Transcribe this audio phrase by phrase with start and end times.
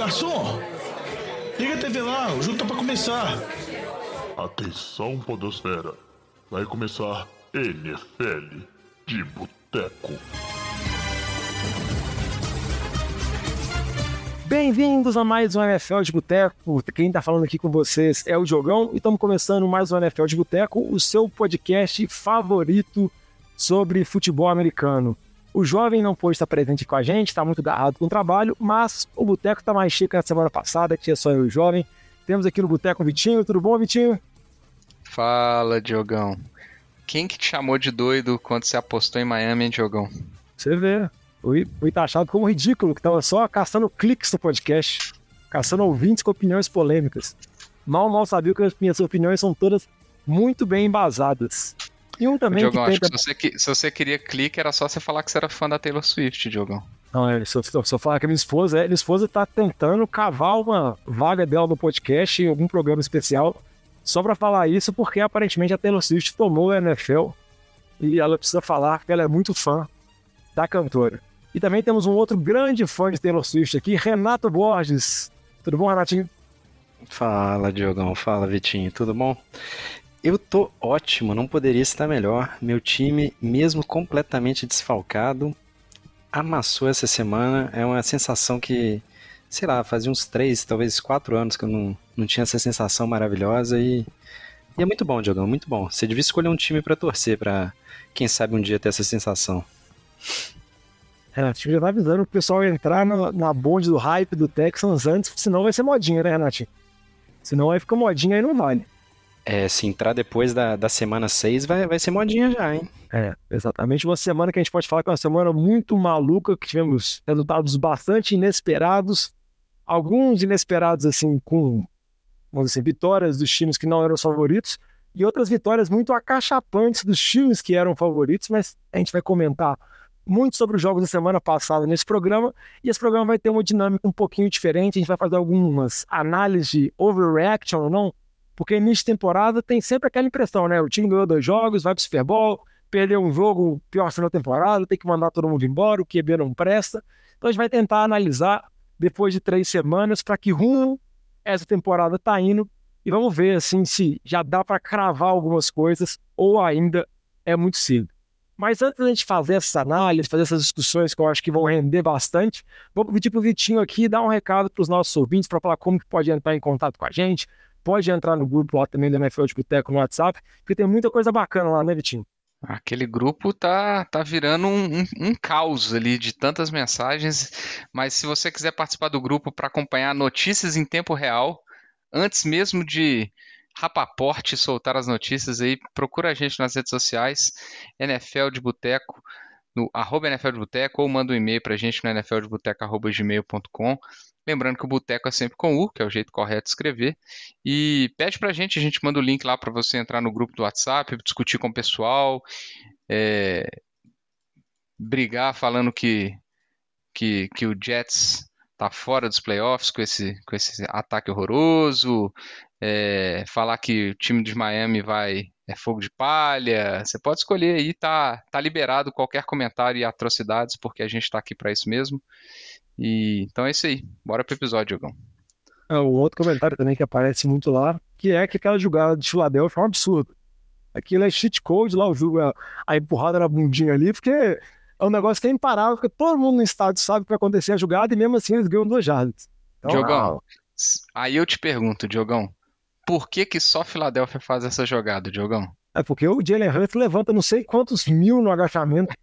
[0.00, 0.58] garçom!
[1.58, 3.38] Liga a TV lá, o jogo tá pra começar.
[4.34, 5.92] Atenção, Podosfera.
[6.50, 8.64] Vai começar NFL
[9.06, 10.14] de Boteco.
[14.46, 16.82] Bem-vindos a mais um NFL de Boteco.
[16.94, 20.24] Quem tá falando aqui com vocês é o Diogão e estamos começando mais um NFL
[20.24, 23.12] de Boteco, o seu podcast favorito
[23.54, 25.14] sobre futebol americano.
[25.52, 28.56] O jovem não pôde estar presente com a gente, está muito garrado com o trabalho,
[28.58, 31.50] mas o Boteco está mais chique na semana passada, que tinha só eu e o
[31.50, 31.84] jovem.
[32.26, 33.44] Temos aqui no Boteco o Vitinho.
[33.44, 34.18] Tudo bom, Vitinho?
[35.02, 36.38] Fala, Diogão.
[37.04, 40.08] Quem que te chamou de doido quando você apostou em Miami, hein, Diogão?
[40.56, 41.10] Você vê.
[41.42, 45.12] Fui, fui taxado como ridículo, que tava só caçando cliques no podcast,
[45.50, 47.34] caçando ouvintes com opiniões polêmicas.
[47.84, 49.88] Mal, mal sabia que as minhas opiniões são todas
[50.24, 51.74] muito bem embasadas.
[52.20, 53.12] E um também Diogão, que acho tenta...
[53.12, 55.48] que se você, que- se você queria clique, era só você falar que você era
[55.48, 56.82] fã da Taylor Swift, Diogão.
[57.12, 59.44] Não, é, se eu, se eu falar que a minha esposa é, minha esposa tá
[59.44, 63.60] tentando cavar uma vaga dela no podcast em algum programa especial
[64.04, 67.30] só pra falar isso, porque aparentemente a Taylor Swift tomou a NFL
[68.00, 69.88] e ela precisa falar que ela é muito fã
[70.54, 71.20] da cantora.
[71.54, 75.32] E também temos um outro grande fã de Taylor Swift aqui, Renato Borges.
[75.64, 76.28] Tudo bom, Renatinho?
[77.08, 78.14] Fala, Diogão.
[78.14, 78.90] Fala, Vitinho.
[78.92, 79.36] Tudo bom?
[80.22, 82.54] Eu tô ótimo, não poderia estar melhor.
[82.60, 85.56] Meu time, mesmo completamente desfalcado,
[86.30, 87.70] amassou essa semana.
[87.72, 89.00] É uma sensação que,
[89.48, 93.06] sei lá, fazia uns três, talvez quatro anos que eu não, não tinha essa sensação
[93.06, 94.04] maravilhosa e,
[94.76, 95.90] e é muito bom, Diogão, muito bom.
[95.90, 97.72] Você devia escolher um time pra torcer, pra
[98.12, 99.64] quem sabe um dia ter essa sensação.
[101.32, 105.32] Renatinho já tá avisando o pessoal entrar na, na bonde do hype do Texans antes,
[105.34, 106.68] senão vai ser modinha, né, Renatinho?
[107.42, 108.84] Senão vai ficar modinha aí não vale.
[109.44, 112.88] É, se entrar depois da, da semana 6, vai, vai ser modinha já, hein?
[113.12, 114.06] É, exatamente.
[114.06, 117.22] Uma semana que a gente pode falar que é uma semana muito maluca, que tivemos
[117.26, 119.32] resultados bastante inesperados.
[119.86, 121.84] Alguns inesperados, assim, com,
[122.52, 124.78] vamos dizer assim, vitórias dos times que não eram os favoritos,
[125.14, 129.76] e outras vitórias muito acachapantes dos times que eram favoritos, mas a gente vai comentar
[130.24, 133.64] muito sobre os jogos da semana passada nesse programa, e esse programa vai ter uma
[133.64, 138.14] dinâmica um pouquinho diferente, a gente vai fazer algumas análises de overreaction ou não,
[138.60, 140.82] porque início de temporada tem sempre aquela impressão, né?
[140.82, 142.60] O time ganhou dois jogos, vai pro Super Bowl,
[142.90, 146.36] perdeu um jogo, pior sendo a temporada, tem que mandar todo mundo embora, o QB
[146.36, 147.02] não presta.
[147.38, 151.00] Então a gente vai tentar analisar depois de três semanas para que rumo
[151.42, 152.68] essa temporada tá indo
[153.02, 157.08] e vamos ver assim se já dá para cravar algumas coisas ou ainda
[157.46, 158.10] é muito cedo.
[158.58, 161.64] Mas antes da gente fazer essas análises, fazer essas discussões que eu acho que vão
[161.64, 162.62] render bastante,
[162.94, 165.98] vou pedir pro Vitinho aqui dar um recado para os nossos ouvintes para falar como
[165.98, 167.46] que pode entrar em contato com a gente,
[167.82, 171.10] pode entrar no grupo lá também do NFL de Boteco no WhatsApp, porque tem muita
[171.10, 172.26] coisa bacana lá, né, Vitinho?
[172.62, 178.26] Aquele grupo tá, tá virando um, um, um caos ali de tantas mensagens, mas se
[178.26, 181.58] você quiser participar do grupo para acompanhar notícias em tempo real,
[182.12, 183.32] antes mesmo de
[183.76, 187.52] Rapaporte soltar as notícias aí, procura a gente nas redes sociais,
[187.98, 189.22] NFL de Boteco,
[189.74, 193.98] no arroba NFL de Boteco, ou manda um e-mail pra gente no nfldeboteco.gmail.com.
[194.46, 197.16] Lembrando que o Boteco é sempre com U, que é o jeito correto de escrever.
[197.64, 200.54] E pede pra gente, a gente manda o link lá para você entrar no grupo
[200.54, 202.42] do WhatsApp, discutir com o pessoal,
[203.08, 203.66] é,
[204.98, 206.34] brigar falando que,
[207.14, 212.32] que, que o Jets tá fora dos playoffs com esse, com esse ataque horroroso,
[212.80, 217.04] é, falar que o time de Miami vai é fogo de palha.
[217.04, 221.38] Você pode escolher aí, tá, tá liberado qualquer comentário e atrocidades, porque a gente tá
[221.38, 222.20] aqui para isso mesmo.
[222.98, 224.04] E então é isso aí.
[224.24, 225.16] Bora pro episódio, Diogão.
[225.88, 229.28] É, o outro comentário também que aparece muito lá, que é que aquela jogada de
[229.28, 230.36] Philadelphia é um absurdo.
[230.94, 232.54] Aquilo é cheat code lá, o jogo, a,
[232.86, 234.60] a empurrada na bundinha ali, porque é
[235.04, 237.76] um negócio que é imparável, porque todo mundo no estádio sabe que vai acontecer a
[237.76, 239.48] jogada e mesmo assim eles ganham duas jardas.
[239.78, 240.42] Então, Diogão,
[241.14, 242.52] aí eu te pergunto, Diogão,
[243.06, 245.72] por que que só Filadélfia faz essa jogada, Diogão?
[245.94, 249.14] É porque o Jalen Hurts levanta não sei quantos mil no agachamento.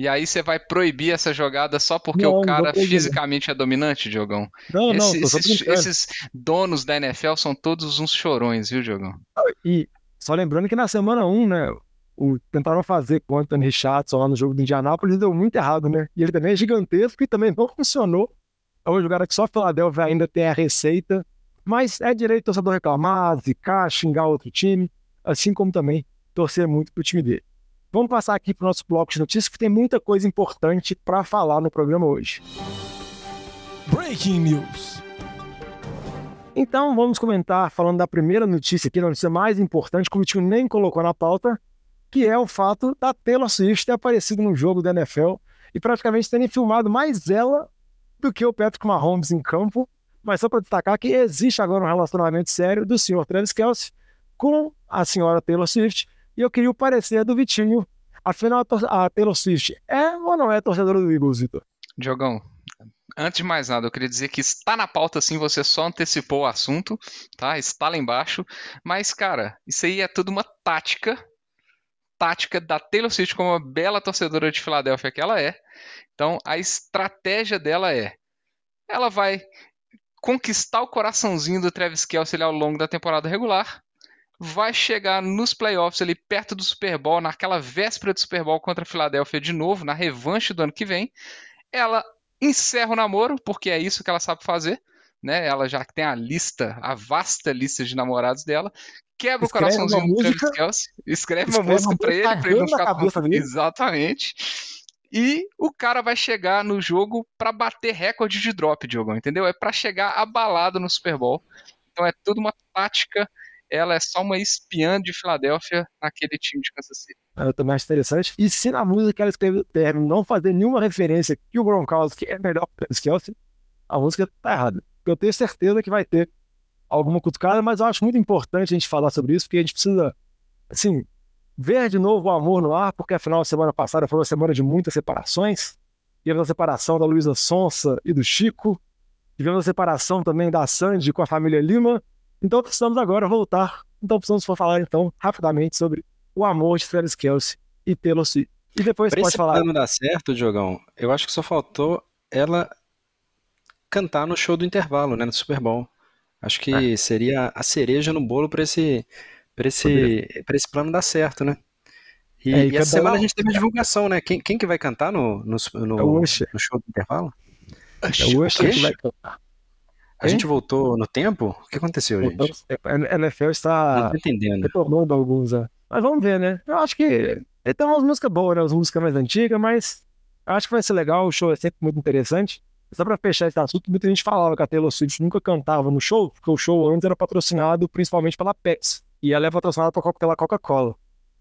[0.00, 3.54] E aí você vai proibir essa jogada só porque Não, o não cara fisicamente é
[3.54, 4.48] dominante, Diogão?
[4.72, 9.12] Não, não, Esse- só esses, esses donos da NFL são todos uns chorões, viu, Diogão?
[9.62, 9.86] E
[10.18, 11.70] só lembrando que na semana 1, né,
[12.16, 15.86] o, tentaram fazer com o Anthony Richardson lá no jogo do Indianápolis deu muito errado,
[15.90, 16.08] né?
[16.16, 18.34] E ele também é gigantesco e também não funcionou.
[18.86, 21.26] É uma jogada que só a Philadelphia ainda tem a receita.
[21.62, 24.90] Mas é direito do torcedor reclamar, zicar, xingar outro time,
[25.22, 27.44] assim como também torcer muito pro time dele.
[27.92, 31.60] Vamos passar aqui pro nosso bloco de notícias, que tem muita coisa importante para falar
[31.60, 32.40] no programa hoje.
[33.88, 35.02] Breaking News.
[36.54, 40.46] Então vamos comentar falando da primeira notícia aqui, a notícia mais importante, que o time
[40.46, 41.60] nem colocou na pauta,
[42.08, 45.34] que é o fato da Taylor Swift ter aparecido no jogo da NFL
[45.74, 47.68] e praticamente terem filmado mais ela
[48.20, 49.88] do que o Patrick Mahomes em campo.
[50.22, 53.90] mas só para destacar que existe agora um relacionamento sério do senhor Travis Kelce
[54.36, 57.86] com a senhora Taylor Swift, e eu queria o parecer do Vitinho.
[58.24, 61.62] Afinal, a Taylor Swift é ou não é torcedora do Eagles, Vitor?
[61.96, 62.40] Diogão,
[63.16, 66.42] antes de mais nada, eu queria dizer que está na pauta sim, você só antecipou
[66.42, 66.98] o assunto,
[67.36, 67.58] tá?
[67.58, 68.44] Está lá embaixo.
[68.84, 71.22] Mas, cara, isso aí é tudo uma tática.
[72.18, 75.54] Tática da Taylor Swift como uma bela torcedora de Filadélfia que ela é.
[76.14, 78.14] Então, a estratégia dela é:
[78.86, 79.40] ela vai
[80.20, 83.82] conquistar o coraçãozinho do Travis Kelce ao longo da temporada regular,
[84.42, 88.84] vai chegar nos playoffs ali perto do Super Bowl, naquela véspera do Super Bowl contra
[88.84, 91.12] a Filadélfia de novo, na revanche do ano que vem.
[91.70, 92.02] Ela
[92.40, 94.80] encerra o namoro, porque é isso que ela sabe fazer,
[95.22, 95.46] né?
[95.46, 98.72] Ela já tem a lista, a vasta lista de namorados dela,
[99.18, 102.60] quebra escreve o coraçãozinho do Travis Kelce, escreve, escreve uma música para ele, pra ele
[102.60, 103.26] não ficar tão...
[103.26, 104.34] Exatamente.
[105.12, 109.46] E o cara vai chegar no jogo para bater recorde de drop, Diogão, entendeu?
[109.46, 111.44] É para chegar abalado no Super Bowl.
[111.92, 113.28] Então é tudo uma tática.
[113.70, 117.18] Ela é só uma espiã de Filadélfia naquele time de Kansas City.
[117.36, 118.34] Eu também acho interessante.
[118.36, 122.26] E se na música ela escreveu o termo não fazer nenhuma referência que o Gronkowski
[122.26, 123.36] é melhor que o Kelsey,
[123.88, 124.82] a música tá errada.
[125.06, 126.28] Eu tenho certeza que vai ter
[126.88, 129.72] alguma cutucada, mas eu acho muito importante a gente falar sobre isso, porque a gente
[129.72, 130.14] precisa,
[130.68, 131.04] assim,
[131.56, 134.52] ver de novo o amor no ar, porque afinal, a semana passada foi uma semana
[134.52, 135.78] de muitas separações.
[136.24, 138.80] Tivemos a separação da Luísa Sonsa e do Chico.
[139.36, 142.02] Tivemos a separação também da Sandy com a família Lima.
[142.42, 143.82] Então precisamos agora voltar.
[144.02, 146.04] Então precisamos falar então rapidamente sobre
[146.34, 147.56] o amor de Travis Kelsey
[147.86, 148.50] e Taylor Swift.
[148.78, 149.54] E depois pra pode falar.
[149.54, 152.70] Para não dar certo, Diogão, eu acho que só faltou ela
[153.90, 155.88] cantar no show do intervalo, né, no Super Bowl.
[156.40, 156.96] Acho que é.
[156.96, 159.04] seria a cereja no bolo para esse
[159.54, 161.58] para esse, pra esse plano dar certo, né?
[162.42, 164.20] E, é, e, e essa semana a gente teve a divulgação, né?
[164.20, 167.32] Quem, quem que vai cantar no, no, no, é no show do intervalo?
[168.00, 169.38] É o Usher que vai cantar.
[170.20, 171.56] A gente voltou no tempo?
[171.64, 172.64] O que aconteceu, gente?
[172.84, 174.10] A NFL está
[174.62, 175.52] retomando alguns.
[175.52, 175.68] Né?
[175.88, 176.60] Mas vamos ver, né?
[176.66, 177.42] Eu acho que
[177.76, 178.62] tem umas músicas boas, né?
[178.62, 180.02] As músicas mais antigas, mas
[180.46, 181.26] eu acho que vai ser legal.
[181.26, 182.62] O show é sempre muito interessante.
[182.92, 186.00] Só para fechar esse assunto, muita gente falava que a Taylor Swift nunca cantava no
[186.00, 190.34] show, porque o show antes era patrocinado principalmente pela Pepsi e ela é patrocinada pela
[190.34, 190.96] Coca-Cola.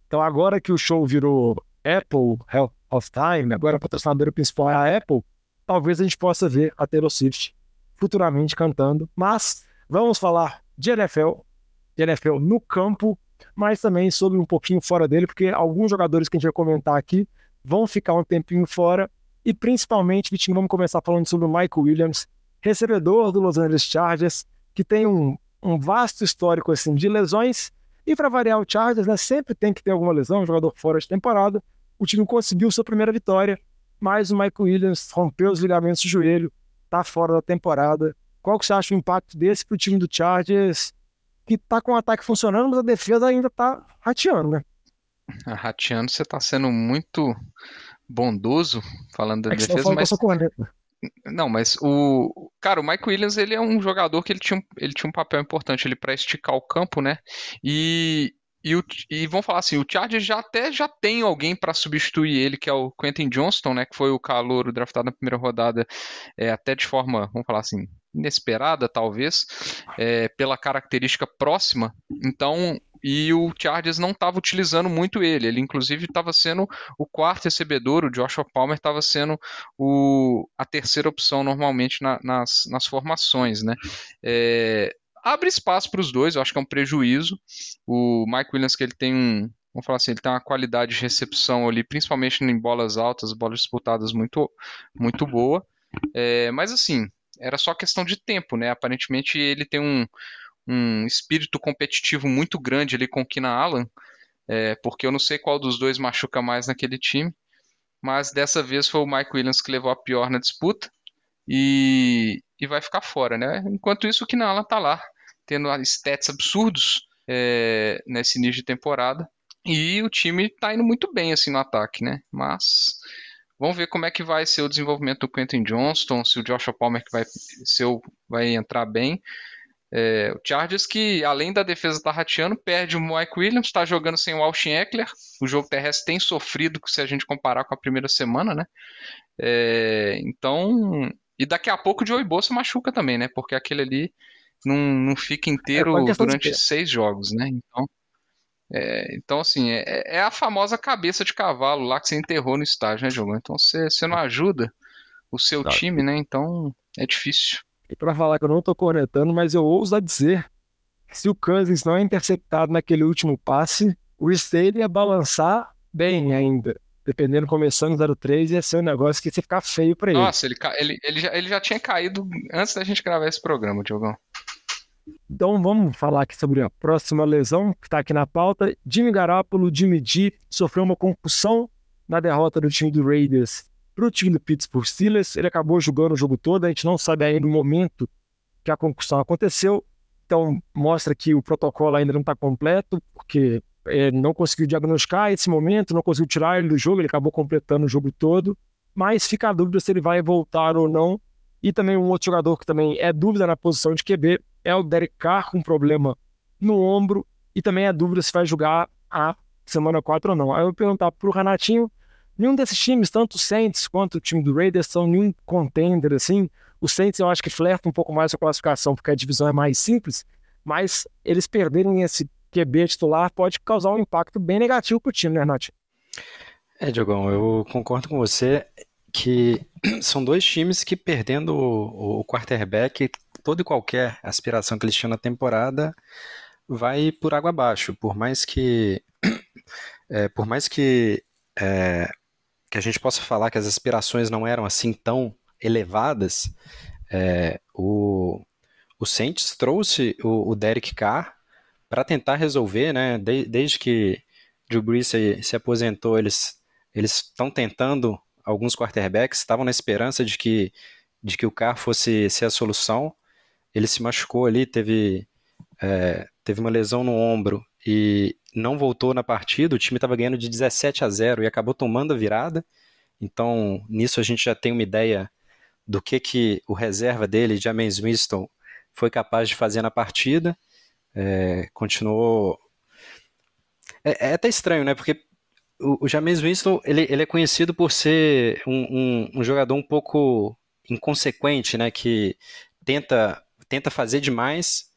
[0.06, 4.76] Então agora que o show virou Apple Health of Time, agora a patrocinadora principal é
[4.76, 5.24] a Apple,
[5.66, 7.56] talvez a gente possa ver a Taylor Swift
[8.00, 9.10] futuramente cantando.
[9.16, 11.42] Mas vamos falar de NFL,
[11.96, 13.18] de NFL no campo,
[13.56, 16.98] mas também sobre um pouquinho fora dele, porque alguns jogadores que a gente vai comentar
[16.98, 17.28] aqui
[17.64, 19.10] vão ficar um tempinho fora.
[19.44, 22.28] E principalmente, Vitinho, vamos começar falando sobre o Michael Williams,
[22.62, 27.72] recebedor do Los Angeles Chargers, que tem um um vasto histórico assim de lesões.
[28.06, 31.00] E para variar o Chargers, né, sempre tem que ter alguma lesão, um jogador fora
[31.00, 31.62] de temporada.
[31.98, 33.60] O time conseguiu sua primeira vitória,
[34.00, 36.52] mas o Michael Williams rompeu os ligamentos do joelho,
[36.90, 38.16] tá fora da temporada.
[38.42, 40.94] Qual que você acha o impacto desse pro time do Chargers,
[41.46, 44.64] que tá com o ataque funcionando, mas a defesa ainda tá rateando, né?
[45.46, 47.36] Rateando, você tá sendo muito
[48.08, 48.82] bondoso
[49.16, 50.10] falando da é defesa, mas...
[51.26, 52.52] Não, mas o.
[52.60, 55.40] Cara, o Mike Williams ele é um jogador que ele tinha, ele tinha um papel
[55.40, 57.20] importante ali para esticar o campo, né?
[57.64, 58.34] E,
[58.64, 62.38] e, o, e vão falar assim, o Chargers já até já tem alguém para substituir
[62.38, 63.86] ele, que é o Quentin Johnston, né?
[63.86, 65.88] Que foi o calor draftado na primeira rodada,
[66.38, 69.46] é, até de forma, vamos falar assim, inesperada, talvez,
[69.98, 71.94] é, pela característica próxima.
[72.26, 75.48] Então, e o Chargers não estava utilizando muito ele.
[75.48, 79.40] Ele, inclusive, estava sendo o quarto recebedor, o Joshua Palmer estava sendo
[79.78, 83.64] o, a terceira opção normalmente na, nas, nas formações.
[83.64, 83.76] Né?
[84.24, 87.40] É, abre espaço para os dois, eu acho que é um prejuízo.
[87.86, 89.50] O Mike Williams, que ele tem um.
[89.74, 93.60] Vamos falar assim, ele tem uma qualidade de recepção ali, principalmente em bolas altas, bolas
[93.60, 94.52] disputadas muito,
[94.96, 95.66] muito boa.
[96.14, 97.08] É, mas assim,
[97.40, 98.70] era só questão de tempo, né?
[98.70, 100.06] Aparentemente ele tem um,
[100.68, 103.90] um espírito competitivo muito grande ali com o Kina Allen,
[104.48, 107.34] é, porque eu não sei qual dos dois machuca mais naquele time,
[108.02, 110.90] mas dessa vez foi o Mike Williams que levou a pior na disputa
[111.50, 113.64] e, e vai ficar fora, né?
[113.68, 115.02] Enquanto isso, o Kina Allen tá lá,
[115.46, 119.28] tendo stats absurdos é, nesse início de temporada
[119.66, 122.20] e o time tá indo muito bem assim no ataque, né?
[122.32, 123.00] Mas
[123.60, 126.74] Vamos ver como é que vai ser o desenvolvimento do Quentin Johnston, se o Joshua
[126.74, 127.26] Palmer que vai,
[127.66, 129.22] ser o, vai entrar bem.
[129.92, 134.18] É, o Chargers que, além da defesa tá rateando, perde o Mike Williams, está jogando
[134.18, 135.12] sem o Austin Eckler.
[135.42, 138.66] O jogo terrestre tem sofrido se a gente comparar com a primeira semana, né?
[139.38, 143.30] É, então, e daqui a pouco o Joey Bolsa machuca também, né?
[143.34, 144.14] Porque aquele ali
[144.66, 147.48] não, não fica inteiro é durante seis jogos, né?
[147.48, 147.90] Então,
[148.74, 152.64] é, então assim, é, é, a famosa cabeça de cavalo lá que você enterrou no
[152.64, 153.36] estágio, né, Diogo?
[153.36, 154.72] Então você, você não ajuda
[155.32, 156.18] o seu time, né?
[156.18, 157.60] Então é difícil.
[157.90, 160.52] E para falar que eu não tô cornetando, mas eu ouso dizer
[161.08, 166.36] que se o Cousins não é interceptado naquele último passe, o Staley ia balançar bem
[166.36, 166.80] ainda.
[167.10, 170.20] Dependendo, começando 0-3, ia ser um negócio que ia ficar feio para ele.
[170.20, 173.82] Nossa, ele, ele, ele, já, ele já tinha caído antes da gente gravar esse programa,
[173.84, 174.16] Diogão.
[175.28, 178.78] Então vamos falar aqui sobre a próxima lesão que está aqui na pauta.
[178.86, 181.68] Jimmy Garoppolo, Jimmy G, sofreu uma concussão
[182.08, 185.36] na derrota do time do Raiders para o time do Pittsburgh Steelers.
[185.36, 188.08] Ele acabou jogando o jogo todo, a gente não sabe ainda o momento
[188.64, 189.84] que a concussão aconteceu.
[190.30, 195.50] Então mostra que o protocolo ainda não está completo, porque é, não conseguiu diagnosticar esse
[195.50, 198.56] momento, não conseguiu tirar ele do jogo, ele acabou completando o jogo todo.
[198.94, 201.20] Mas fica a dúvida se ele vai voltar ou não.
[201.64, 204.84] E também um outro jogador que também é dúvida na posição de QB é o
[204.84, 206.16] Derek Carr com problema
[206.62, 210.54] no ombro e também é dúvida se vai jogar a semana 4 ou não.
[210.54, 211.92] Aí eu vou perguntar para o Renatinho,
[212.38, 216.48] nenhum desses times, tanto o Saints quanto o time do Raiders, são nenhum contender assim.
[216.82, 219.52] O Saints eu acho que flerta um pouco mais a classificação porque a divisão é
[219.52, 220.26] mais simples,
[220.64, 225.36] mas eles perderem esse QB titular pode causar um impacto bem negativo para o time,
[225.36, 225.74] né, Renatinho?
[226.80, 228.66] É, Diogão, eu concordo com você
[229.12, 229.62] que
[230.02, 233.10] são dois times que perdendo o, o quarterback
[233.44, 235.94] toda e qualquer aspiração que eles tinham na temporada
[236.68, 237.96] vai por água abaixo.
[237.96, 239.04] Por mais que,
[240.10, 241.24] é, por mais que,
[241.60, 242.08] é,
[242.70, 246.54] que a gente possa falar que as aspirações não eram assim tão elevadas,
[247.12, 248.42] é, o,
[249.00, 251.36] o Saints trouxe o, o Derek Carr
[251.88, 253.18] para tentar resolver, né?
[253.18, 254.22] De, desde que
[254.70, 256.62] Drew Brees se, se aposentou, eles
[256.96, 260.72] estão tentando alguns quarterbacks, estavam na esperança de que
[261.22, 263.14] de que o Carr fosse ser a solução
[263.74, 265.28] ele se machucou ali, teve,
[265.82, 269.76] é, teve uma lesão no ombro e não voltou na partida.
[269.76, 272.66] O time estava ganhando de 17 a 0 e acabou tomando a virada.
[273.22, 275.30] Então, nisso a gente já tem uma ideia
[275.90, 278.48] do que, que o reserva dele, James Winston,
[278.94, 280.56] foi capaz de fazer na partida.
[281.16, 282.60] É, continuou.
[284.04, 284.94] É, é, até estranho, né?
[284.94, 285.20] Porque
[285.82, 289.82] o, o James Winston ele, ele é conhecido por ser um, um, um jogador um
[289.82, 290.56] pouco
[290.88, 291.90] inconsequente, né?
[291.90, 292.38] Que
[292.86, 294.92] tenta tenta fazer demais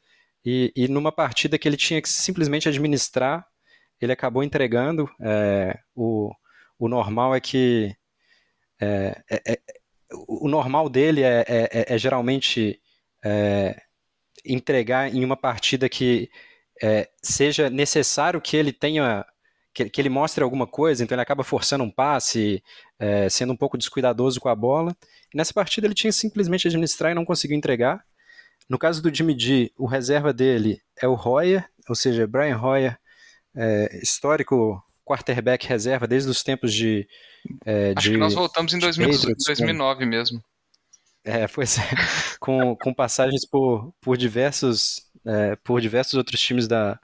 [0.44, 3.46] e, e numa partida que ele tinha que simplesmente administrar,
[4.00, 5.08] ele acabou entregando.
[5.20, 6.32] É, o,
[6.78, 7.94] o normal é que
[8.80, 9.81] é, é, é
[10.28, 12.80] o normal dele é, é, é geralmente
[14.44, 16.28] entregar em uma partida que
[17.22, 19.24] seja necessário que ele tenha
[19.72, 22.62] que, que, ele mostre alguma coisa, então ele acaba forçando um passe,
[23.30, 24.94] sendo um pouco descuidadoso com a bola.
[25.32, 28.04] E nessa partida ele tinha simplesmente administrar e não conseguiu entregar.
[28.68, 32.98] No caso do Jimmy G, o reserva dele é o Royer, ou seja, Brian Royer,
[33.54, 37.06] é, histórico quarterback reserva desde os tempos de.
[37.64, 39.10] É, Acho de, que nós voltamos em 2000,
[39.46, 40.42] 2009 mesmo.
[41.24, 41.82] É, pois é,
[42.40, 46.98] com, com passagens por, por, diversos, é, por diversos outros times da,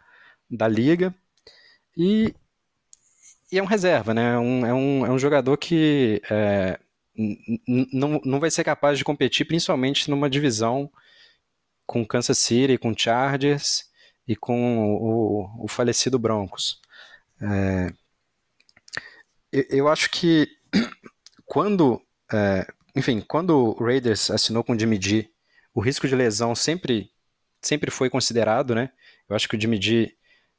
[0.50, 1.14] da liga.
[1.96, 2.34] E,
[3.50, 4.34] e é um reserva, né?
[4.34, 6.78] É um, é, um, é um jogador que é,
[7.92, 10.90] não, não vai ser capaz de competir, principalmente numa divisão
[11.86, 13.88] com Kansas City, com Chargers
[14.26, 16.80] e com o, o falecido Broncos.
[17.40, 17.92] É,
[19.52, 20.48] eu, acho que
[21.46, 22.00] quando,
[22.32, 25.30] é, enfim, quando o Raiders assinou com o Jimmy G,
[25.74, 27.10] o risco de lesão sempre,
[27.62, 28.90] sempre foi considerado, né?
[29.28, 30.14] Eu acho que o Jimmy G,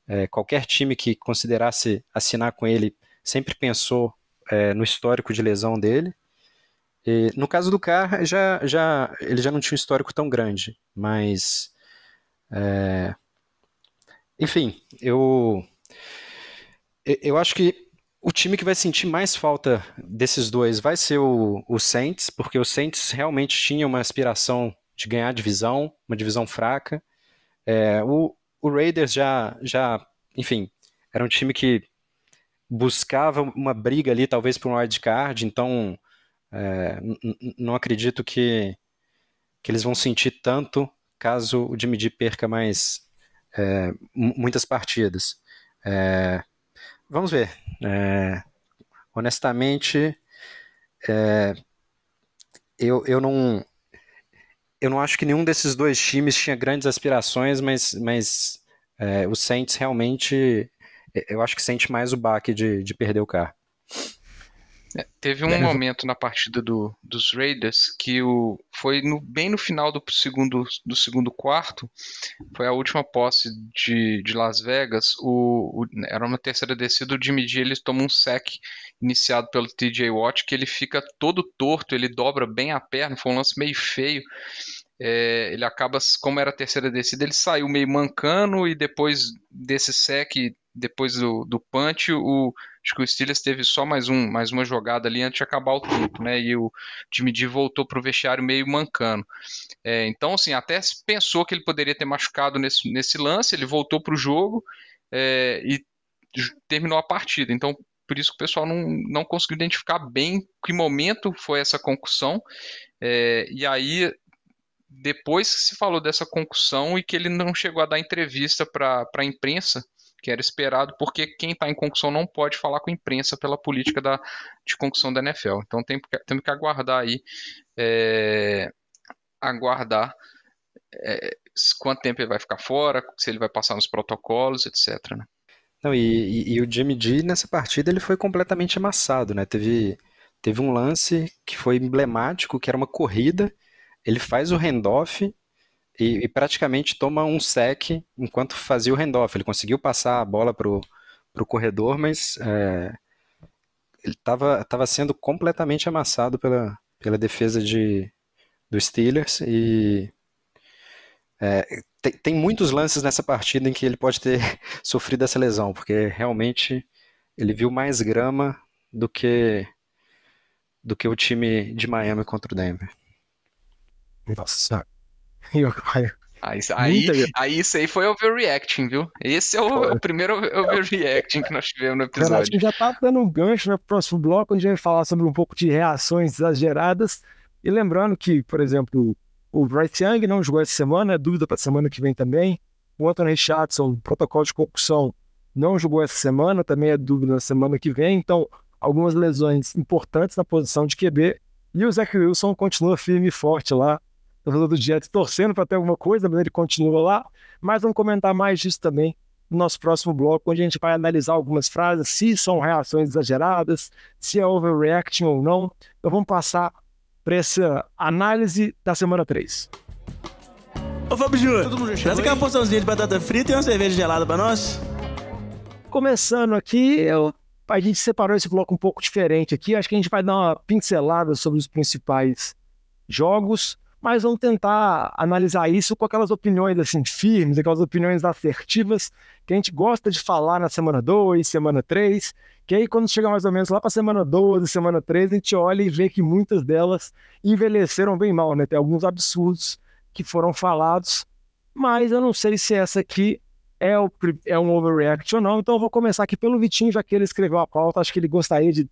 [0.07, 4.13] é, qualquer time que considerasse assinar com ele, sempre pensou
[4.50, 6.13] é, no histórico de lesão dele.
[7.05, 10.77] E, no caso do Carr, já, já, ele já não tinha um histórico tão grande,
[10.95, 11.71] mas.
[12.51, 13.15] É,
[14.39, 15.63] enfim, eu.
[17.06, 17.74] Eu acho que
[18.22, 22.60] o time que vai sentir mais falta desses dois vai ser o, o Saints, porque
[22.60, 27.01] o Saints realmente tinha uma aspiração de ganhar divisão, uma divisão fraca.
[27.65, 30.70] É, o, o Raiders já, já, enfim,
[31.13, 31.84] era um time que
[32.70, 35.98] buscava uma briga ali, talvez por um wild card, então
[36.51, 37.00] é,
[37.58, 38.75] não acredito que,
[39.63, 43.01] que eles vão sentir tanto caso o Jimmy G perca mais
[43.58, 45.36] é, muitas partidas.
[45.86, 46.44] É,
[47.10, 47.50] vamos ver.
[47.84, 48.44] É,
[49.16, 50.18] honestamente,
[51.10, 51.54] é,
[52.78, 53.63] eu, eu não
[54.82, 58.60] eu não acho que nenhum desses dois times tinha grandes aspirações, mas, mas
[58.98, 60.70] é, o Saints realmente
[61.28, 63.54] eu acho que sente mais o baque de, de perder o carro.
[64.98, 69.58] É, teve um momento na partida do, dos Raiders que o, foi no, bem no
[69.58, 71.89] final do segundo, do segundo quarto,
[72.55, 75.13] foi a última posse de, de Las Vegas.
[75.19, 78.48] O, o era uma terceira descida, o Jimmy G ele toma um sec
[79.01, 83.31] iniciado pelo TJ Watt, que ele fica todo torto, ele dobra bem a perna, foi
[83.31, 84.24] um lance meio feio.
[85.00, 89.93] é, ele acaba, como era a terceira descida, ele saiu meio mancando e depois desse
[89.93, 90.31] sec,
[90.75, 92.53] depois do, do punch, o,
[92.89, 95.74] acho que o Steelers teve só mais, um, mais uma jogada ali antes de acabar
[95.74, 96.39] o tempo, né?
[96.39, 96.72] E o
[97.12, 99.25] time de voltou para o vestiário meio mancando.
[99.84, 104.01] É, então, assim, até pensou que ele poderia ter machucado nesse, nesse lance, ele voltou
[104.01, 104.63] para o jogo
[105.12, 105.86] é, e
[106.67, 107.53] terminou a partida.
[107.53, 107.77] Então,
[108.08, 112.41] por isso que o pessoal não, não conseguiu identificar bem que momento foi essa concussão.
[113.00, 114.12] É, e aí,
[114.89, 119.08] depois que se falou dessa concussão e que ele não chegou a dar entrevista para
[119.15, 119.84] a imprensa,
[120.21, 123.57] que era esperado, porque quem está em concussão não pode falar com a imprensa pela
[123.57, 124.19] política da,
[124.65, 125.59] de concussão da NFL.
[125.65, 127.21] Então tem, temos que aguardar aí,
[127.77, 128.71] é,
[129.41, 130.13] aguardar
[130.93, 131.38] é,
[131.79, 135.17] quanto tempo ele vai ficar fora, se ele vai passar nos protocolos, etc.
[135.17, 135.25] Né?
[135.83, 139.45] Não, e, e, e, o Jimmy G nessa partida ele foi completamente amassado, né?
[139.45, 139.97] Teve,
[140.41, 143.53] teve um lance que foi emblemático, que era uma corrida,
[144.05, 145.33] ele faz o handoff
[146.00, 149.36] e, e praticamente toma um sec enquanto fazia o handoff.
[149.36, 150.82] Ele conseguiu passar a bola pro,
[151.34, 152.94] pro corredor, mas é,
[154.03, 158.12] ele estava tava sendo completamente amassado pela, pela defesa de,
[158.70, 160.12] do Steelers e
[161.41, 161.65] é,
[162.01, 164.39] tem, tem, muitos lances nessa partida em que ele pode ter
[164.84, 166.86] sofrido essa lesão, porque realmente
[167.38, 168.60] ele viu mais grama
[168.91, 169.68] do que
[170.84, 172.89] do que o time de Miami contra o Denver.
[174.36, 174.86] Nossa,
[176.41, 179.12] Aí, aí, aí, isso aí foi overreacting, viu?
[179.22, 182.38] Esse é o, o primeiro overreacting que nós tivemos no episódio.
[182.38, 185.03] A gente já tá dando um gancho no próximo bloco, onde a gente vai falar
[185.03, 187.22] sobre um pouco de reações exageradas.
[187.62, 189.17] E lembrando que, por exemplo,
[189.51, 192.58] o Bryce Young não jogou essa semana, é dúvida para semana que vem também.
[192.98, 195.13] O Anthony Richardson, protocolo de concussão,
[195.53, 198.17] não jogou essa semana, também é dúvida na semana que vem.
[198.17, 198.48] Então,
[198.79, 201.39] algumas lesões importantes na posição de QB.
[201.74, 204.01] E o Zach Wilson continua firme e forte lá.
[204.43, 207.25] Torcedor do Jets torcendo para ter alguma coisa, mas ele continua lá.
[207.62, 209.15] Mas vamos comentar mais disso também
[209.49, 213.91] no nosso próximo bloco, onde a gente vai analisar algumas frases, se são reações exageradas,
[214.19, 215.71] se é overreacting ou não.
[215.97, 216.71] Então vamos passar
[217.23, 219.69] para essa análise da semana 3.
[221.10, 224.80] Ô Fábio Júnior, traz aquela porçãozinha de batata frita e uma cerveja gelada para nós.
[225.89, 227.34] Começando aqui, eu,
[227.67, 229.75] a gente separou esse bloco um pouco diferente aqui.
[229.75, 232.56] Acho que a gente vai dar uma pincelada sobre os principais
[233.08, 239.12] jogos, mas vamos tentar analisar isso com aquelas opiniões assim firmes, aquelas opiniões assertivas
[239.45, 242.33] que a gente gosta de falar na semana 2, semana 3,
[242.69, 245.55] que aí, quando chega mais ou menos lá para semana 12, semana 13, a gente
[245.55, 247.12] olha e vê que muitas delas
[247.43, 248.67] envelheceram bem mal, né?
[248.67, 249.79] Tem alguns absurdos
[250.13, 251.25] que foram falados,
[251.73, 253.41] mas eu não sei se essa aqui
[253.79, 254.12] é, o,
[254.45, 255.59] é um overreact ou não.
[255.59, 258.01] Então eu vou começar aqui pelo Vitinho, já que ele escreveu a pauta.
[258.01, 258.88] Acho que ele gostaria de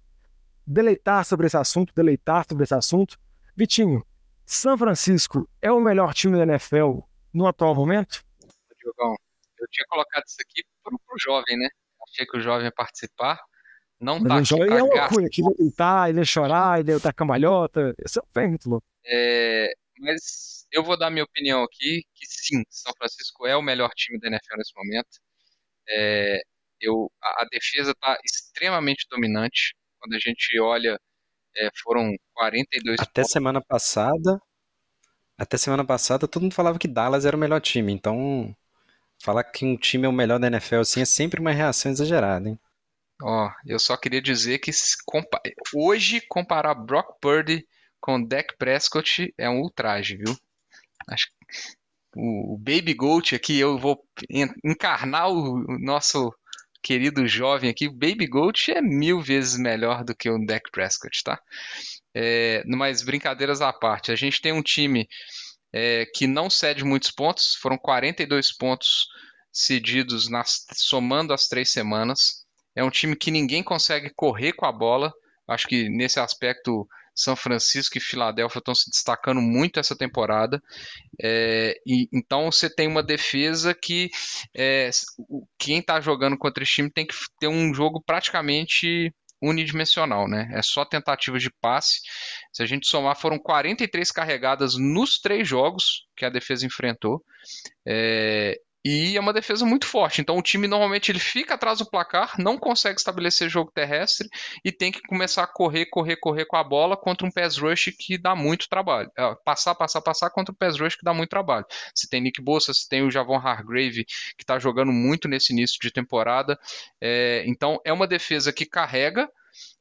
[0.65, 3.15] deleitar sobre esse assunto, deleitar sobre esse assunto.
[3.55, 4.03] Vitinho,
[4.47, 6.99] São Francisco é o melhor time da NFL
[7.33, 8.23] no atual momento?
[8.81, 9.13] Diogão,
[9.59, 11.67] eu tinha colocado isso aqui para o jovem, né?
[12.09, 13.37] Achei que o jovem ia participar.
[13.99, 16.95] Não tá aqui pra é loucura, que ele ia gritar, ele ia chorar, ele ia
[16.95, 17.93] estar cambalhota.
[18.05, 18.87] Isso é muito louco.
[19.05, 19.67] É,
[19.99, 24.17] mas eu vou dar minha opinião aqui, que sim, São Francisco é o melhor time
[24.17, 25.19] da NFL nesse momento.
[25.89, 26.39] É,
[26.79, 29.75] eu, a, a defesa está extremamente dominante.
[29.99, 30.97] Quando a gente olha,
[31.57, 33.31] é, foram 42 Até pontos.
[33.31, 34.39] semana passada,
[35.37, 37.93] até semana passada, todo mundo falava que Dallas era o melhor time.
[37.93, 38.55] Então,
[39.21, 42.49] falar que um time é o melhor da NFL assim é sempre uma reação exagerada,
[42.49, 42.59] hein?
[43.21, 44.71] Ó, eu só queria dizer que
[45.05, 45.41] compa
[45.73, 47.67] hoje comparar Brock Purdy
[47.99, 50.35] com Dak Prescott é um ultraje, viu?
[51.09, 51.27] Acho
[52.15, 54.03] o, o Baby Goat aqui, eu vou
[54.63, 56.33] encarnar o nosso
[56.87, 57.89] querido jovem aqui.
[57.89, 61.37] Baby Goat é mil vezes melhor do que o Dak Prescott, tá?
[62.15, 65.05] É, mas brincadeiras à parte, a gente tem um time
[65.73, 69.05] é, que não cede muitos pontos, foram 42 pontos
[69.51, 72.45] cedidos nas, somando as três semanas.
[72.73, 75.11] É um time que ninguém consegue correr com a bola.
[75.45, 80.61] Acho que nesse aspecto São Francisco e Filadélfia estão se destacando muito essa temporada.
[81.19, 84.09] É, e, então você tem uma defesa que
[84.55, 84.91] é,
[85.57, 90.49] quem está jogando contra esse time tem que ter um jogo praticamente unidimensional, né?
[90.53, 92.01] É só tentativa de passe.
[92.51, 97.23] Se a gente somar, foram 43 carregadas nos três jogos que a defesa enfrentou.
[97.85, 100.21] É, e é uma defesa muito forte.
[100.21, 104.27] Então o time normalmente ele fica atrás do placar, não consegue estabelecer jogo terrestre
[104.63, 107.91] e tem que começar a correr, correr, correr com a bola contra um pass rush
[107.97, 109.11] que dá muito trabalho.
[109.17, 111.65] É, passar, passar, passar contra um pass rush que dá muito trabalho.
[111.93, 115.77] Se tem Nick Bossa, se tem o Javon Hargrave que está jogando muito nesse início
[115.81, 116.57] de temporada.
[117.01, 119.29] É, então é uma defesa que carrega.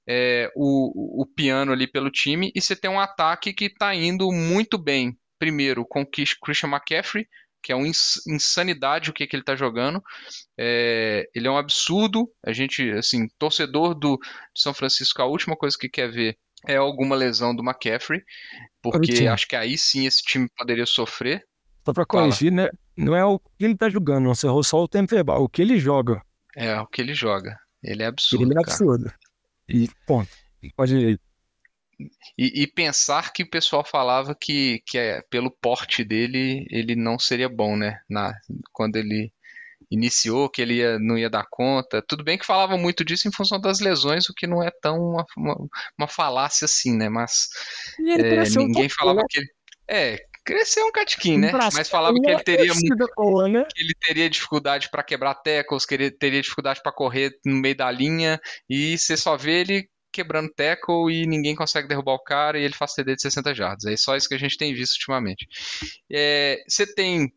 [0.09, 4.31] É, o, o piano ali pelo time e você tem um ataque que está indo
[4.31, 7.27] muito bem primeiro com Christian McCaffrey,
[7.67, 10.01] que é uma insanidade o que, que ele está jogando.
[10.57, 12.31] É, ele é um absurdo.
[12.47, 14.17] A gente, assim, torcedor do
[14.55, 18.23] de São Francisco, a última coisa que quer ver é alguma lesão do McCaffrey,
[18.81, 21.45] porque acho que aí sim esse time poderia sofrer.
[21.85, 22.69] Só para corrigir, né?
[22.97, 24.35] Não é o que ele tá jogando, não.
[24.37, 25.43] Você errou só o tempo verbal.
[25.43, 26.23] O que ele joga.
[26.57, 27.59] É, o que ele joga.
[27.83, 28.45] Ele é absurdo.
[28.45, 29.13] Ele é absurdo.
[29.69, 30.31] E ponto.
[30.77, 31.19] Pode
[32.37, 37.19] e, e, pensar que o pessoal falava que, que é, pelo porte dele ele não
[37.19, 37.99] seria bom, né?
[38.09, 38.35] Na,
[38.73, 39.33] quando ele
[39.91, 42.03] iniciou, que ele ia, não ia dar conta.
[42.07, 44.99] Tudo bem que falavam muito disso em função das lesões, o que não é tão
[44.99, 45.57] uma, uma,
[45.99, 47.09] uma falácia assim, né?
[47.09, 47.49] Mas
[47.99, 49.27] é, ninguém falava né?
[49.29, 49.49] que ele.
[49.89, 51.53] É, cresceu um catiquinho, né?
[51.53, 52.73] Mas falava que ele teria
[53.49, 53.65] né?
[53.73, 57.77] que ele teria dificuldade para quebrar tackles, que ele teria dificuldade para correr no meio
[57.77, 62.59] da linha, e você só vê ele quebrando tackle e ninguém consegue derrubar o cara
[62.59, 63.85] e ele faz TD de 60 jardas.
[63.85, 65.47] É só isso que a gente tem visto ultimamente.
[66.11, 67.31] É, você tem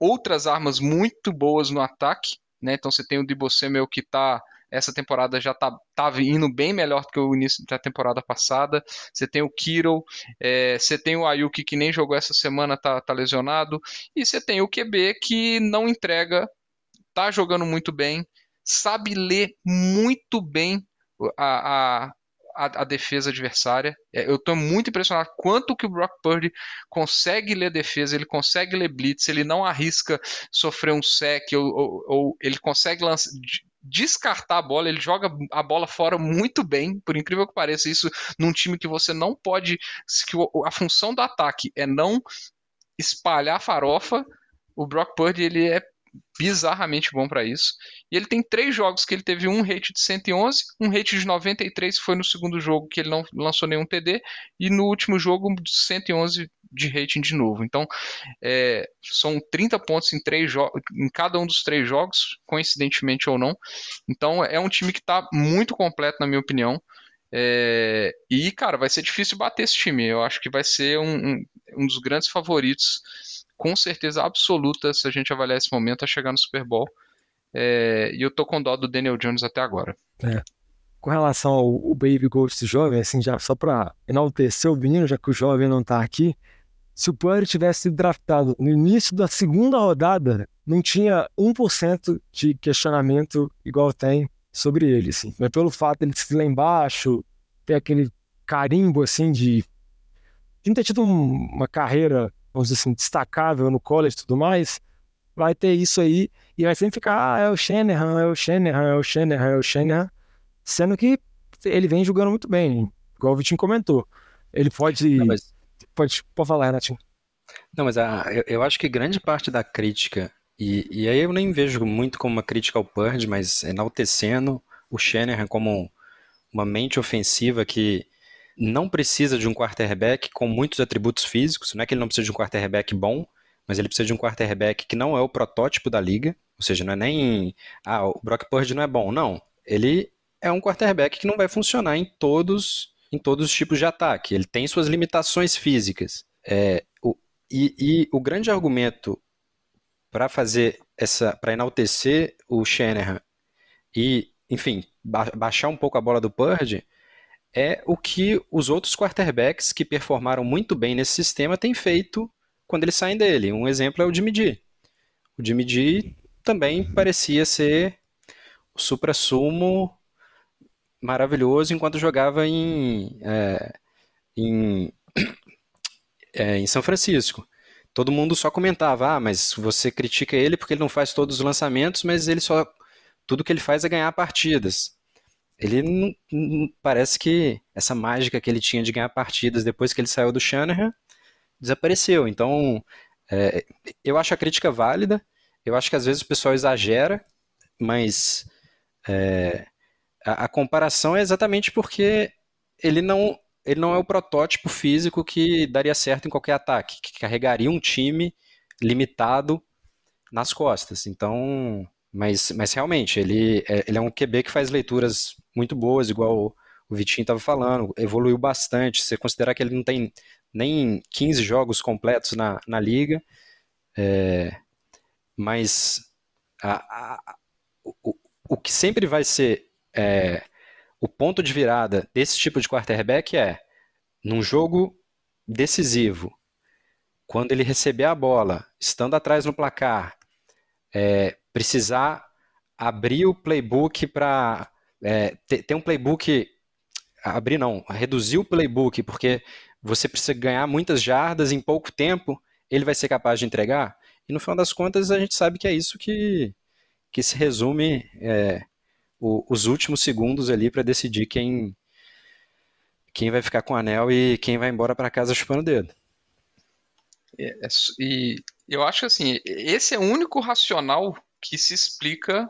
[0.00, 2.74] outras armas muito boas no ataque, né?
[2.74, 4.42] Então você tem o Debo Samuel que tá
[4.72, 8.82] essa temporada já tá, tá indo bem melhor do que o início da temporada passada.
[9.12, 10.04] Você tem o Kiro,
[10.40, 13.80] é, você tem o Ayuki que nem jogou essa semana, tá, tá lesionado.
[14.14, 16.48] E você tem o QB que não entrega,
[17.12, 18.24] tá jogando muito bem,
[18.64, 20.86] sabe ler muito bem
[21.36, 22.12] a, a,
[22.56, 23.96] a, a defesa adversária.
[24.12, 26.52] É, eu estou muito impressionado quanto que o Brock Purdy
[26.88, 32.04] consegue ler defesa, ele consegue ler blitz, ele não arrisca sofrer um sec ou, ou,
[32.06, 33.30] ou ele consegue lançar,
[33.82, 38.10] descartar a bola, ele joga a bola fora muito bem, por incrível que pareça, isso
[38.38, 39.78] num time que você não pode,
[40.28, 42.20] que a função do ataque é não
[42.98, 44.24] espalhar farofa,
[44.76, 45.82] o Brock Purdy ele é
[46.38, 47.74] bizarramente bom para isso.
[48.10, 51.26] E ele tem três jogos que ele teve um rate de 111, um rate de
[51.26, 54.20] 93 foi no segundo jogo que ele não lançou nenhum TD,
[54.58, 57.64] e no último jogo de 111 de rating de novo.
[57.64, 57.86] Então,
[58.42, 60.52] é, são 30 pontos em, três
[60.94, 63.56] em cada um dos três jogos, coincidentemente ou não.
[64.08, 66.80] Então, é um time que está muito completo, na minha opinião.
[67.32, 70.06] É, e, cara, vai ser difícil bater esse time.
[70.06, 71.44] Eu acho que vai ser um, um,
[71.76, 73.00] um dos grandes favoritos
[73.60, 76.88] com certeza absoluta, se a gente avaliar esse momento, a chegar no Super Bowl.
[77.52, 79.94] É, e eu tô com dó do Daniel Jones até agora.
[80.24, 80.42] É.
[80.98, 85.18] Com relação ao, ao Baby Ghost jovem, assim, já só para enaltecer o menino, já
[85.18, 86.34] que o jovem não tá aqui,
[86.94, 92.54] se o Purdy tivesse sido draftado no início da segunda rodada, não tinha 1% de
[92.54, 95.34] questionamento igual tem sobre ele, assim.
[95.38, 97.22] Mas pelo fato ele se lá embaixo,
[97.66, 98.10] ter aquele
[98.46, 99.58] carimbo, assim, de,
[100.62, 104.36] de não ter tido um, uma carreira vamos dizer assim, destacável no college e tudo
[104.36, 104.80] mais,
[105.34, 108.88] vai ter isso aí e vai sempre ficar, ah, é o Shanahan, é o Shanahan,
[108.88, 110.10] é o Shanahan, é o Shanahan,
[110.64, 111.18] sendo que
[111.64, 114.06] ele vem jogando muito bem, igual o Vitinho comentou.
[114.52, 115.08] Ele pode.
[115.16, 115.54] Não, mas...
[115.94, 116.98] pode, pode falar, Renatinho.
[117.76, 121.32] Não, mas a, eu, eu, acho que grande parte da crítica, e, e aí eu
[121.32, 125.90] nem vejo muito como uma crítica ao Purge, mas enaltecendo o Shanahan como
[126.52, 128.06] uma mente ofensiva que
[128.60, 132.26] não precisa de um quarterback com muitos atributos físicos, não é que ele não precisa
[132.26, 133.26] de um quarterback bom,
[133.66, 136.84] mas ele precisa de um quarterback que não é o protótipo da liga, ou seja,
[136.84, 137.54] não é nem
[137.86, 139.40] ah, o Brock Purdy não é bom, não.
[139.64, 143.84] Ele é um quarterback que não vai funcionar em todos em todos os tipos de
[143.84, 144.34] ataque.
[144.34, 146.24] Ele tem suas limitações físicas.
[146.46, 147.16] É, o,
[147.50, 149.20] e, e o grande argumento
[150.10, 153.20] para fazer essa, para enaltecer o Shanahan
[153.96, 156.86] e, enfim, ba baixar um pouco a bola do Purdy
[157.54, 162.30] é o que os outros quarterbacks que performaram muito bem nesse sistema têm feito
[162.66, 163.52] quando eles saem dele.
[163.52, 164.60] Um exemplo é o Jimmy G.
[165.36, 167.98] O Jimmy G também parecia ser
[168.74, 169.96] o supra-sumo
[171.02, 173.72] maravilhoso enquanto jogava em, é,
[174.36, 174.92] em,
[176.34, 177.46] é, em São Francisco.
[177.92, 181.44] Todo mundo só comentava, ah, mas você critica ele porque ele não faz todos os
[181.44, 182.64] lançamentos, mas ele só
[183.26, 184.99] tudo que ele faz é ganhar partidas
[185.60, 190.00] ele não, não, parece que essa mágica que ele tinha de ganhar partidas depois que
[190.00, 190.92] ele saiu do Shanahan
[191.60, 192.26] desapareceu.
[192.26, 192.82] Então,
[193.30, 193.64] é,
[194.02, 195.24] eu acho a crítica válida.
[195.64, 197.24] Eu acho que às vezes o pessoal exagera,
[197.78, 198.48] mas
[199.06, 199.66] é,
[200.24, 202.32] a, a, comparação é exatamente porque
[202.82, 207.18] ele não, ele não é o protótipo físico que daria certo em qualquer ataque, que
[207.18, 208.34] carregaria um time
[208.82, 209.62] limitado
[210.32, 211.06] nas costas.
[211.06, 216.10] Então, mas, mas realmente, ele é, ele é um QB que faz leituras muito boas,
[216.10, 216.54] igual
[216.88, 219.02] o Vitinho estava falando, evoluiu bastante.
[219.02, 220.12] Você considerar que ele não tem
[220.52, 223.22] nem 15 jogos completos na, na liga,
[223.96, 224.56] é,
[225.36, 226.00] mas
[226.62, 227.36] a, a,
[227.84, 228.14] o,
[228.48, 230.42] o que sempre vai ser é,
[231.00, 233.60] o ponto de virada desse tipo de quarterback é
[234.24, 234.96] num jogo
[235.46, 236.32] decisivo,
[237.26, 240.16] quando ele receber a bola, estando atrás no placar,
[240.94, 242.24] é, precisar
[242.76, 244.70] abrir o playbook para
[245.02, 246.48] é, ter, ter um playbook
[247.22, 249.42] abrir não, reduzir o playbook, porque
[249.82, 253.96] você precisa ganhar muitas jardas em pouco tempo, ele vai ser capaz de entregar?
[254.28, 256.54] E no final das contas a gente sabe que é isso que,
[257.10, 258.62] que se resume é,
[259.18, 261.76] o, os últimos segundos ali para decidir quem
[263.12, 265.92] quem vai ficar com o anel e quem vai embora para casa chupando o dedo.
[267.36, 268.36] É, é e
[268.68, 272.48] eu acho que assim, esse é o único racional que se explica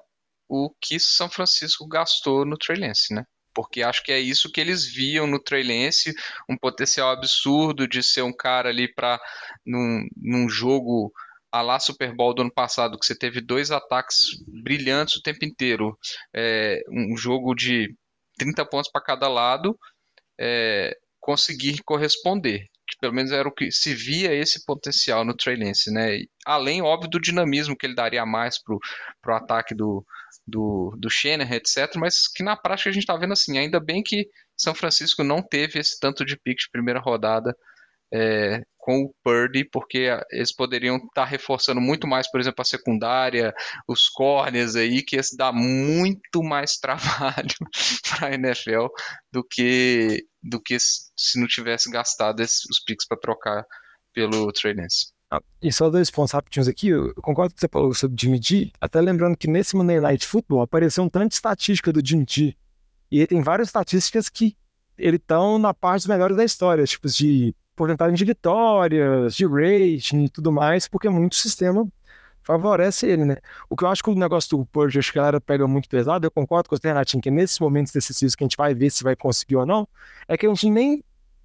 [0.48, 3.24] o que São Francisco gastou no Trey Lance, né?
[3.54, 6.12] Porque acho que é isso que eles viam no Trey Lance,
[6.48, 9.20] um potencial absurdo de ser um cara ali para
[9.64, 11.12] num, num jogo
[11.52, 15.44] a lá Super Bowl do ano passado, que você teve dois ataques brilhantes o tempo
[15.44, 15.98] inteiro,
[16.34, 17.92] é, um jogo de
[18.38, 19.76] 30 pontos para cada lado,
[20.38, 22.66] é, conseguir corresponder.
[23.00, 26.20] Pelo menos era o que se via esse potencial no Trey Lance, né?
[26.44, 28.78] Além, óbvio, do dinamismo que ele daria mais pro,
[29.20, 30.04] pro ataque do,
[30.46, 31.94] do, do Shanahan, etc.
[31.96, 35.42] Mas que na prática a gente está vendo assim, ainda bem que São Francisco não
[35.42, 37.54] teve esse tanto de pique de primeira rodada
[38.12, 42.64] é, com o Purdy, porque eles poderiam estar tá reforçando muito mais, por exemplo, a
[42.64, 43.54] secundária,
[43.86, 47.54] os corners aí, que ia dar muito mais trabalho
[48.08, 48.86] para a NFL
[49.30, 53.64] do que, do que se não tivesse gastado esses, os picks para trocar
[54.12, 54.74] pelo Trey.
[55.30, 58.20] Ah, e só dois pontos rapidinhos aqui, eu concordo com o que você falou sobre
[58.20, 62.04] Jimmy G, até lembrando que nesse Monday Night Football apareceu um tanto de estatística do
[62.04, 62.56] Jimmy G,
[63.10, 64.56] e ele tem várias estatísticas que
[64.98, 70.24] ele estão na parte dos melhores da história, tipo de porcentagem de vitórias, de rating
[70.24, 71.88] e tudo mais, porque muito sistema
[72.42, 73.36] favorece ele, né?
[73.70, 75.88] O que eu acho que o negócio do Purge, acho que a galera pega muito
[75.88, 78.90] pesado, eu concordo com o Renatinho, que nesses momentos decisivos que a gente vai ver
[78.90, 79.88] se vai conseguir ou não,
[80.28, 81.02] é que a gente nem,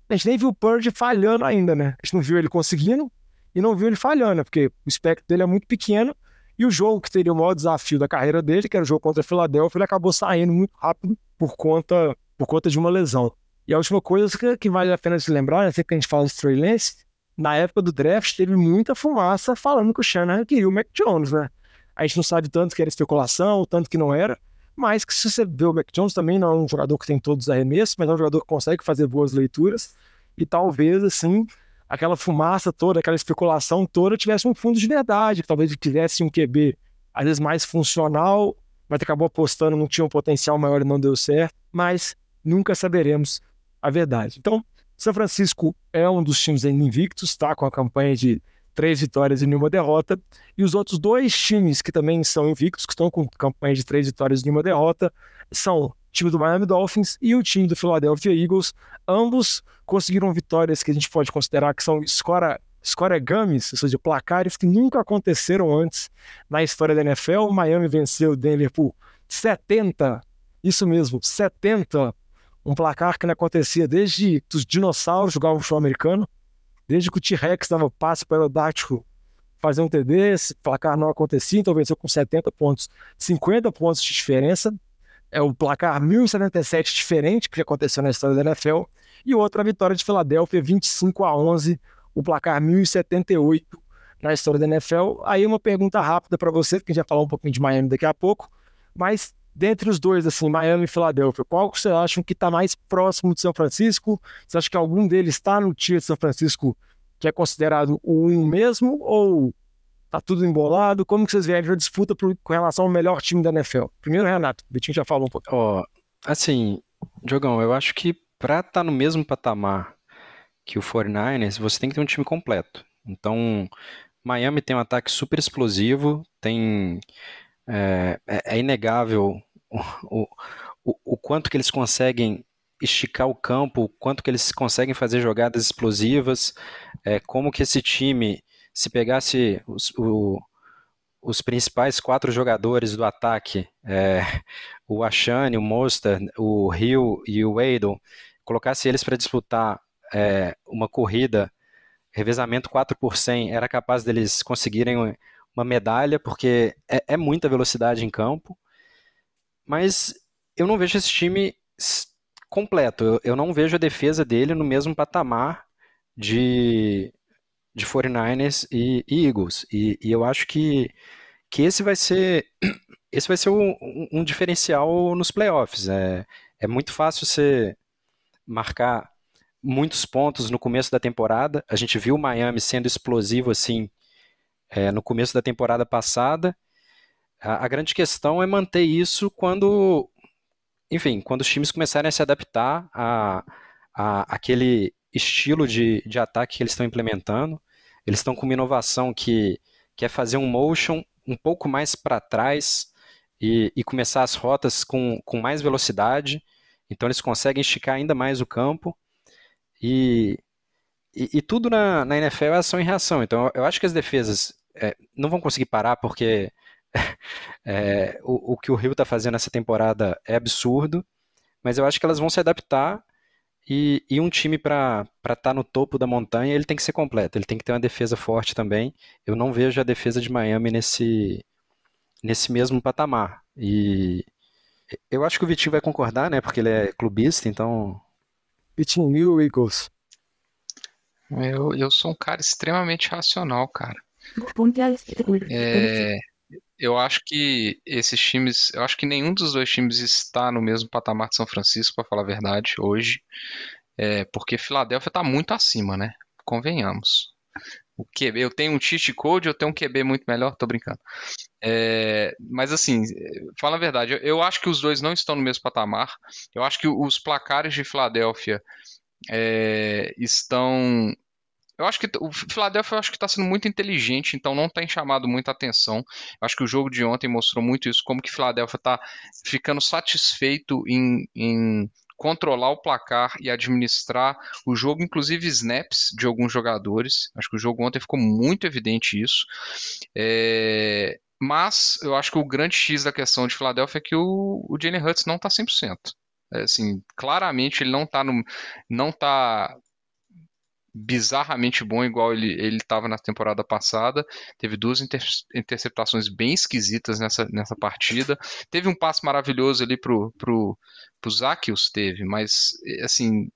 [0.09, 1.95] a gente nem viu o Purge falhando ainda, né?
[2.03, 3.09] A gente não viu ele conseguindo
[3.53, 4.43] e não viu ele falhando, né?
[4.43, 6.13] porque o espectro dele é muito pequeno
[6.59, 8.99] e o jogo que teria o maior desafio da carreira dele, que era o jogo
[8.99, 13.31] contra a Philadelphia, ele acabou saindo muito rápido por conta, por conta de uma lesão.
[13.67, 15.97] E a última coisa que, que vale a pena se lembrar, né, sempre que a
[15.97, 16.97] gente fala de Trey Lance,
[17.37, 21.31] na época do draft teve muita fumaça falando que o Shanahan queria o Mac Jones,
[21.31, 21.49] né?
[21.95, 24.37] A gente não sabe tanto que era especulação, tanto que não era,
[24.75, 27.19] mas que se você vê o Mac Jones também não é um jogador que tem
[27.19, 29.95] todos os arremessos, mas é um jogador que consegue fazer boas leituras
[30.37, 31.47] e talvez, assim,
[31.87, 36.29] aquela fumaça toda, aquela especulação toda tivesse um fundo de verdade, que talvez tivesse um
[36.29, 36.77] QB
[37.13, 38.55] às vezes mais funcional,
[38.89, 43.41] mas acabou apostando, não tinha um potencial maior e não deu certo, mas nunca saberemos
[43.85, 44.37] a verdade.
[44.39, 44.65] Então,
[44.97, 48.41] São Francisco é um dos times ainda invictos, está com a campanha de
[48.73, 50.19] três vitórias e nenhuma derrota.
[50.57, 54.07] E os outros dois times que também são invictos, que estão com campanha de três
[54.07, 55.13] vitórias e nenhuma derrota,
[55.51, 58.73] são o time do Miami Dolphins e o time do Philadelphia Eagles.
[59.07, 64.57] Ambos conseguiram vitórias que a gente pode considerar que são escora, escoregames, ou seja, placares
[64.57, 66.09] que nunca aconteceram antes
[66.49, 67.51] na história da NFL.
[67.51, 68.95] Miami venceu o Denver por
[69.27, 70.21] 70,
[70.63, 72.15] isso mesmo, 70
[72.65, 76.27] um placar que não acontecia desde que os dinossauros jogavam futebol americano,
[76.87, 79.05] desde que o T-Rex dava passe para o Dático
[79.59, 84.13] fazer um TD, esse placar não acontecia, então venceu com 70 pontos, 50 pontos de
[84.13, 84.73] diferença.
[85.31, 88.83] É o placar 1077 diferente que aconteceu na história da NFL.
[89.25, 91.79] E outra vitória de Filadélfia, 25 a 11,
[92.13, 93.81] o placar 1078
[94.21, 95.21] na história da NFL.
[95.25, 97.89] Aí uma pergunta rápida para você, porque a gente vai falar um pouquinho de Miami
[97.89, 98.49] daqui a pouco,
[98.95, 102.75] mas dentre os dois, assim, Miami e Filadélfia, qual que você acha que está mais
[102.75, 104.21] próximo de São Francisco?
[104.45, 106.77] Você acha que algum deles está no tier de São Francisco
[107.17, 109.53] que é considerado o um mesmo ou
[110.11, 111.05] tá tudo embolado?
[111.05, 112.13] Como que vocês veem a disputa
[112.43, 113.85] com relação ao melhor time da NFL?
[114.01, 115.47] Primeiro, Renato, o Betinho já falou um pouco.
[115.49, 115.85] Ó, oh,
[116.25, 116.81] assim,
[117.23, 119.95] Diogão, eu acho que para estar tá no mesmo patamar
[120.65, 122.83] que o 49ers, você tem que ter um time completo.
[123.07, 123.69] Então,
[124.23, 126.99] Miami tem um ataque super explosivo, tem
[127.67, 130.27] é, é, é inegável o,
[130.83, 132.45] o, o quanto que eles conseguem
[132.81, 136.53] esticar o campo, o quanto que eles conseguem fazer jogadas explosivas,
[137.03, 140.39] é, como que esse time, se pegasse os, o,
[141.21, 144.21] os principais quatro jogadores do ataque, é,
[144.87, 147.99] o Ashane, o Monster, o Hill e o Weidel,
[148.43, 149.79] colocasse eles para disputar
[150.13, 151.51] é, uma corrida,
[152.11, 155.17] revezamento 4 por 100, era capaz deles conseguirem
[155.55, 158.57] uma medalha, porque é, é muita velocidade em campo,
[159.65, 160.13] mas
[160.55, 161.55] eu não vejo esse time
[162.49, 163.03] completo.
[163.03, 165.65] Eu, eu não vejo a defesa dele no mesmo patamar
[166.15, 167.13] de,
[167.73, 169.65] de 49ers e, e Eagles.
[169.71, 170.89] E, e, eu acho que,
[171.49, 172.45] que esse vai ser
[173.11, 173.75] esse vai ser um,
[174.11, 175.87] um, diferencial nos playoffs.
[175.87, 176.25] É,
[176.59, 177.77] é muito fácil você
[178.45, 179.09] marcar
[179.63, 181.63] muitos pontos no começo da temporada.
[181.69, 183.89] A gente viu o Miami sendo explosivo assim
[184.75, 186.55] é, no começo da temporada passada.
[187.41, 190.09] A, a, grande questão é manter isso quando,
[190.91, 193.43] enfim, quando os times começarem a se adaptar a,
[193.95, 197.59] a aquele estilo de, de ataque que eles estão implementando.
[198.05, 199.59] Eles estão com uma inovação que,
[199.95, 202.93] que é fazer um motion um pouco mais para trás
[203.41, 206.43] e, e, começar as rotas com, com mais velocidade.
[206.89, 208.95] Então eles conseguem esticar ainda mais o campo.
[209.81, 210.37] E,
[211.15, 213.23] e, e tudo na, na, NFL é ação e reação.
[213.23, 216.51] Então eu acho que as defesas é, não vão conseguir parar porque
[217.65, 221.05] é, o, o, que o Rio está fazendo essa temporada é absurdo.
[221.63, 223.03] Mas eu acho que elas vão se adaptar.
[223.67, 226.93] E, e um time para estar tá no topo da montanha, ele tem que ser
[226.93, 227.37] completo.
[227.37, 228.93] Ele tem que ter uma defesa forte também.
[229.25, 231.43] Eu não vejo a defesa de Miami nesse,
[232.23, 233.41] nesse mesmo patamar.
[233.57, 234.23] E
[235.09, 236.41] eu acho que o Vitinho vai concordar, né?
[236.41, 237.99] Porque ele é clubista, então.
[238.77, 239.89] Vitinho, New Eagles.
[241.31, 243.99] Eu, eu sou um cara extremamente racional, cara.
[245.49, 246.17] É,
[246.77, 250.89] eu acho que esses times, eu acho que nenhum dos dois times está no mesmo
[250.89, 253.21] patamar de São Francisco, para falar a verdade, hoje.
[253.97, 256.11] É, porque Filadélfia está muito acima, né?
[256.43, 257.33] Convenhamos.
[257.97, 260.99] O QB, eu tenho um cheat code, eu tenho um QB muito melhor, tô brincando.
[261.63, 263.03] É, mas assim,
[263.59, 266.13] fala a verdade, eu acho que os dois não estão no mesmo patamar.
[266.53, 268.61] Eu acho que os placares de Filadélfia
[269.29, 271.15] é, estão.
[271.77, 275.27] Eu acho que o Philadelphia acho que está sendo muito inteligente, então não tem chamado
[275.27, 276.03] muita atenção.
[276.39, 278.99] Acho que o jogo de ontem mostrou muito isso, como que Philadelphia está
[279.45, 286.51] ficando satisfeito em, em controlar o placar e administrar o jogo, inclusive snaps de alguns
[286.51, 287.29] jogadores.
[287.35, 289.45] Acho que o jogo ontem ficou muito evidente isso.
[290.15, 291.19] É...
[291.41, 294.77] Mas eu acho que o grande X da questão de Philadelphia é que o, o
[294.81, 295.97] Jalen Hurts não está 100%.
[296.53, 298.23] É, assim, claramente ele não está
[298.89, 299.75] não tá
[300.95, 304.25] bizarramente bom igual ele ele estava na temporada passada.
[304.57, 305.21] Teve duas inter,
[305.53, 308.37] interceptações bem esquisitas nessa, nessa partida.
[308.71, 310.77] Teve um passe maravilhoso ali pro pro,
[311.19, 312.71] pro Zakius, teve, mas
[313.03, 313.49] assim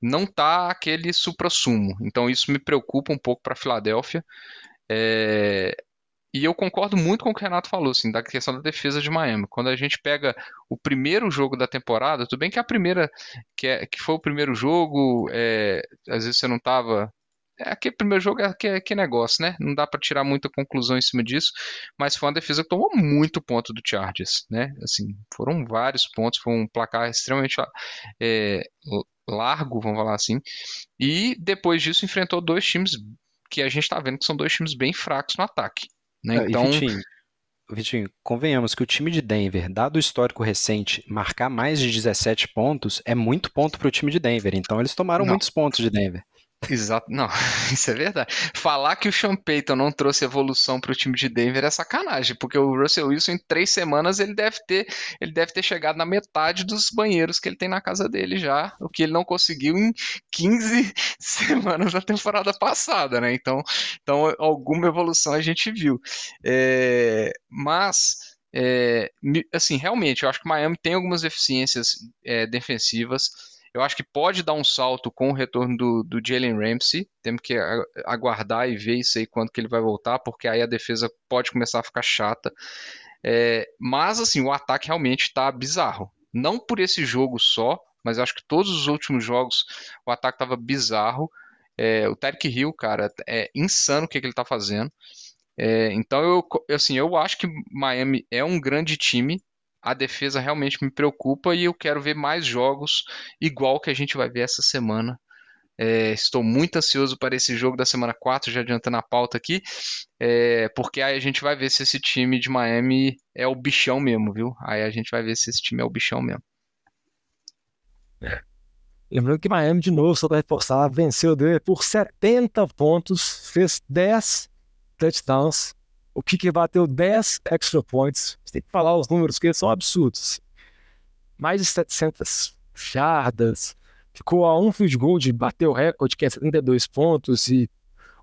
[0.00, 1.96] não tá aquele supra-sumo.
[2.02, 4.24] Então isso me preocupa um pouco para a Filadélfia.
[4.88, 5.76] É,
[6.32, 9.00] e eu concordo muito com o que o Renato falou, assim, da questão da defesa
[9.00, 9.46] de Miami.
[9.48, 10.34] Quando a gente pega
[10.68, 13.10] o primeiro jogo da temporada, tudo bem que a primeira,
[13.56, 17.12] que, é, que foi o primeiro jogo, é, às vezes você não estava
[17.58, 19.56] é, aquele primeiro jogo é que, é, que negócio, né?
[19.60, 21.52] Não dá para tirar muita conclusão em cima disso,
[21.98, 24.72] mas foi uma defesa que tomou muito ponto do Chargers, né?
[24.82, 27.56] Assim, foram vários pontos, foi um placar extremamente
[28.20, 28.62] é,
[29.28, 30.40] largo, vamos falar assim.
[30.98, 32.92] E depois disso enfrentou dois times
[33.50, 35.86] que a gente está vendo que são dois times bem fracos no ataque.
[36.24, 36.36] Né?
[36.36, 37.00] É, então, Vitinho,
[37.70, 42.48] Vitinho, convenhamos que o time de Denver, dado o histórico recente, marcar mais de 17
[42.48, 44.54] pontos é muito ponto para o time de Denver.
[44.54, 45.32] Então eles tomaram não.
[45.32, 46.22] muitos pontos de Denver.
[46.70, 47.26] Exato, não,
[47.72, 48.32] isso é verdade.
[48.54, 52.36] Falar que o Sean Payton não trouxe evolução para o time de Denver é sacanagem,
[52.38, 54.86] porque o Russell Wilson em três semanas ele deve ter,
[55.20, 58.74] ele deve ter chegado na metade dos banheiros que ele tem na casa dele já,
[58.80, 59.92] o que ele não conseguiu em
[60.30, 63.34] 15 semanas na temporada passada, né?
[63.34, 63.62] Então,
[64.00, 65.98] então alguma evolução a gente viu.
[66.44, 68.16] É, mas
[68.54, 69.10] é,
[69.52, 71.94] assim, realmente, eu acho que o Miami tem algumas deficiências
[72.24, 73.30] é, defensivas.
[73.74, 77.08] Eu acho que pode dar um salto com o retorno do, do Jalen Ramsey.
[77.22, 77.56] Temos que
[78.04, 81.50] aguardar e ver isso aí quando que ele vai voltar, porque aí a defesa pode
[81.50, 82.52] começar a ficar chata.
[83.24, 86.10] É, mas assim, o ataque realmente está bizarro.
[86.32, 89.64] Não por esse jogo só, mas acho que todos os últimos jogos
[90.06, 91.30] o ataque estava bizarro.
[91.78, 94.92] É, o Tarek Hill, cara, é insano o que, que ele está fazendo.
[95.56, 99.40] É, então eu, assim, eu acho que Miami é um grande time
[99.82, 103.04] a defesa realmente me preocupa e eu quero ver mais jogos
[103.40, 105.18] igual que a gente vai ver essa semana.
[105.76, 109.60] É, estou muito ansioso para esse jogo da semana 4, já adiantando a pauta aqui,
[110.20, 113.98] é, porque aí a gente vai ver se esse time de Miami é o bichão
[113.98, 114.54] mesmo, viu?
[114.60, 116.42] Aí a gente vai ver se esse time é o bichão mesmo.
[118.20, 118.40] É.
[119.10, 124.48] Lembrando que Miami, de novo, só para reforçar, venceu por 70 pontos, fez 10
[124.96, 125.74] touchdowns
[126.14, 128.38] o Kicker bateu 10 extra points.
[128.44, 130.40] Você tem que falar os números que são absurdos.
[131.38, 133.76] Mais de 700 jardas.
[134.12, 137.48] Ficou a um field goal de bater o recorde, que é 72 pontos.
[137.48, 137.68] E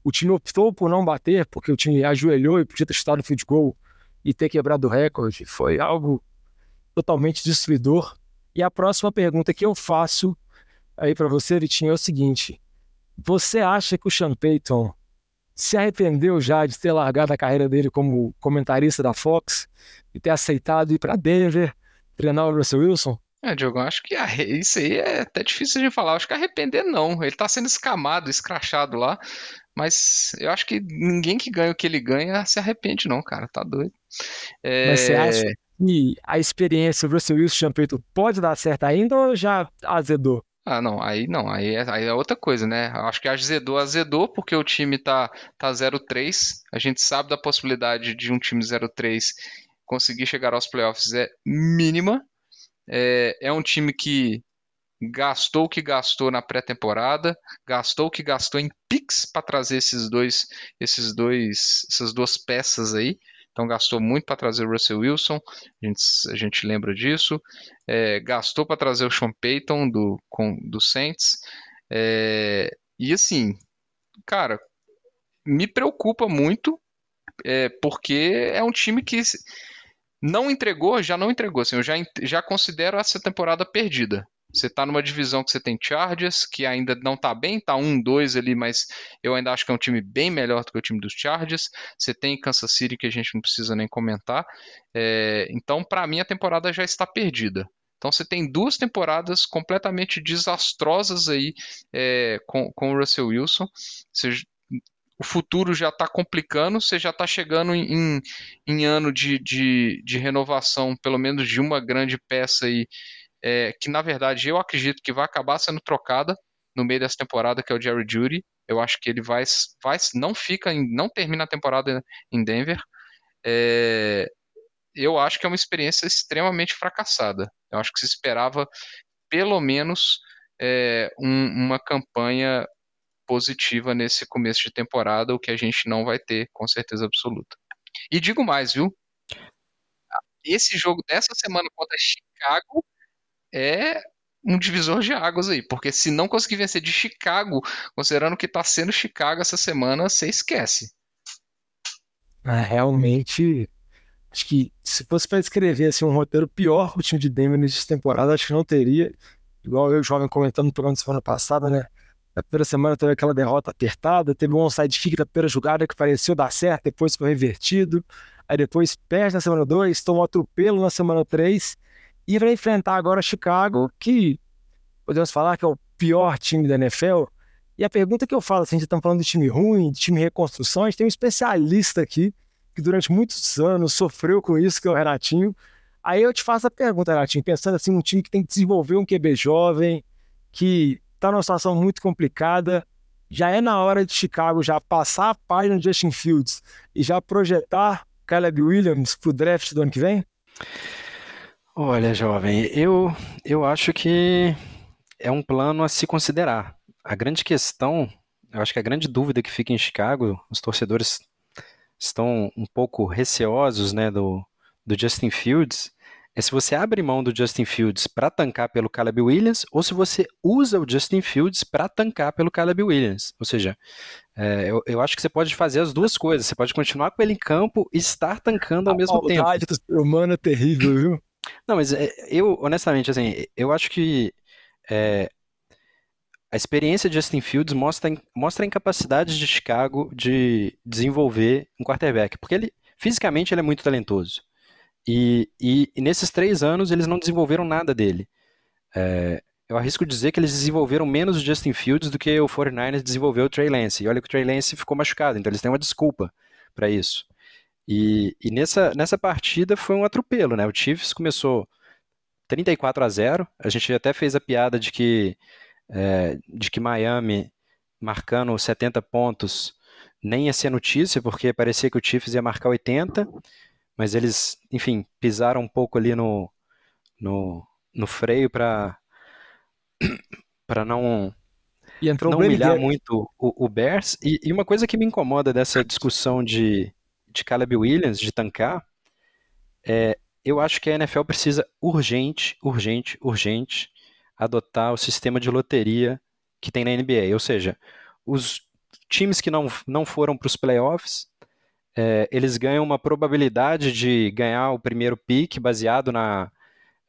[0.03, 3.23] o time optou por não bater, porque o time ajoelhou e podia ter chutado o
[3.23, 3.75] field goal
[4.23, 5.45] e ter quebrado o recorde.
[5.45, 6.23] Foi algo
[6.93, 8.15] totalmente destruidor.
[8.53, 10.37] E a próxima pergunta que eu faço
[10.95, 12.61] aí para você, Vitinho, é o seguinte:
[13.17, 14.93] você acha que o Sean Payton
[15.61, 19.67] se arrependeu já de ter largado a carreira dele como comentarista da Fox
[20.13, 21.73] e ter aceitado ir para Denver
[22.15, 23.19] treinar o Russell Wilson?
[23.41, 26.15] É, Diogo, acho que isso aí é até difícil de falar.
[26.15, 27.23] Acho que arrepender não.
[27.23, 29.17] Ele tá sendo escamado, escrachado lá.
[29.75, 33.47] Mas eu acho que ninguém que ganha o que ele ganha se arrepende, não, cara.
[33.47, 33.93] Tá doido.
[34.61, 34.89] É...
[34.89, 35.43] Mas você acha
[35.77, 40.43] que a experiência do Russell Wilson Champeito pode dar certo ainda ou já azedou?
[40.71, 42.87] Ah, não, aí não, aí é, aí é outra coisa, né?
[42.93, 46.61] Acho que azedou, azedou, porque o time tá, tá 0-3.
[46.71, 49.33] A gente sabe da possibilidade de um time 0-3
[49.83, 52.23] conseguir chegar aos playoffs é mínima.
[52.89, 54.43] É, é um time que
[55.01, 60.09] gastou o que gastou na pré-temporada, gastou o que gastou em picks para trazer esses
[60.09, 60.47] dois,
[60.79, 63.17] esses dois, essas duas peças aí.
[63.59, 65.37] Então gastou muito para trazer o Russell Wilson,
[65.83, 66.01] a gente,
[66.31, 67.41] a gente lembra disso.
[67.85, 71.41] É, gastou para trazer o Sean Payton do, com, do Saints.
[71.91, 73.59] É, e assim,
[74.25, 74.57] cara,
[75.45, 76.79] me preocupa muito,
[77.43, 79.21] é, porque é um time que
[80.21, 81.61] não entregou, já não entregou.
[81.61, 84.25] Assim, eu já, já considero essa temporada perdida.
[84.51, 88.37] Você está numa divisão que você tem Chargers, que ainda não está bem, está 1-2
[88.37, 88.87] ali, mas
[89.21, 91.69] eu ainda acho que é um time bem melhor do que o time dos Chargers.
[91.97, 94.45] Você tem Kansas City, que a gente não precisa nem comentar.
[94.93, 97.69] É, então, para mim, a temporada já está perdida.
[97.99, 101.53] Então você tem duas temporadas completamente desastrosas aí
[101.93, 103.67] é, com, com o Russell Wilson.
[104.11, 104.29] Você,
[105.19, 108.21] o futuro já está complicando, você já está chegando em,
[108.65, 112.87] em, ano de, de, de, renovação, pelo menos de uma grande peça aí
[113.43, 116.35] é, que na verdade eu acredito que vai acabar sendo trocada
[116.75, 118.43] no meio dessa temporada, que é o Jerry Judy.
[118.67, 119.43] Eu acho que ele vai,
[119.83, 122.79] vai não fica, não termina a temporada em Denver.
[123.45, 124.27] É,
[124.95, 127.51] eu acho que é uma experiência extremamente fracassada.
[127.71, 128.67] Eu acho que se esperava
[129.29, 130.19] pelo menos
[130.61, 132.65] é, um, uma campanha
[133.27, 137.55] positiva nesse começo de temporada, o que a gente não vai ter com certeza absoluta.
[138.11, 138.95] E digo mais, viu?
[140.43, 142.83] Esse jogo dessa semana contra Chicago
[143.53, 144.01] é
[144.43, 147.61] um divisor de águas aí, porque se não conseguir vencer de Chicago,
[147.95, 150.91] considerando que está sendo Chicago essa semana, você esquece.
[152.43, 153.69] Ah, realmente,
[154.31, 157.59] acho que se fosse para escrever assim, um roteiro pior para o time de Denver
[157.59, 159.13] nessa temporada, acho que não teria.
[159.63, 161.85] Igual eu, jovem, comentando no programa da semana passada, né?
[162.33, 165.95] Na primeira semana teve aquela derrota apertada, teve um onside kick da primeira jogada que
[165.95, 168.03] pareceu dar certo, depois foi revertido.
[168.47, 171.77] Aí depois perde na semana 2, toma um atropelo na semana 3
[172.29, 174.39] e vai enfrentar agora Chicago, que
[175.03, 177.23] podemos falar que é o pior time da NFL.
[177.75, 179.99] E a pergunta que eu falo, assim, a gente está falando de time ruim, de
[179.99, 182.31] time reconstrução, a gente tem um especialista aqui
[182.75, 185.55] que durante muitos anos sofreu com isso, que é o Renatinho.
[186.03, 188.95] Aí eu te faço a pergunta, Renatinho, pensando assim, um time que tem que desenvolver
[188.95, 190.03] um QB jovem,
[190.51, 192.85] que está numa situação muito complicada,
[193.27, 196.61] já é na hora de Chicago já passar a página de Justin Fields
[196.93, 200.23] e já projetar Caleb Williams para o draft do ano que vem?
[201.75, 203.15] Olha, jovem, eu,
[203.45, 204.55] eu acho que
[205.19, 206.75] é um plano a se considerar.
[207.03, 208.09] A grande questão,
[208.51, 211.19] eu acho que a grande dúvida que fica em Chicago, os torcedores
[211.97, 214.43] estão um pouco receosos né, do,
[214.85, 215.91] do Justin Fields,
[216.35, 219.93] é se você abre mão do Justin Fields para tancar pelo Caleb Williams ou se
[219.93, 223.33] você usa o Justin Fields para tancar pelo Caleb Williams.
[223.39, 223.77] Ou seja,
[224.37, 226.45] é, eu, eu, acho que você pode fazer as duas coisas.
[226.45, 229.47] Você pode continuar com ele em campo e estar tancando ao a mesmo tempo.
[229.47, 231.23] A do ser humano é terrível, viu?
[231.67, 234.33] Não, mas é, eu, honestamente, assim, eu acho que
[234.89, 235.29] é,
[236.51, 242.37] a experiência de Justin Fields mostra, mostra a incapacidade de Chicago de desenvolver um quarterback,
[242.37, 244.41] porque ele, fisicamente, ele é muito talentoso.
[245.07, 248.27] E, e, e nesses três anos, eles não desenvolveram nada dele.
[248.95, 253.03] É, eu arrisco dizer que eles desenvolveram menos o Justin Fields do que o 49ers
[253.03, 254.03] desenvolveu o Trey Lance.
[254.03, 256.33] E olha que o Trey Lance ficou machucado, então eles têm uma desculpa
[256.73, 257.25] para isso.
[257.91, 260.67] E, e, nessa, nessa partida foi um atropelo, né?
[260.67, 261.67] O Chiefs começou
[262.47, 263.47] 34 a 0.
[263.57, 265.35] A gente até fez a piada de que,
[265.89, 267.51] é, de que Miami
[267.99, 269.73] marcando 70 pontos
[270.23, 273.27] nem ia ser notícia, porque parecia que o Chiefs ia marcar 80,
[273.97, 276.47] mas eles, enfim, pisaram um pouco ali no,
[277.19, 278.99] no, no freio para
[280.67, 281.33] para não
[282.29, 284.15] não humilhar muito o, o Bears.
[284.23, 286.93] E, e, uma coisa que me incomoda dessa discussão de
[287.29, 288.85] de Caleb Williams, de tancar,
[289.87, 293.89] é, eu acho que a NFL precisa urgente, urgente, urgente
[294.37, 296.19] adotar o sistema de loteria
[296.61, 297.33] que tem na NBA.
[297.33, 297.77] Ou seja,
[298.25, 298.61] os
[299.09, 301.27] times que não, não foram para os playoffs,
[301.95, 306.51] é, eles ganham uma probabilidade de ganhar o primeiro pick baseado na,